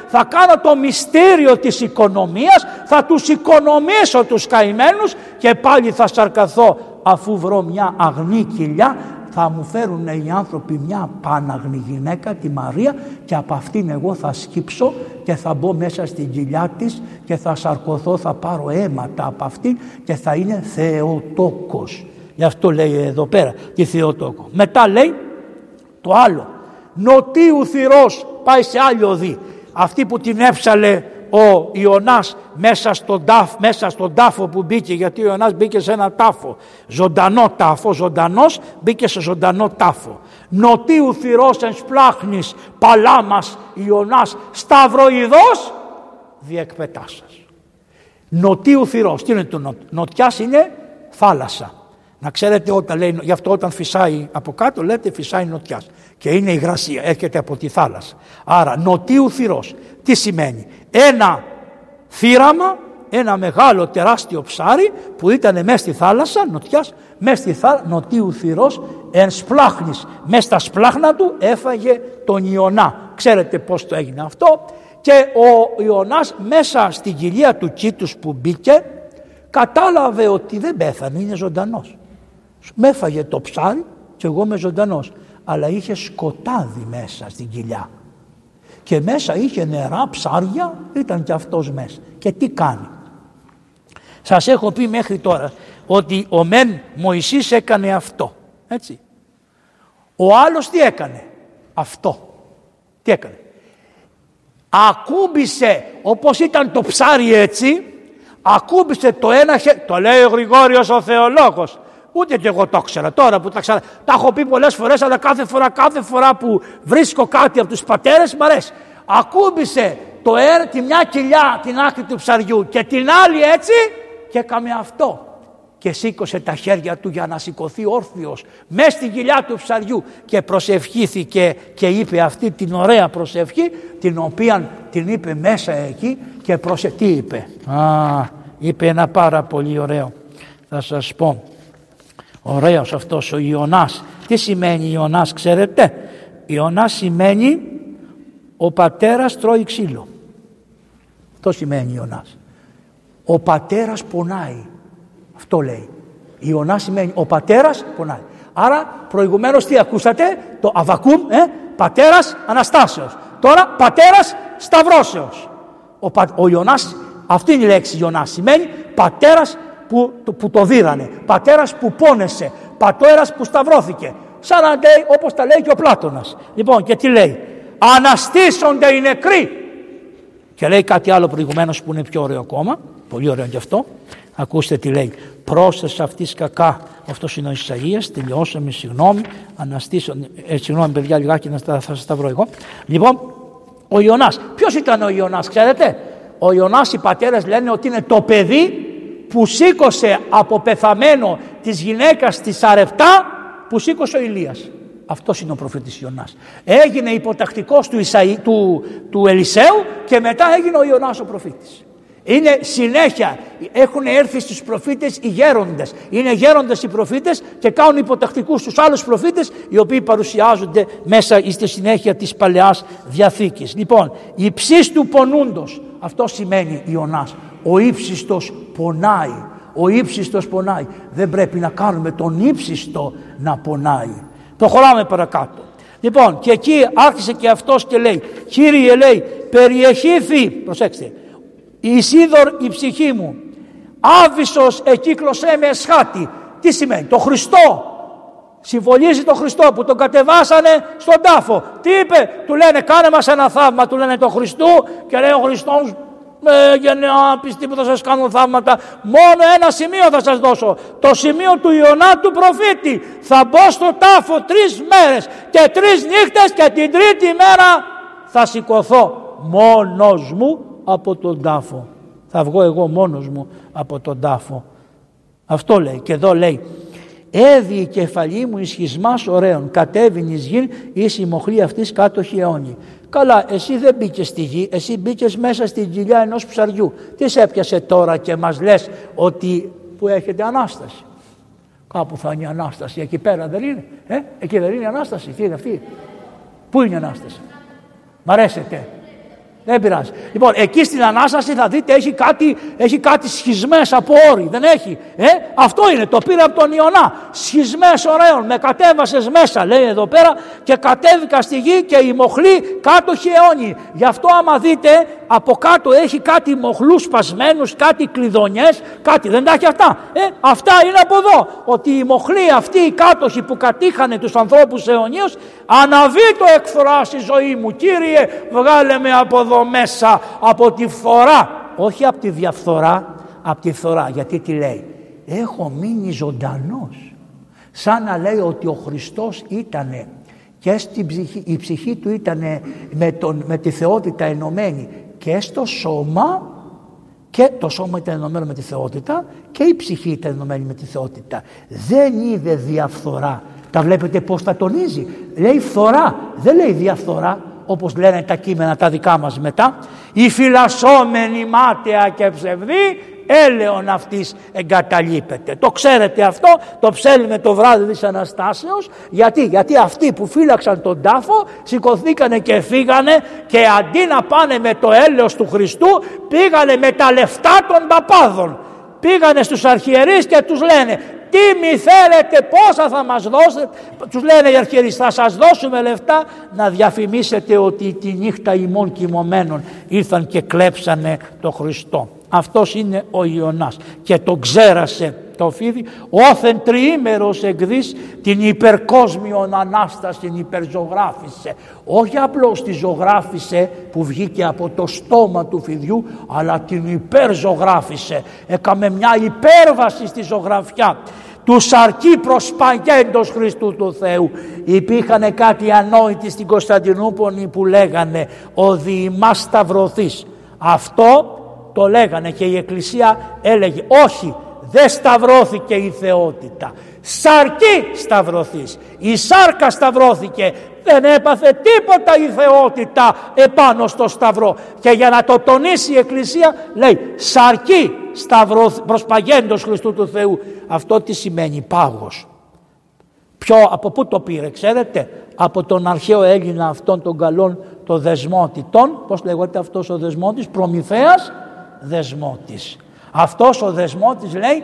[0.07, 6.77] θα κάνω το μυστήριο της οικονομίας θα τους οικονομήσω τους καημένους και πάλι θα σαρκαθώ
[7.03, 8.97] αφού βρω μια αγνή κοιλιά
[9.39, 12.95] θα μου φέρουν οι άνθρωποι μια πάναγνη γυναίκα τη Μαρία
[13.25, 14.93] και από αυτήν εγώ θα σκύψω
[15.23, 19.77] και θα μπω μέσα στην κοιλιά της και θα σαρκωθώ, θα πάρω αίματα από αυτήν
[20.03, 22.05] και θα είναι Θεοτόκος.
[22.35, 24.49] Γι' αυτό λέει εδώ πέρα τη Θεοτόκο.
[24.51, 25.13] Μετά λέει
[26.01, 26.47] το άλλο.
[26.97, 29.39] Νοτίου θυρός πάει σε άλλη οδή.
[29.73, 35.21] Αυτή που την έψαλε ο Ιωνάς μέσα στον, τάφ, μέσα στον τάφο που μπήκε γιατί
[35.21, 36.57] ο Ιωνάς μπήκε σε ένα τάφο.
[36.87, 40.19] Ζωντανό τάφο, ζωντανός μπήκε σε ζωντανό τάφο.
[40.49, 45.73] Νοτίου θυρός εν σπλάχνης παλάμας Ιωνάς σταυροειδός
[46.39, 47.47] διεκπετάσας
[48.29, 49.75] νοτίου θυρός τι είναι το νο...
[49.89, 50.71] νοτιάς είναι
[51.09, 51.71] θάλασσα.
[52.19, 55.87] Να ξέρετε όταν λέει, γι' αυτό όταν φυσάει από κάτω λέτε φυσάει νοτιάς
[56.17, 58.15] και είναι υγρασία, έρχεται από τη θάλασσα.
[58.45, 59.75] Άρα νοτίου θυρός.
[60.03, 61.43] Τι σημαίνει; Ένα
[62.09, 62.77] θύραμα,
[63.09, 68.81] ένα μεγάλο τεράστιο ψάρι που ήταν μέσα στη θάλασσα, νοτιάς, μέσα στη θάλασσα, νοτίου θυρός,
[69.11, 74.65] εν σπλάχνης, μέσα στα σπλάχνα του έφαγε τον Ιωνά ξέρετε πώς το έγινε αυτό;
[75.01, 78.83] Και ο Ιωνάς μέσα στην κοιλία του κήτους που μπήκε
[79.49, 81.97] κατάλαβε ότι δεν πέθανε, είναι ζωντανός.
[82.75, 83.85] Με έφαγε το ψάρι
[84.17, 85.11] και εγώ είμαι ζωντανός.
[85.49, 87.89] Αλλά είχε σκοτάδι μέσα στην κοιλιά.
[88.83, 91.97] Και μέσα είχε νερά, ψάρια, ήταν και αυτός μέσα.
[92.17, 92.87] Και τι κάνει.
[94.21, 95.51] Σας έχω πει μέχρι τώρα
[95.87, 98.35] ότι ο μεν Μωυσής έκανε αυτό.
[98.67, 98.99] Έτσι.
[100.15, 101.23] Ο άλλος τι έκανε.
[101.73, 102.33] Αυτό.
[103.01, 103.39] Τι έκανε.
[104.69, 107.83] Ακούμπησε όπως ήταν το ψάρι έτσι.
[108.41, 109.83] Ακούμπησε το ένα χέρι.
[109.87, 111.79] Το λέει ο Γρηγόριος ο θεολόγος.
[112.19, 113.13] Ούτε και εγώ το ήξερα.
[113.13, 113.81] Τώρα που τα ξα...
[114.05, 117.83] Τα έχω πει πολλές φορές αλλά κάθε φορά, κάθε φορά που βρίσκω κάτι από τους
[117.83, 118.71] πατέρες μου αρέσει.
[119.05, 123.71] Ακούμπησε το αέρα, τη μια κοιλιά την άκρη του ψαριού και την άλλη έτσι
[124.31, 125.21] και έκαμε αυτό.
[125.77, 130.41] Και σήκωσε τα χέρια του για να σηκωθεί όρθιος μέσα στην κοιλιά του ψαριού και
[130.41, 136.89] προσευχήθηκε και είπε αυτή την ωραία προσευχή την οποία την είπε μέσα εκεί και προσε...
[136.89, 138.23] τι είπε; Α,
[138.59, 140.11] είπε ένα πάρα πολύ ωραίο.
[140.69, 141.43] Θα σας πω
[142.55, 145.93] ωραίος αυτός ο Ιωνάς τι σημαίνει Ιωνάς ξέρετε;
[146.45, 147.61] Ιωνάς σημαίνει
[148.57, 150.07] ο πατέρας τρώει ξύλο
[151.33, 152.37] αυτό σημαίνει Ιωνάς
[153.25, 154.65] ο πατέρας πονάει
[155.37, 155.89] αυτό λέει.
[156.39, 158.21] Ιωνάς σημαίνει ο πατέρας πονάει.
[158.53, 160.23] Άρα προηγουμένως τι ακούσατε,
[160.61, 163.17] το Αβακούμ, ε, πατέρας Αναστάσεως.
[163.39, 165.49] Τώρα πατέρας Σταυρώσεως.
[165.99, 166.95] Ο, ο Ιωνάς,
[167.27, 169.57] αυτή είναι η λέξη Ιωνάς, σημαίνει πατέρας
[169.87, 174.13] που, το, που το δίρανε, πατέρας που πόνεσε, πατέρας που σταυρώθηκε.
[174.39, 176.37] Σαν να λέει όπως τα λέει και ο Πλάτωνας.
[176.55, 177.39] Λοιπόν και τι λέει,
[177.77, 179.51] αναστήσονται οι νεκροί.
[180.55, 183.85] Και λέει κάτι άλλο προηγουμένως που είναι πιο ωραίο ακόμα, πολύ ωραίο και αυτό.
[184.39, 185.13] Ακούστε τι λέει.
[185.43, 186.81] Πρόσθεσα αυτής κακά.
[187.09, 188.05] Αυτός είναι ο Ισαΐας.
[188.13, 188.71] Τελειώσαμε.
[188.71, 189.21] Συγγνώμη.
[189.55, 190.13] Αναστήσω.
[190.47, 192.47] Ε, συγγνώμη, παιδιά, λιγάκι να θα σας τα βρω εγώ.
[192.85, 193.19] Λοιπόν,
[193.87, 194.39] ο Ιωνάς.
[194.55, 195.97] Ποιος ήταν ο Ιωνάς, ξέρετε;
[196.39, 198.86] Ο Ιωνάς οι πατέρες λένε ότι είναι το παιδί
[199.29, 203.25] που σήκωσε από πεθαμένο της γυναίκας της Σαρεπτά
[203.69, 204.69] που σήκωσε ο Ηλίας.
[205.05, 206.37] Αυτός είναι ο προφήτης Ιωνάς.
[206.63, 211.81] Έγινε υποτακτικός του, Ισαΐ, του, του Ελισέου και μετά έγινε ο Ιωνάς ο προφήτης.
[212.23, 213.37] Είναι συνέχεια.
[213.71, 215.93] Έχουν έρθει στους προφήτες οι γέροντες.
[216.09, 221.67] Είναι γέροντες οι προφήτες και κάνουν υποτακτικούς στους άλλους προφήτες οι οποίοι παρουσιάζονται μέσα στη
[221.67, 223.75] συνέχεια της Παλαιάς Διαθήκης.
[223.75, 225.81] Λοιπόν, υψής του πονούντος.
[225.99, 227.35] Αυτό σημαίνει Ιωνάς.
[227.69, 229.43] Ο ύψιστος πονάει.
[229.73, 230.87] Ο ύψιστος πονάει.
[231.11, 234.23] Δεν πρέπει να κάνουμε τον ύψιστο να πονάει.
[234.57, 235.61] Προχωράμε παρακάτω.
[235.99, 241.11] Λοιπόν, και εκεί άρχισε και αυτός και λέει, Κύριε λέει, περιεχήθη, προσέξτε,
[241.79, 243.35] η Ισίδωρ η ψυχή μου.
[243.99, 246.29] Άβυσος εκύκλωσέ με εσχάτη.
[246.59, 247.83] Τι σημαίνει, το Χριστό.
[248.61, 251.63] Συμβολίζει το Χριστό που τον κατεβάσανε στον τάφο.
[251.81, 254.67] Τι είπε, του λένε κάνε μας ένα θαύμα, του λένε το Χριστού
[255.07, 255.93] και λέει ο Χριστός
[256.45, 261.13] ε, γενναία πιστοί που θα σας κάνουν θαύματα μόνο ένα σημείο θα σας δώσω το
[261.13, 266.71] σημείο του Ιωνά του προφήτη θα μπω στο τάφο τρεις μέρες και τρεις νύχτες και
[266.73, 267.69] την τρίτη μέρα
[268.25, 271.87] θα σηκωθώ μόνος μου από τον τάφο.
[272.27, 274.63] Θα βγω εγώ μόνος μου από τον τάφο.
[275.45, 276.61] Αυτό λέει και εδώ λέει
[277.31, 282.77] Έδι η κεφαλή μου ισχυσμάς ωραίων, κατέβην εις γην εις η μοχλή αυτής κάτω χιόνι.
[283.09, 286.93] Καλά, εσύ δεν μπήκες στη γη, εσύ μπήκες μέσα στην κοιλιά ενός ψαριού.
[287.17, 291.03] Τις σε έπιασε τώρα και μας λες ότι που έχετε Ανάσταση.
[291.93, 293.83] Κάπου θα είναι η Ανάσταση, εκεί πέρα δεν είναι.
[294.07, 295.81] Ε; Εκεί δεν είναι η Ανάσταση, τι είναι αυτή.
[296.69, 297.39] Πού είναι η Ανάσταση.
[298.23, 298.87] Μ' αρέσετε.
[299.69, 300.11] Δεν πειράζει.
[300.31, 304.47] Λοιπόν, εκεί στην Ανάσταση θα δείτε έχει κάτι, έχει κάτι σχισμές από όρη.
[304.51, 304.97] Δεν έχει.
[305.15, 305.25] Ε,
[305.55, 306.05] αυτό είναι.
[306.05, 307.13] Το πήρε από τον Ιωνά.
[307.31, 308.45] Σχισμές ωραίων.
[308.45, 313.75] Με κατέβασες μέσα λέει εδώ πέρα και κατέβηκα στη γη και η μοχλή κάτω χεώνει.
[313.93, 319.29] Γι' αυτό άμα δείτε από κάτω έχει κάτι μοχλούς σπασμένους, κάτι κλειδονιές, κάτι.
[319.29, 319.97] Δεν τα έχει αυτά.
[320.13, 321.47] Ε, αυτά είναι από εδώ.
[321.65, 325.35] Ότι η μοχλή αυτή οι κάτοχοι που κατήχανε τους ανθρώπους αιωνίως
[325.65, 327.71] αναβεί το εκφρά στη ζωή μου.
[327.71, 331.65] Κύριε βγάλε με από εδώ μέσα από τη φθορά.
[331.75, 334.09] Όχι από τη διαφθορά, από τη φθορά.
[334.13, 334.85] Γιατί τι λέει;
[335.25, 337.13] Έχω μείνει ζωντανός.
[337.71, 340.07] Σαν να λέει ότι ο Χριστός ήτανε
[340.59, 342.37] και στην ψυχή, η ψυχή του ήταν
[342.91, 346.41] με, με τη θεότητα ενωμένη και στο σώμα
[347.29, 350.85] και το σώμα ήταν ενωμένο με τη θεότητα και η ψυχή ήταν ενωμένη με τη
[350.85, 351.43] θεότητα.
[351.67, 353.43] Δεν είδε διαφθορά.
[353.71, 355.07] Τα βλέπετε πώς τα τονίζει.
[355.35, 359.77] Λέει φθορά, δεν λέει διαφθορά όπως λένε τα κείμενα τα δικά μας μετά.
[360.13, 365.55] Η φυλασσόμενη μάταια και ψευδή έλεον αυτής εγκαταλείπεται.
[365.59, 366.47] Το ξέρετε αυτό,
[366.79, 368.89] το ψέλνουμε το βράδυ της Αναστάσεως.
[369.09, 373.17] Γιατί, γιατί αυτοί που φύλαξαν τον τάφο σηκωθήκανε και φύγανε
[373.47, 378.59] και αντί να πάνε με το έλεος του Χριστού πήγανε με τα λεφτά των παπάδων.
[378.99, 380.99] Πήγανε στους αρχιερείς και τους λένε
[381.29, 383.69] τι μη θέλετε, πόσα θα μας δώσετε;
[384.09, 386.23] Τους λένε οι αρχιερείς, θα σας δώσουμε λεφτά
[386.55, 392.09] να διαφημίσετε ότι τη νύχτα ημών κοιμωμένων ήρθαν και κλέψανε το Χριστό.
[392.29, 393.77] Αυτός είναι ο Ιωνάς.
[394.03, 395.85] Και το ξέρασε το φίδι.
[396.09, 401.55] Όθεν τριήμερος εκδείς την υπερκόσμιον Ανάσταση την υπερζωγράφησε.
[401.85, 408.23] Όχι απλώς τη ζωγράφησε που βγήκε από το στόμα του φιδιού αλλά την υπερζωγράφησε.
[408.47, 410.97] Έκαμε μια υπέρβαση στη ζωγραφιά.
[411.43, 414.31] Τους σαρκή προσπαγέντος Χριστού του Θεού.
[414.65, 420.25] Υπήρχαν κάτι ανόητοι στην Κωνσταντινούπολη που λέγανε ο διημάς σταυρωθείς.
[420.57, 421.37] Αυτό
[421.77, 426.71] το λέγανε και η Εκκλησία έλεγε όχι δεν σταυρώθηκε η θεότητα.
[427.01, 428.77] Σαρκή σταυρωθείς.
[428.97, 430.53] Η σάρκα σταυρώθηκε.
[430.83, 434.55] Δεν έπαθε τίποτα η θεότητα επάνω στο σταυρό.
[434.79, 440.39] Και για να το τονίσει η Εκκλησία λέει σαρκή σταυρωθ, προσπαγέντος Χριστού του Θεού.
[440.67, 442.27] Αυτό τι σημαίνει πάγος.
[443.37, 448.65] Ποιο, από πού το πήρε ξέρετε; Από τον αρχαίο Έλληνα αυτόν τον καλόν το δεσμότη.
[448.69, 451.31] Τον, πώς λέγεται αυτός ο δεσμότης, Προμηθέας
[451.79, 452.77] δεσμότης.
[453.11, 454.63] Αυτός ο δεσμότης λέει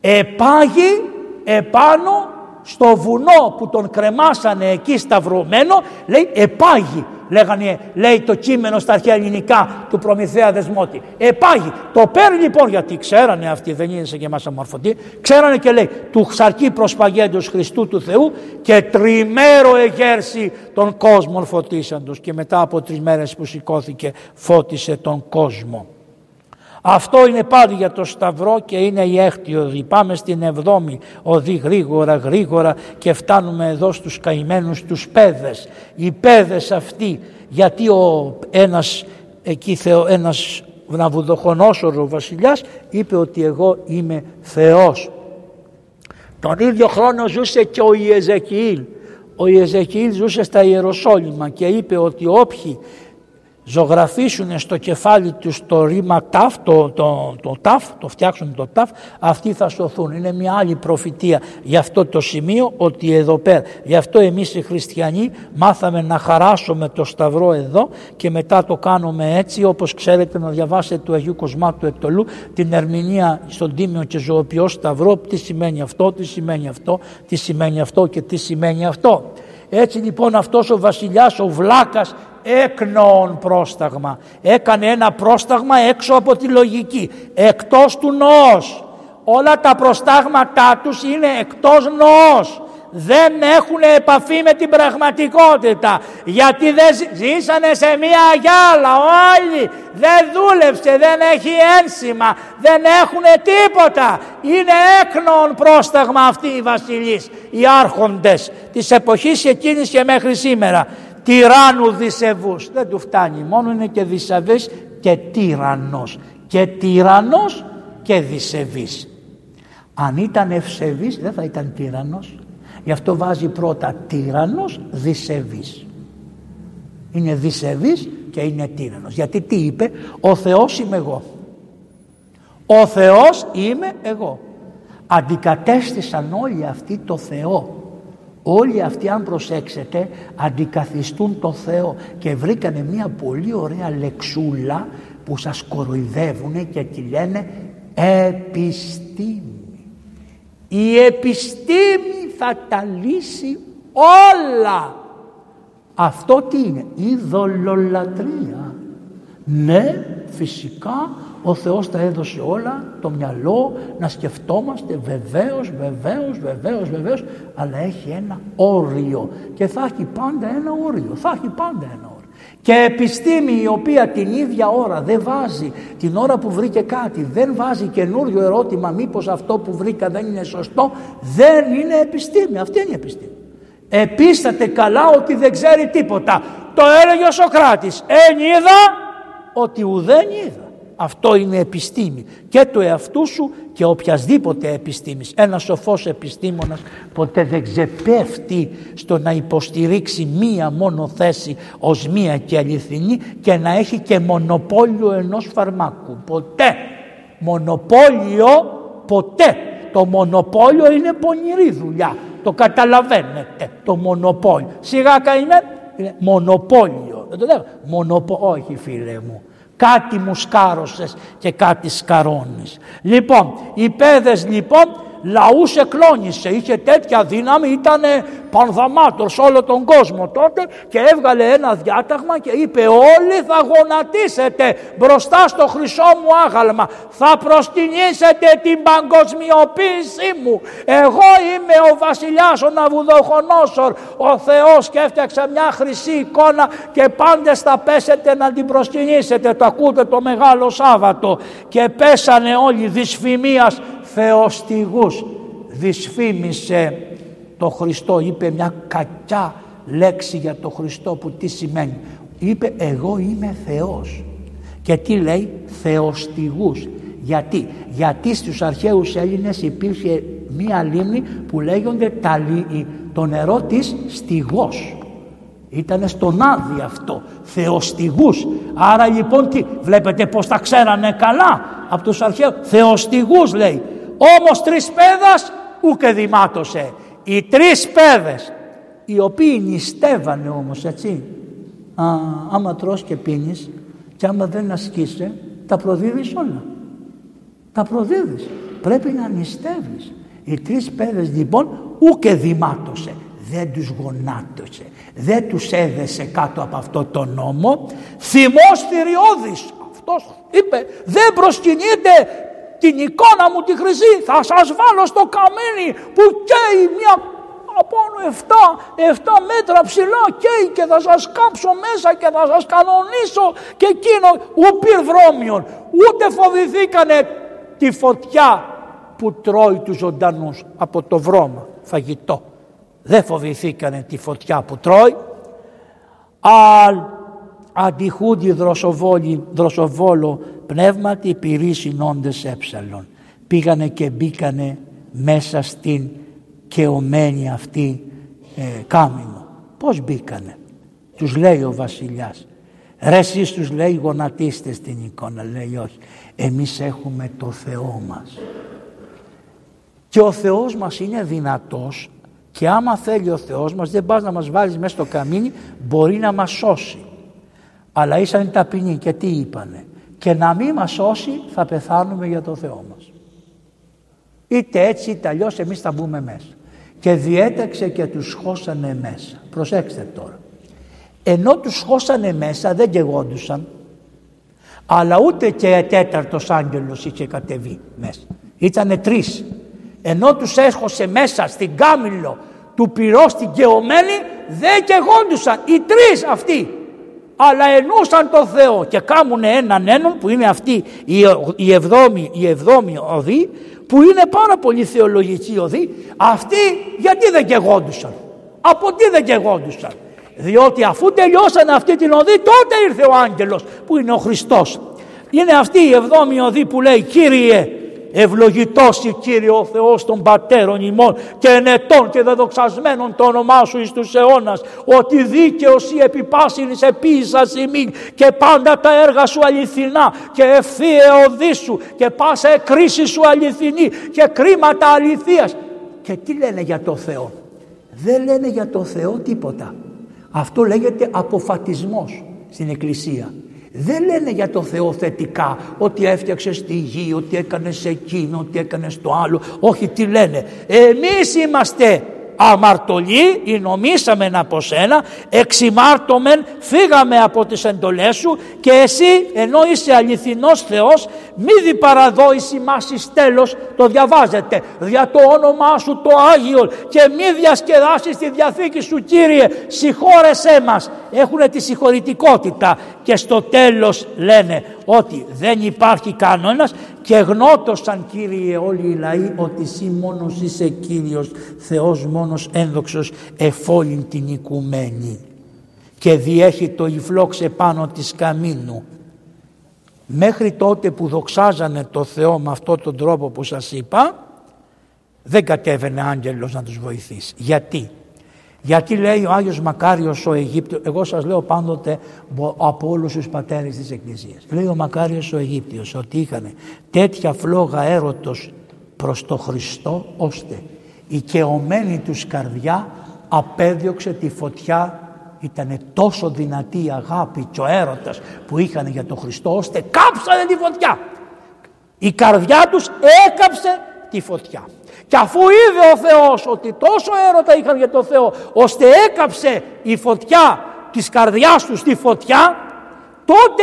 [0.00, 1.10] επάγει
[1.44, 2.28] επάνω
[2.62, 9.14] στο βουνό που τον κρεμάσανε εκεί σταυρωμένο λέει επάγει λέγανε, λέει το κείμενο στα αρχαία
[9.14, 11.02] ελληνικά του Προμηθέα Δεσμότη.
[11.18, 11.72] Επάγει.
[11.92, 15.90] Το παίρνει λοιπόν γιατί ξέρανε αυτοί, δεν είναι σε και εμάς αμορφωτοί, ξέρανε και λέει
[16.12, 18.32] του ξαρκή προσπαγέντος Χριστού του Θεού
[18.62, 25.24] και τριμέρο εγέρση τον κόσμο φωτίσαντος και μετά από τρεις μέρες που σηκώθηκε φώτισε τον
[25.28, 25.86] κόσμο.
[26.82, 29.82] Αυτό είναι πάλι για το Σταυρό και είναι η έκτη οδή.
[29.82, 35.68] Πάμε στην εβδόμη οδή γρήγορα γρήγορα και φτάνουμε εδώ στους καημένους τους πέδες.
[35.94, 39.04] Οι πέδες αυτοί γιατί ο ένας
[39.42, 45.10] εκεί θεο, ένας ναυδοχονόσορο βασιλιάς είπε ότι εγώ είμαι Θεός.
[46.40, 48.82] Τον ίδιο χρόνο ζούσε και ο Ιεζεκιήλ.
[49.36, 52.78] Ο Ιεζεκιήλ ζούσε στα Ιεροσόλυμα και είπε ότι όποιοι
[53.68, 58.90] ζωγραφίσουν στο κεφάλι τους το ρήμα ταφ, το, το, το ταφ, το φτιάξουν το ταφ,
[59.18, 60.12] αυτοί θα σωθούν.
[60.12, 63.62] Είναι μια άλλη προφητεία για αυτό το σημείο ότι εδώ πέρα.
[63.84, 69.36] Γι' αυτό εμείς οι χριστιανοί μάθαμε να χαράσουμε το σταυρό εδώ και μετά το κάνουμε
[69.36, 74.68] έτσι όπως ξέρετε να διαβάσετε του Αγίου Κοσμάτου Εκτολού την ερμηνεία στον Τίμιο και Ζωοποιό
[74.68, 79.32] Σταυρό, τι σημαίνει αυτό, τι σημαίνει αυτό, τι σημαίνει αυτό και τι σημαίνει αυτό.
[79.70, 82.14] Έτσι λοιπόν αυτός ο βασιλιάς, ο βλάκας
[82.48, 84.18] έκνοον πρόσταγμα.
[84.42, 88.84] Έκανε ένα πρόσταγμα έξω από τη λογική, εκτός του νόος.
[89.24, 92.62] Όλα τα προστάγματά τους είναι εκτός νόος.
[92.90, 96.00] Δεν έχουν επαφή με την πραγματικότητα.
[96.24, 99.70] Γιατί δεν ζήσανε σε μία γυάλα όλοι.
[99.92, 101.50] Δεν δούλεψε, δεν έχει
[101.80, 104.20] ένσημα, δεν έχουν τίποτα.
[104.42, 104.72] Είναι
[105.02, 110.86] έκνοον πρόσταγμα αυτοί οι βασιλείς, οι άρχοντες της εποχής εκείνης και μέχρι σήμερα
[111.28, 112.70] τυράννου δισεβούς.
[112.72, 114.68] Δεν του φτάνει, μόνο είναι και δισεβής
[115.00, 116.18] και τύραννος.
[116.46, 117.64] Και τύραννος
[118.02, 119.08] και δισεβής.
[119.94, 122.38] Αν ήταν ευσεβής δεν θα ήταν τύραννος.
[122.84, 125.86] Γι' αυτό βάζει πρώτα τύραννος δισεβής.
[127.12, 129.14] Είναι δισεβής και είναι τύραννος.
[129.14, 129.90] Γιατί τι είπε,
[130.20, 131.22] ο Θεός είμαι εγώ.
[132.66, 134.38] Ο Θεός είμαι εγώ.
[135.06, 137.77] Αντικατέστησαν όλοι αυτοί το Θεό
[138.50, 144.88] Όλοι αυτοί αν προσέξετε αντικαθιστούν το Θεό και βρήκανε μια πολύ ωραία λεξούλα
[145.24, 147.48] που σας κοροϊδεύουν και τη λένε
[147.94, 149.88] επιστήμη.
[150.68, 153.58] Η επιστήμη θα τα λύσει
[153.92, 154.94] όλα.
[155.94, 158.74] Αυτό τι είναι, ειδωλολατρία.
[159.44, 161.10] Ναι, φυσικά
[161.42, 167.24] ο Θεός τα έδωσε όλα, το μυαλό, να σκεφτόμαστε βεβαίως, βεβαίως, βεβαίως, βεβαίως,
[167.54, 172.28] αλλά έχει ένα όριο και θα έχει πάντα ένα όριο, θα έχει πάντα ένα όριο.
[172.62, 177.54] Και επιστήμη η οποία την ίδια ώρα δεν βάζει, την ώρα που βρήκε κάτι, δεν
[177.54, 180.90] βάζει καινούριο ερώτημα μήπως αυτό που βρήκα δεν είναι σωστό,
[181.20, 183.32] δεν είναι επιστήμη, αυτή είναι η επιστήμη.
[183.88, 186.42] Επίσταται καλά ότι δεν ξέρει τίποτα.
[186.74, 188.80] Το έλεγε ο Σοκράτης, εν είδα
[189.52, 190.67] ότι ουδέν είδα.
[191.00, 195.32] Αυτό είναι επιστήμη και του εαυτού σου και οποιασδήποτε επιστήμης.
[195.36, 196.80] Ένας σοφός επιστήμονας
[197.12, 203.70] ποτέ δεν ξεπέφτει στο να υποστηρίξει μία μόνο θέση ως μία και αληθινή και να
[203.78, 206.16] έχει και μονοπόλιο ενός φαρμάκου.
[206.26, 206.74] Ποτέ.
[207.38, 208.48] μονοπόλιο
[209.06, 209.56] ποτέ.
[209.92, 212.16] Το μονοπόλιο είναι πονηρή δουλειά.
[212.42, 214.68] Το καταλαβαίνετε το μονοπόλιο.
[214.80, 215.62] Σιγά καημέ,
[215.96, 217.26] είναι μονοπόλιο.
[217.28, 217.64] Δεν το λέω.
[217.84, 218.38] Μονοπο...
[218.40, 219.42] Όχι φίλε μου.
[219.78, 222.78] Κάτι μου σκάρωσες και κάτι σκαρώνεις.
[223.02, 228.02] Λοιπόν, οι παιδες λοιπόν λαούς εκλώνησε, είχε τέτοια δύναμη, ήταν
[228.50, 235.48] πανδαμάτος όλο τον κόσμο τότε και έβγαλε ένα διάταγμα και είπε όλοι θα γονατίσετε μπροστά
[235.48, 240.60] στο χρυσό μου άγαλμα, θα προσκυνήσετε την παγκοσμιοποίησή μου.
[240.84, 247.60] Εγώ είμαι ο βασιλιάς ο Ναβουδοχονόσορ, ο Θεός και έφτιαξε μια χρυσή εικόνα και πάντες
[247.60, 249.54] θα πέσετε να την προσκυνήσετε.
[249.54, 251.38] Το ακούτε το Μεγάλο Σάββατο
[251.68, 253.80] και πέσανε όλοι δυσφημίας
[254.18, 255.24] θεοστιγούς
[255.68, 257.06] δυσφήμισε
[257.58, 258.18] το Χριστό.
[258.18, 259.54] Είπε μια κακιά
[259.86, 261.96] λέξη για το Χριστό που τι σημαίνει.
[262.38, 264.24] Είπε εγώ είμαι Θεός
[264.82, 265.50] και τι λέει
[265.82, 266.88] θεοστιγούς
[267.22, 270.22] γιατί, γιατί στους αρχαίους Έλληνες υπήρχε
[270.56, 272.40] μία λίμνη που λέγονται τα,
[273.12, 274.96] το νερό της στιγός.
[275.68, 278.46] Ήταν στον Άδη αυτό, θεοστιγούς.
[278.74, 282.54] Άρα λοιπόν τι, βλέπετε πως τα ξέρανε καλά από τους αρχαίους.
[282.62, 283.82] Θεοστιγούς λέει,
[284.18, 286.92] όμως τρεις πέδας ούκε δημάτωσε.
[287.24, 288.52] Οι τρεις πέδες
[289.04, 291.22] οι οποίοι νηστεύανε όμως έτσι.
[291.94, 292.04] Α,
[292.50, 293.70] άμα τρως και πίνεις
[294.16, 295.32] και άμα δεν ασκείσαι
[295.66, 296.62] τα προδίδεις όλα.
[297.72, 298.48] Τα προδίδεις.
[298.82, 300.12] Πρέπει να νηστεύεις.
[300.44, 301.68] Οι τρεις πέδες λοιπόν
[301.98, 303.12] ούκε δημάτωσε.
[303.50, 304.82] Δεν τους γονάτωσε.
[305.14, 307.86] Δεν τους έδεσε κάτω από αυτό το νόμο.
[308.18, 309.64] Θυμός θηριώδης.
[309.90, 312.10] Αυτός είπε δεν προσκυνείται
[312.82, 317.14] την εικόνα μου τη χρυσή θα σας βάλω στο καμίνι που καίει μια
[317.80, 317.96] από
[318.30, 318.52] 7,
[318.96, 323.46] 7 μέτρα ψηλά καίει και θα σας κάψω μέσα και θα σας κανονίσω
[323.76, 325.64] και εκείνο ουπήρ βρώμιον.
[325.90, 327.28] Ούτε φοβηθήκανε
[327.78, 328.64] τη φωτιά
[329.18, 332.42] που τρώει τους ζωντανούς από το βρώμα φαγητό.
[333.02, 335.16] Δεν φοβηθήκανε τη φωτιά που τρώει
[336.40, 336.96] αλ
[337.72, 338.52] αντιχούντι
[339.52, 343.06] δροσοβόλο πνεύματι πυρή συνόντες έψαλον.
[343.46, 344.78] Πήγανε και μπήκανε
[345.12, 346.08] μέσα στην
[346.68, 348.02] κεωμένη αυτή
[348.56, 349.46] ε, κάμινο.
[349.78, 350.58] Πώς μπήκανε;
[351.16, 352.46] Τους λέει ο βασιλιάς.
[353.00, 355.44] Ρε εσείς τους λέει γονατίστε στην εικόνα.
[355.44, 355.98] Λέει όχι.
[356.36, 358.38] Εμείς έχουμε το Θεό μας.
[360.08, 362.10] Και ο Θεός μας είναι δυνατός
[362.50, 365.52] και άμα θέλει ο Θεός μας δεν πας να μας βάλεις μέσα στο καμίνι
[365.88, 366.98] μπορεί να μας σώσει.
[367.92, 369.84] Αλλά ήσαν ταπεινοί και τι είπανε;
[370.18, 373.12] Και να μην μας σώσει θα πεθάνουμε για το Θεό μας.
[374.48, 376.46] Είτε έτσι είτε αλλιώς εμείς θα μπούμε μέσα.
[377.00, 379.36] Και διέταξε και τους χώσανε μέσα.
[379.50, 380.38] Προσέξτε τώρα.
[381.22, 383.66] Ενώ τους χώσανε μέσα δεν γεγόντουσαν
[384.90, 388.20] αλλά ούτε και τέταρτος άγγελος είχε κατεβεί μέσα.
[388.58, 389.44] Ήτανε τρεις.
[390.02, 392.38] Ενώ τους έχωσε μέσα στην κάμιλο
[392.74, 394.12] του πυρός στην γεωμένη
[394.48, 395.60] δεν γεγόντουσαν.
[395.64, 396.77] Οι τρεις αυτοί
[397.40, 401.24] αλλά ενούσαν το Θεό και κάμουν έναν έναν που είναι αυτή η,
[401.56, 403.50] η, εβδόμη, η εβδόμη οδή
[403.86, 406.56] που είναι πάρα πολύ θεολογική οδή αυτοί
[406.98, 408.12] γιατί δεν κεγόντουσαν;
[408.60, 409.90] Από τι δεν κεγόντουσαν;
[410.36, 414.80] Διότι αφού τελειώσαν αυτή την οδή τότε ήρθε ο άγγελος που είναι ο Χριστός.
[415.30, 417.77] Είναι αυτή η εβδόμη οδή που λέει Κύριε
[418.12, 423.78] Ευλογητός η Κύριε ο Θεός των πατέρων ημών και ενετών και δεδοξασμένων το όνομά σου
[423.78, 430.14] εις τους αιώνας ότι δίκαιος η επιπάσινης επίησας ημίν και πάντα τα έργα σου αληθινά
[430.32, 435.56] και ευθεία οδή σου και πάσα εκκρίση σου αληθινή και κρίματα αληθείας.
[436.02, 437.32] Και τι λένε για το Θεό;
[437.90, 439.74] Δεν λένε για το Θεό τίποτα.
[440.30, 443.32] Αυτό λέγεται αποφατισμός στην Εκκλησία
[443.72, 449.00] δεν λένε για το Θεό θετικά ότι έφτιαξες τη γη, ότι έκανες εκείνο, ότι έκανες
[449.00, 449.40] το άλλο.
[449.60, 450.46] Όχι τι λένε.
[450.66, 452.02] Εμείς είμαστε
[452.40, 459.94] αμαρτωλοί ή νομίσαμε από σένα, εξημάρτωμεν, φύγαμε από τις εντολές σου και εσύ ενώ είσαι
[459.94, 466.70] αληθινός Θεός μη διπαραδόηση μας εις τέλος, το διαβάζετε, δια το όνομά σου το Άγιο
[466.88, 470.90] και μη διασκεδάσεις τη Διαθήκη σου Κύριε, συγχώρεσέ μας.
[471.10, 476.74] Έχουν τη συγχωρητικότητα και στο τέλος λένε ότι δεν υπάρχει κανόνας
[477.08, 484.08] και γνώτωσαν Κύριε όλοι οι λαοί ότι εσύ μόνος είσαι Κύριος Θεός μόνος ένδοξος εφόλην
[484.08, 485.20] την οικουμένη.
[485.98, 488.82] Και διέχει το υφλόξε πάνω της καμίνου.
[490.06, 494.26] Μέχρι τότε που δοξάζανε το Θεό με αυτόν τον τρόπο που σας είπα
[495.22, 497.34] δεν κατέβαινε άγγελος να τους βοηθήσει.
[497.36, 497.90] Γιατί;
[498.62, 501.98] Γιατί λέει ο Άγιος Μακάριος ο Αιγύπτιος, εγώ σας λέω πάντοτε
[502.56, 504.46] από όλους τους πατέρες της Εκκλησίας.
[504.50, 506.52] Λέει ο Μακάριος ο Αιγύπτιος ότι είχαν
[506.90, 508.52] τέτοια φλόγα έρωτος
[508.96, 510.62] προς το Χριστό ώστε
[511.08, 512.88] η κεωμένη τους καρδιά
[513.28, 515.00] απέδιωξε τη φωτιά
[515.40, 520.44] ήταν τόσο δυνατή η αγάπη και ο έρωτας που είχαν για τον Χριστό ώστε κάψανε
[520.46, 520.98] τη φωτιά.
[521.98, 522.86] Η καρδιά τους
[523.28, 523.68] έκαψε
[524.10, 524.64] τη φωτιά.
[525.08, 529.96] Και αφού είδε ο Θεός ότι τόσο έρωτα είχαν για τον Θεό ώστε έκαψε η
[529.96, 532.56] φωτιά της καρδιάς τους τη φωτιά
[533.24, 533.62] τότε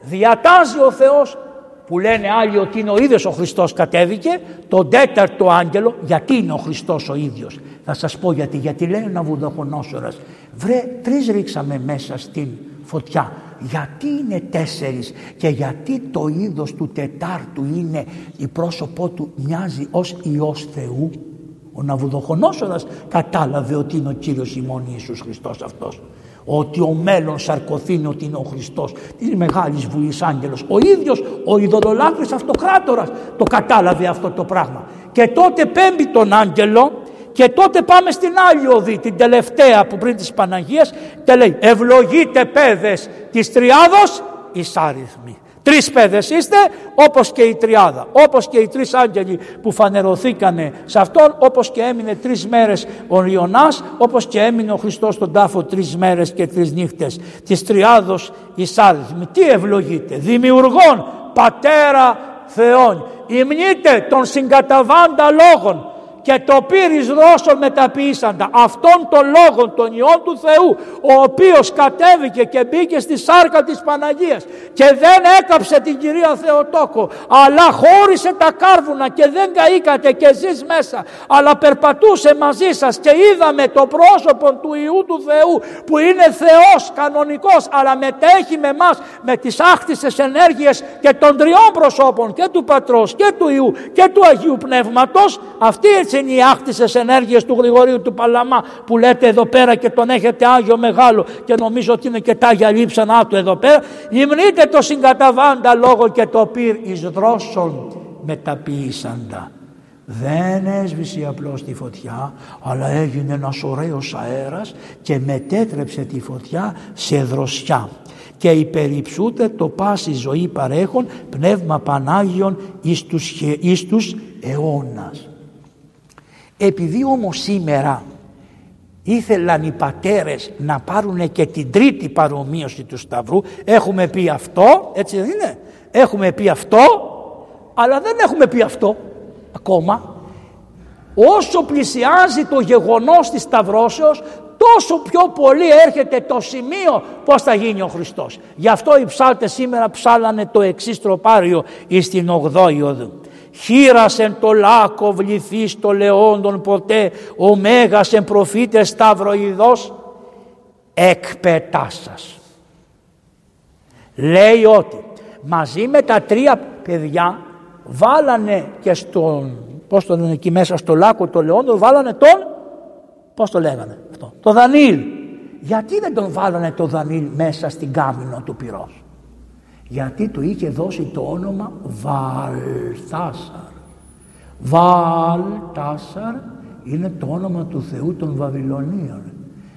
[0.00, 1.38] διατάζει ο Θεός
[1.86, 6.52] που λένε άλλοι ότι είναι ο ίδιος ο Χριστός κατέβηκε τον τέταρτο άγγελο γιατί είναι
[6.52, 7.58] ο Χριστός ο ίδιος.
[7.84, 10.16] Θα σας πω γιατί γιατί λέει ο Ναβουδοχονόσορας
[10.54, 12.48] βρε τρεις ρίξαμε μέσα στην
[12.84, 13.32] φωτιά
[13.70, 18.04] γιατί είναι τέσσερις και γιατί το είδος του τετάρτου είναι
[18.36, 21.10] η πρόσωπό του μοιάζει ως Υιός Θεού;
[21.72, 26.00] Ο Ναβουδοχονόσορας κατάλαβε ότι είναι ο Κύριος ημών Ιησούς Χριστός αυτός.
[26.44, 28.92] Ότι ο μέλλον σαρκωθήνει ότι είναι ο Χριστός.
[29.18, 30.64] Της Μεγάλης Βουλής Άγγελος.
[30.68, 34.84] Ο ίδιος ο ειδωλολάτρης αυτοκράτορας το κατάλαβε αυτό το πράγμα.
[35.12, 36.92] Και τότε πέμπει τον άγγελο
[37.34, 40.92] και τότε πάμε στην άλλη οδή, την τελευταία που πριν της Παναγίας
[41.24, 45.38] και λέει ευλογείτε παιδες της τριάδος εις άριθμοι.
[45.62, 46.56] Τρεις παιδες είστε
[46.94, 51.82] όπως και η τριάδα, όπως και οι τρεις άγγελοι που φανερωθήκανε σε αυτόν, όπως και
[51.82, 56.46] έμεινε τρεις μέρες ο Ιωνάς, όπως και έμεινε ο Χριστός στον τάφο τρεις μέρες και
[56.46, 57.20] τρεις νύχτες.
[57.44, 59.26] Της τριάδος εις άριθμοι.
[59.32, 63.06] Τι ευλογείτε, δημιουργών, πατέρα Θεών.
[63.26, 65.93] Υμνείτε των συγκαταβάντα λόγων
[66.24, 68.48] και το πύρις δρόσων μεταποιήσαντα.
[68.52, 73.82] Αυτόν τον λόγο των Υιών του Θεού ο οποίος κατέβηκε και μπήκε στη σάρκα της
[73.84, 80.26] Παναγίας και δεν έκαψε την Κυρία Θεοτόκο αλλά χώρισε τα κάρβουνα και δεν καήκατε και
[80.26, 85.98] εσείς μέσα αλλά περπατούσε μαζί σας και είδαμε το πρόσωπο του Ιού του Θεού που
[85.98, 92.32] είναι Θεός κανονικός αλλά μετέχει με μας με τις άκτισες ενέργειες και των τριών προσώπων
[92.32, 95.40] και του Πατρός και του Ιού και του Αγίου Πνεύματος.
[95.58, 99.90] Αυτή έτσι είναι οι άκτισες ενέργειες του Γρηγορίου του Παλαμά που λέτε εδώ πέρα και
[99.90, 103.82] τον έχετε Άγιο Μεγάλο και νομίζω ότι είναι και τα Άγια Λείψανά του εδώ πέρα.
[104.10, 107.92] Υμνείτε το συγκαταβάντα λόγο και το πυρ εις δρόσον
[108.26, 109.50] μεταποιήσαντα
[110.06, 112.32] δεν έσβησε απλώς τη φωτιά
[112.62, 117.88] αλλά έγινε ένας ωραίος αέρας και μετέτρεψε τη φωτιά σε δροσιά.
[118.36, 125.28] Και υπεριψούται το πάση ζωή παρέχον πνεύμα Πανάγιον εις τους, εις τους αιώνας.
[126.66, 128.02] Επειδή όμως σήμερα
[129.02, 135.16] ήθελαν οι πατέρες να πάρουν και την τρίτη παρομοίωση του Σταυρού έχουμε πει αυτό, έτσι
[135.16, 135.58] δεν είναι,
[135.90, 136.78] έχουμε πει αυτό
[137.74, 138.96] αλλά δεν έχουμε πει αυτό
[139.52, 140.14] ακόμα.
[141.14, 144.22] Όσο πλησιάζει το γεγονός της Σταυρώσεως
[144.56, 148.38] τόσο πιο πολύ έρχεται το σημείο πως θα γίνει ο Χριστός.
[148.56, 153.12] Γι' αυτό οι ψάλτες σήμερα ψάλανε το εξής τροπάριο εις την 8η οδού
[153.54, 159.94] χείρασεν το λάκκο βληθείς το λεόντων ποτέ ο μέγας εν προφήτες σταυροειδός
[160.94, 162.38] εκπετάσας.
[164.14, 165.04] Λέει ότι
[165.42, 167.38] μαζί με τα τρία παιδιά
[167.84, 169.58] βάλανε και στον,
[169.88, 172.46] πώς το λένε εκεί μέσα στο λάκκο το λεόντων, βάλανε τον,
[173.34, 175.00] πώς το λέγανε αυτό, το Δανίλ.
[175.60, 179.03] Γιατί δεν τον βάλανε το Δανίλ μέσα στην κάμινο του πυρός;
[179.88, 183.72] Γιατί του είχε δώσει το όνομα Βαλτάσαρ.
[184.60, 186.34] Βαλτάσαρ
[186.84, 189.22] είναι το όνομα του Θεού των Βαβυλωνίων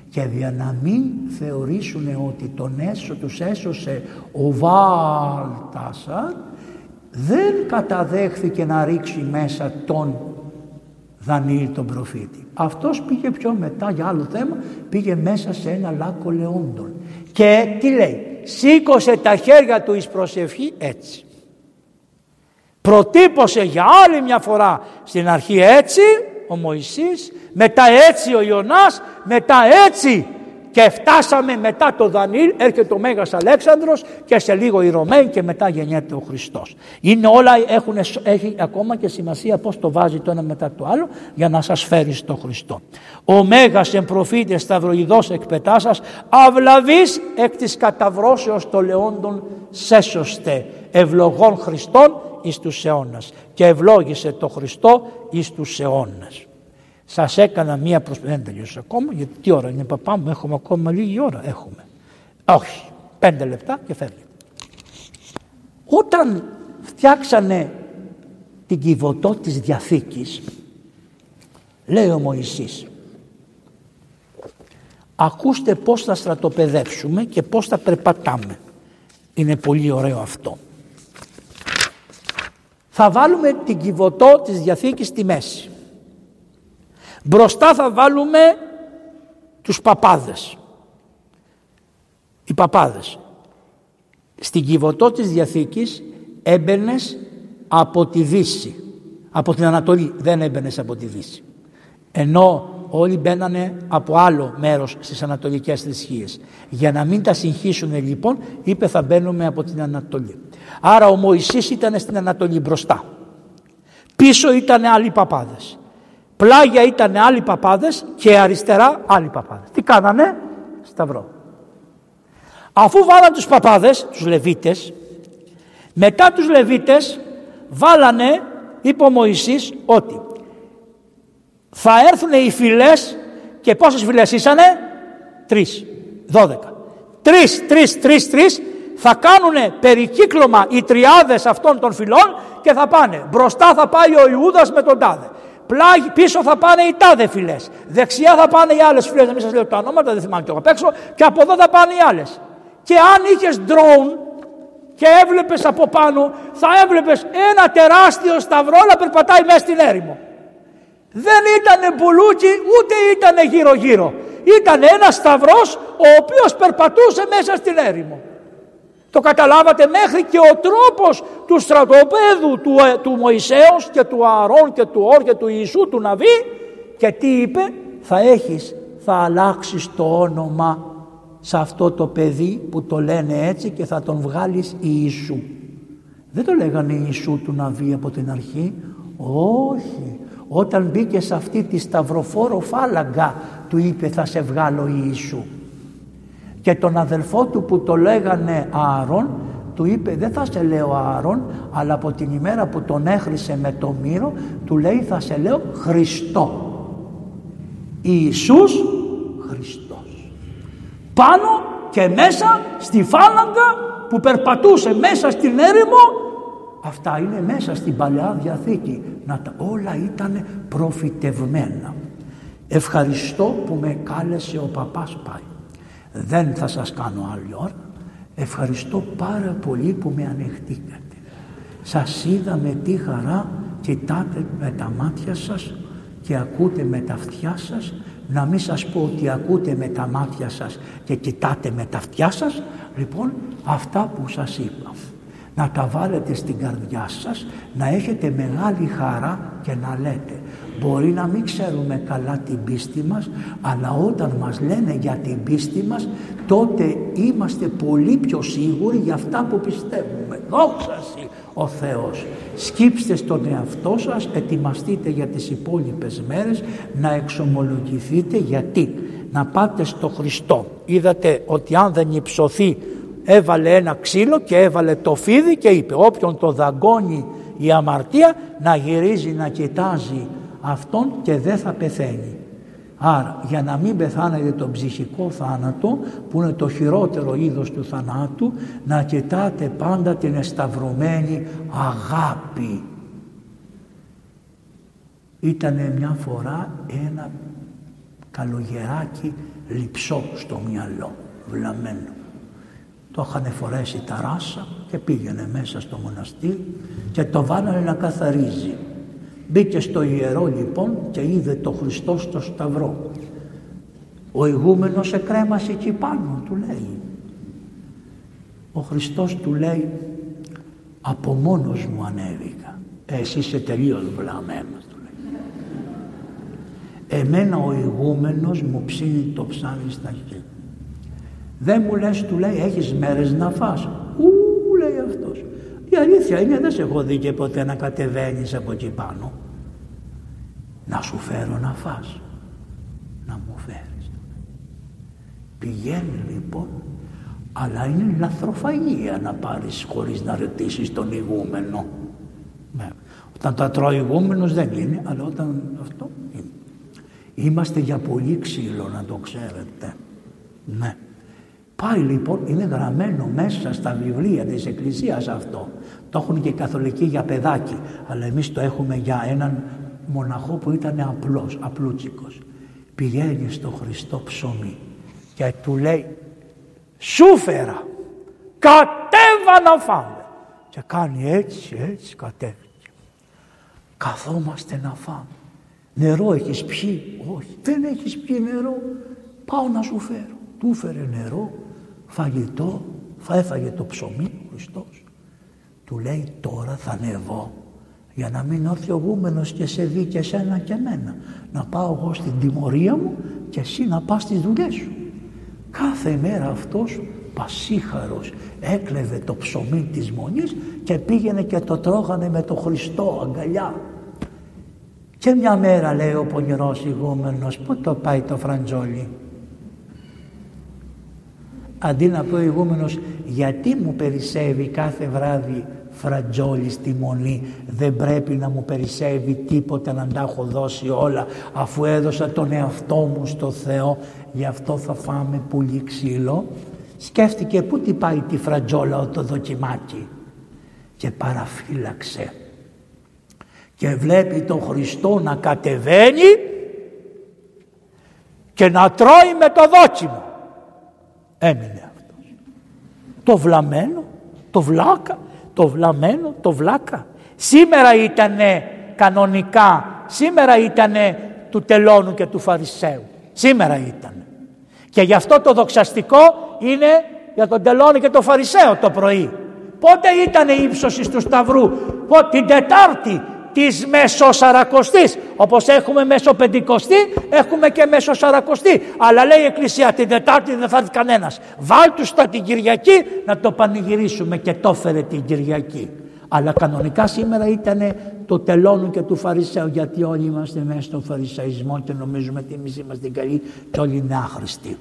[0.09, 1.03] και για να μην
[1.39, 4.01] θεωρήσουν ότι τον έσω τους έσωσε
[4.31, 6.33] ο Βαλτάσαρ
[7.11, 10.15] δεν καταδέχθηκε να ρίξει μέσα τον
[11.19, 12.47] Δανίλ τον προφήτη.
[12.53, 14.57] Αυτός πήγε πιο μετά για άλλο θέμα,
[14.89, 16.91] πήγε μέσα σε ένα λάκκο λεόντων.
[17.31, 21.25] Και τι λέει, σήκωσε τα χέρια του εις προσευχή έτσι.
[22.81, 26.01] Προτύπωσε για άλλη μια φορά στην αρχή έτσι
[26.47, 30.27] ο Μωυσής, μετά έτσι ο Ιωνάς, μετά έτσι
[30.77, 35.43] και φτάσαμε μετά το Δανίλ, έρχεται ο Μέγας Αλέξανδρος και σε λίγο οι Ρωμαίοι και
[35.43, 36.75] μετά γεννιέται ο Χριστός.
[37.01, 41.07] Είναι όλα, έχουν, έχει ακόμα και σημασία πώς το βάζει το ένα μετά το άλλο
[41.35, 42.81] για να σας φέρει στο Χριστό.
[43.25, 52.21] Ο Μέγας εν προφήτες σταυροειδός εκπετάσας αυλαβής εκ της καταβρώσεως των λεόντων σέσωστε ευλογών Χριστών
[52.41, 56.46] εις τους αιώνας και ευλόγησε το Χριστό εις τους αιώνας.
[57.09, 60.91] Σας έκανα μία προσπάθεια, δεν τελείωσα ακόμα, γιατί τι ώρα είναι παπά μου, έχουμε ακόμα
[60.91, 61.85] λίγη ώρα, έχουμε.
[62.45, 62.89] Όχι,
[63.19, 64.23] πέντε λεπτά και φεύγει.
[65.85, 66.43] Όταν
[66.81, 67.71] φτιάξανε
[68.67, 70.41] την κυβωτό της Διαθήκης,
[71.85, 72.85] λέει ο Μωυσής,
[75.19, 78.59] Ακούστε πώς θα στρατοπεδεύσουμε και πώς θα περπατάμε.
[79.33, 80.57] Είναι πολύ ωραίο αυτό.
[82.89, 85.69] Θα βάλουμε την κυβωτό της Διαθήκης στη μέση.
[87.27, 88.39] Μπροστά θα βάλουμε
[89.61, 90.57] τους παπάδες.
[92.43, 93.19] Οι παπάδες.
[94.39, 96.03] Στην κυβωτό της Διαθήκης
[96.43, 97.17] έμπαινες
[97.67, 98.75] από τη Δύση.
[99.31, 101.43] Από την Ανατολή δεν έμπαινες από τη Δύση.
[102.11, 106.39] Ενώ όλοι μπαίνανε από άλλο μέρος στις ανατολικές θρησκείες.
[106.69, 110.39] Για να μην τα συγχύσουν λοιπόν είπε θα μπαίνουμε από την Ανατολή.
[110.81, 113.03] Άρα ο Μωυσής ήταν στην Ανατολή μπροστά.
[114.15, 115.77] Πίσω ήταν άλλοι παπάδες.
[116.37, 119.69] Πλάγια ήταν άλλοι παπάδες και αριστερά άλλοι παπάδες.
[119.71, 120.35] Τι κάνανε,
[120.81, 121.25] σταυρό.
[122.73, 124.93] Αφού βάλαν τους παπάδες, τους Λεβίτες,
[125.93, 127.19] μετά τους Λεβίτες
[127.69, 128.41] βάλανε,
[128.81, 130.21] είπε ο Μωυσής, ότι
[131.69, 133.17] θα έρθουν οι φυλές
[133.61, 134.63] και πόσες φυλές ήσανε,
[135.47, 135.85] τρεις,
[136.27, 136.73] δώδεκα.
[137.21, 138.61] Τρεις, τρεις, τρεις, τρεις,
[138.95, 143.25] θα κάνουν περικύκλωμα οι τριάδες αυτών των φυλών και θα πάνε.
[143.29, 145.29] Μπροστά θα πάει ο Ιούδας με τον τάδε.
[145.67, 147.69] Πλάγι, πίσω θα πάνε οι τάδε φυλές.
[147.87, 149.27] Δεξιά θα πάνε οι άλλες φυλές.
[149.27, 150.93] Να μην σας λέω τα ονόματα, δεν θυμάμαι και εγώ απ' έξω.
[151.15, 152.41] Και από εδώ θα πάνε οι άλλες.
[152.83, 154.17] Και αν είχες drone
[154.95, 160.17] και έβλεπες από πάνω, θα έβλεπες ένα τεράστιο σταυρό να περπατάει μέσα στην έρημο.
[161.11, 164.13] Δεν ήταν πουλούκι ούτε ήταν γύρω γύρω.
[164.59, 168.19] Ήταν ένας σταυρός ο οποίος περπατούσε μέσα στην έρημο.
[169.09, 174.73] Το καταλάβατε μέχρι και ο τρόπος του στρατοπέδου του, ε, του Μωυσέως και του Ααρών
[174.73, 176.35] και του Όρ και του Ιησού του Ναβί
[176.97, 177.61] και τι είπε
[178.01, 180.95] θα έχεις, θα αλλάξεις το όνομα
[181.39, 185.37] σε αυτό το παιδί που το λένε έτσι και θα τον βγάλεις Ιησού.
[186.31, 188.73] Δεν το λέγανε Ιησού του Ναβί από την αρχή.
[189.17, 190.19] Όχι.
[190.47, 193.35] Όταν μπήκε σε αυτή τη σταυροφόρο φάλαγγα
[193.69, 195.43] του είπε θα σε βγάλω Ιησού
[196.67, 199.29] και τον αδελφό του που το λέγανε Ααρών
[199.73, 201.41] του είπε δεν θα σε λέω Ααρών
[201.71, 204.33] αλλά από την ημέρα που τον έχρισε με το μύρο
[204.65, 206.51] του λέει θα σε λέω Χριστό
[208.01, 208.73] Ιησούς
[209.49, 210.31] Χριστός.
[211.13, 211.49] Πάνω
[211.89, 213.67] και μέσα στη φάλαγγα
[214.09, 216.03] που περπατούσε μέσα στην έρημο
[216.83, 219.03] αυτά είναι μέσα στην Παλαιά Διαθήκη.
[219.25, 221.93] Να τα, όλα ήταν προφητευμένα.
[222.67, 225.41] Ευχαριστώ που με κάλεσε ο παπάς πάει
[226.25, 227.89] δεν θα σας κάνω άλλη ώρα.
[228.35, 231.01] Ευχαριστώ πάρα πολύ που με ανεχτήκατε.
[231.81, 233.49] Σας είδα με τι χαρά
[233.81, 235.73] κοιτάτε με τα μάτια σας
[236.21, 237.93] και ακούτε με τα αυτιά σας.
[238.27, 242.31] Να μην σας πω ότι ακούτε με τα μάτια σας και κοιτάτε με τα αυτιά
[242.31, 242.61] σας.
[242.97, 243.31] Λοιπόν
[243.63, 244.91] αυτά που σας είπα
[245.57, 250.41] να τα βάλετε στην καρδιά σας, να έχετε μεγάλη χαρά και να λέτε
[250.79, 253.29] Μπορεί να μην ξέρουμε καλά την πίστη μας,
[253.61, 256.07] αλλά όταν μας λένε για την πίστη μας,
[256.47, 260.41] τότε είμαστε πολύ πιο σίγουροι για αυτά που πιστεύουμε.
[260.49, 260.99] Δόξα
[261.53, 262.25] ο Θεός.
[262.55, 266.63] Σκύψτε στον εαυτό σας, ετοιμαστείτε για τις υπόλοιπες μέρες
[267.01, 268.93] να εξομολογηθείτε γιατί.
[269.31, 270.65] Να πάτε στο Χριστό.
[270.85, 272.77] Είδατε ότι αν δεν υψωθεί
[273.29, 277.25] έβαλε ένα ξύλο και έβαλε το φίδι και είπε όποιον το δαγκώνει
[277.57, 280.27] η αμαρτία να γυρίζει να κοιτάζει
[280.61, 282.37] αυτόν και δεν θα πεθαίνει.
[282.97, 285.99] Άρα για να μην πεθάνετε τον ψυχικό θάνατο
[286.29, 288.53] που είναι το χειρότερο είδος του θανάτου
[288.85, 292.83] να κοιτάτε πάντα την εσταυρωμένη αγάπη.
[295.39, 296.71] Ήτανε μια φορά
[297.05, 297.29] ένα
[298.31, 299.33] καλογεράκι
[299.67, 301.11] λυψό στο μυαλό,
[301.49, 302.16] βλαμμένο.
[303.17, 306.75] Το είχαν φορέσει τα ράσα και πήγαινε μέσα στο μοναστήρι
[307.11, 308.73] και το βάλανε να καθαρίζει.
[309.47, 313.11] Μπήκε στο ιερό λοιπόν και είδε το Χριστός στο σταυρό.
[314.31, 316.99] Ο ηγούμενος εκρέμασε εκεί πάνω, του λέει.
[318.73, 319.89] Ο Χριστός του λέει,
[321.01, 322.79] από μόνος μου ανέβηκα.
[323.05, 325.31] Ε, εσύ είσαι τελείως βλαμμένος, του λέει.
[327.21, 330.56] Εμένα ο ηγούμενος μου ψήνει το ψάρι στα χέρια.
[331.59, 333.85] Δεν μου λες, του λέει, έχεις μέρες να φας.
[334.17, 335.45] Ου, λέει αυτός.
[335.89, 339.31] Η αλήθεια είναι δεν σε έχω δει και ποτέ να κατεβαίνεις από εκεί πάνω.
[340.85, 342.21] Να σου φέρω να φας.
[343.25, 344.11] Να μου φέρεις.
[345.59, 346.67] Πηγαίνει λοιπόν
[347.59, 351.85] αλλά είναι λαθροφαγία να πάρεις χωρίς να ρωτήσεις τον ηγούμενο.
[352.77, 352.89] Ναι.
[353.35, 356.51] Όταν τα τρώει ηγούμενος δεν είναι, αλλά όταν αυτό είναι.
[357.35, 359.95] Είμαστε για πολύ ξύλο να το ξέρετε.
[360.65, 360.95] Ναι.
[361.83, 365.69] Πάει λοιπόν, είναι γραμμένο μέσα στα βιβλία της Εκκλησίας αυτό.
[366.09, 367.77] Το έχουν και οι καθολικοί για παιδάκι,
[368.07, 369.63] αλλά εμείς το έχουμε για έναν
[370.05, 372.39] μοναχό που ήταν απλός, απλούτσικος.
[372.95, 374.77] Πηγαίνει στο Χριστό ψωμί
[375.35, 376.17] και του λέει
[376.97, 377.83] σούφερα
[378.59, 380.25] κατέβα να φάμε
[380.69, 382.91] και κάνει έτσι έτσι κατέβηκε.
[383.97, 385.25] Καθόμαστε να φάμε.
[385.93, 388.77] Νερό έχεις πιει; Όχι δεν έχεις πιει νερό.
[389.45, 391.51] Πάω να σου φέρω του φέρε νερό
[392.07, 392.81] φαγητό
[393.17, 395.03] θα έφαγε το ψωμί ο Χριστός
[395.85, 397.51] του λέει τώρα θα ανεβώ
[398.17, 401.15] για να μην έρθει ο γούμενος και σε δει και σένα και εμένα.
[401.51, 403.15] Να πάω εγώ στην τιμωρία μου
[403.49, 404.91] και εσύ να πας στις δουλειές σου.
[405.71, 407.01] Κάθε μέρα αυτός
[407.33, 413.81] πασίχαρος έκλεβε το ψωμί της μονής και πήγαινε και το τρώγανε με το Χριστό αγκαλιά.
[415.17, 419.07] Και μια μέρα λέει ο πονηρός ηγούμενος πού το πάει το φραντζόλι;
[421.79, 428.33] Αντί να πει ο ηγούμενος γιατί μου περισσεύει κάθε βράδυ φραντζόλι στη μονή δεν πρέπει
[428.33, 433.51] να μου περισσεύει τίποτα να τα έχω δώσει όλα αφού έδωσα τον εαυτό μου στο
[433.51, 433.97] Θεό
[434.31, 436.45] γι' αυτό θα φάμε πουλί ξύλο
[436.97, 440.07] σκέφτηκε πού τι πάει τη φραντζόλα το δοκιμάκι
[440.97, 442.33] και παραφύλαξε.
[443.75, 446.31] Και βλέπει τον Χριστό να κατεβαίνει
[448.53, 450.23] και να τρώει με το δόκιμο
[451.37, 452.25] έμεινε αυτός
[453.23, 454.03] το βλαμένο
[454.51, 455.17] το βλάκα
[455.57, 457.05] το βλαμένο, το βλάκα.
[457.35, 458.63] Σήμερα ήτανε
[458.95, 461.17] κανονικά, σήμερα ήτανε
[461.49, 463.03] του τελώνου και του Φαρισαίου.
[463.33, 464.13] Σήμερα ήταν.
[464.89, 466.17] Και γι' αυτό το δοξαστικό
[466.59, 466.87] είναι
[467.35, 469.29] για τον τελώνου και τον Φαρισαίο το πρωί.
[469.79, 471.69] Πότε ήταν η ύψωση του Σταυρού,
[472.07, 473.21] πότε την Τετάρτη
[473.57, 475.17] της Μεσοσαρακοστής.
[475.35, 476.95] Όπως έχουμε Μεσοπεντηκοστή,
[477.29, 478.81] έχουμε και Μεσοσαρακοστή.
[478.97, 481.39] Αλλά λέει η Εκκλησία την Τετάρτη δεν θα έρθει κανένας.
[481.59, 482.91] Βάλ τους στα την Κυριακή
[483.25, 485.89] να το πανηγυρίσουμε και το έφερε την Κυριακή.
[486.27, 491.81] Αλλά κανονικά σήμερα ήταν το τελώνου και του Φαρισαίου γιατί όλοι είμαστε μέσα στον Φαρισαϊσμό
[491.85, 494.77] και νομίζουμε ότι εμείς είμαστε καλοί και όλοι είναι άχρηστοι.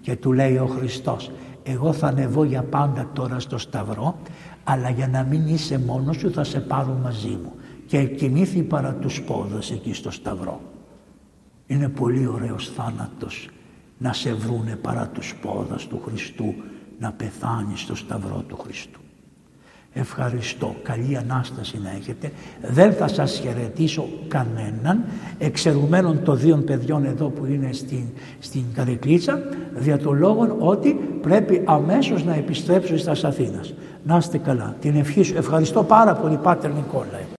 [0.00, 1.30] Και του λέει ο Χριστός
[1.62, 4.18] εγώ θα ανεβώ για πάντα τώρα στο Σταυρό
[4.64, 7.52] αλλά για να μην είσαι μόνος σου θα σε πάρω μαζί μου
[7.90, 10.60] και κοιμήθη παρά τους πόδας εκεί στο Σταυρό.
[11.66, 13.48] Είναι πολύ ωραίος θάνατος
[13.98, 16.54] να σε βρούνε παρά τους πόδας του Χριστού
[16.98, 19.00] να πεθάνεις στο Σταυρό του Χριστού.
[19.92, 20.74] Ευχαριστώ.
[20.82, 22.32] Καλή Ανάσταση να έχετε.
[22.62, 25.04] Δεν θα σας χαιρετήσω κανέναν
[25.38, 28.04] εξαιρουμένων των δύο παιδιών εδώ που είναι στην,
[28.38, 29.42] στην καρεκλίτσα
[29.74, 33.74] δια το λόγο ότι πρέπει αμέσως να επιστρέψω στα Αθήνας.
[34.04, 34.76] Να είστε καλά.
[34.80, 35.36] Την ευχή σου.
[35.36, 37.24] Ευχαριστώ πάρα πολύ Πάτερ Νικόλαε.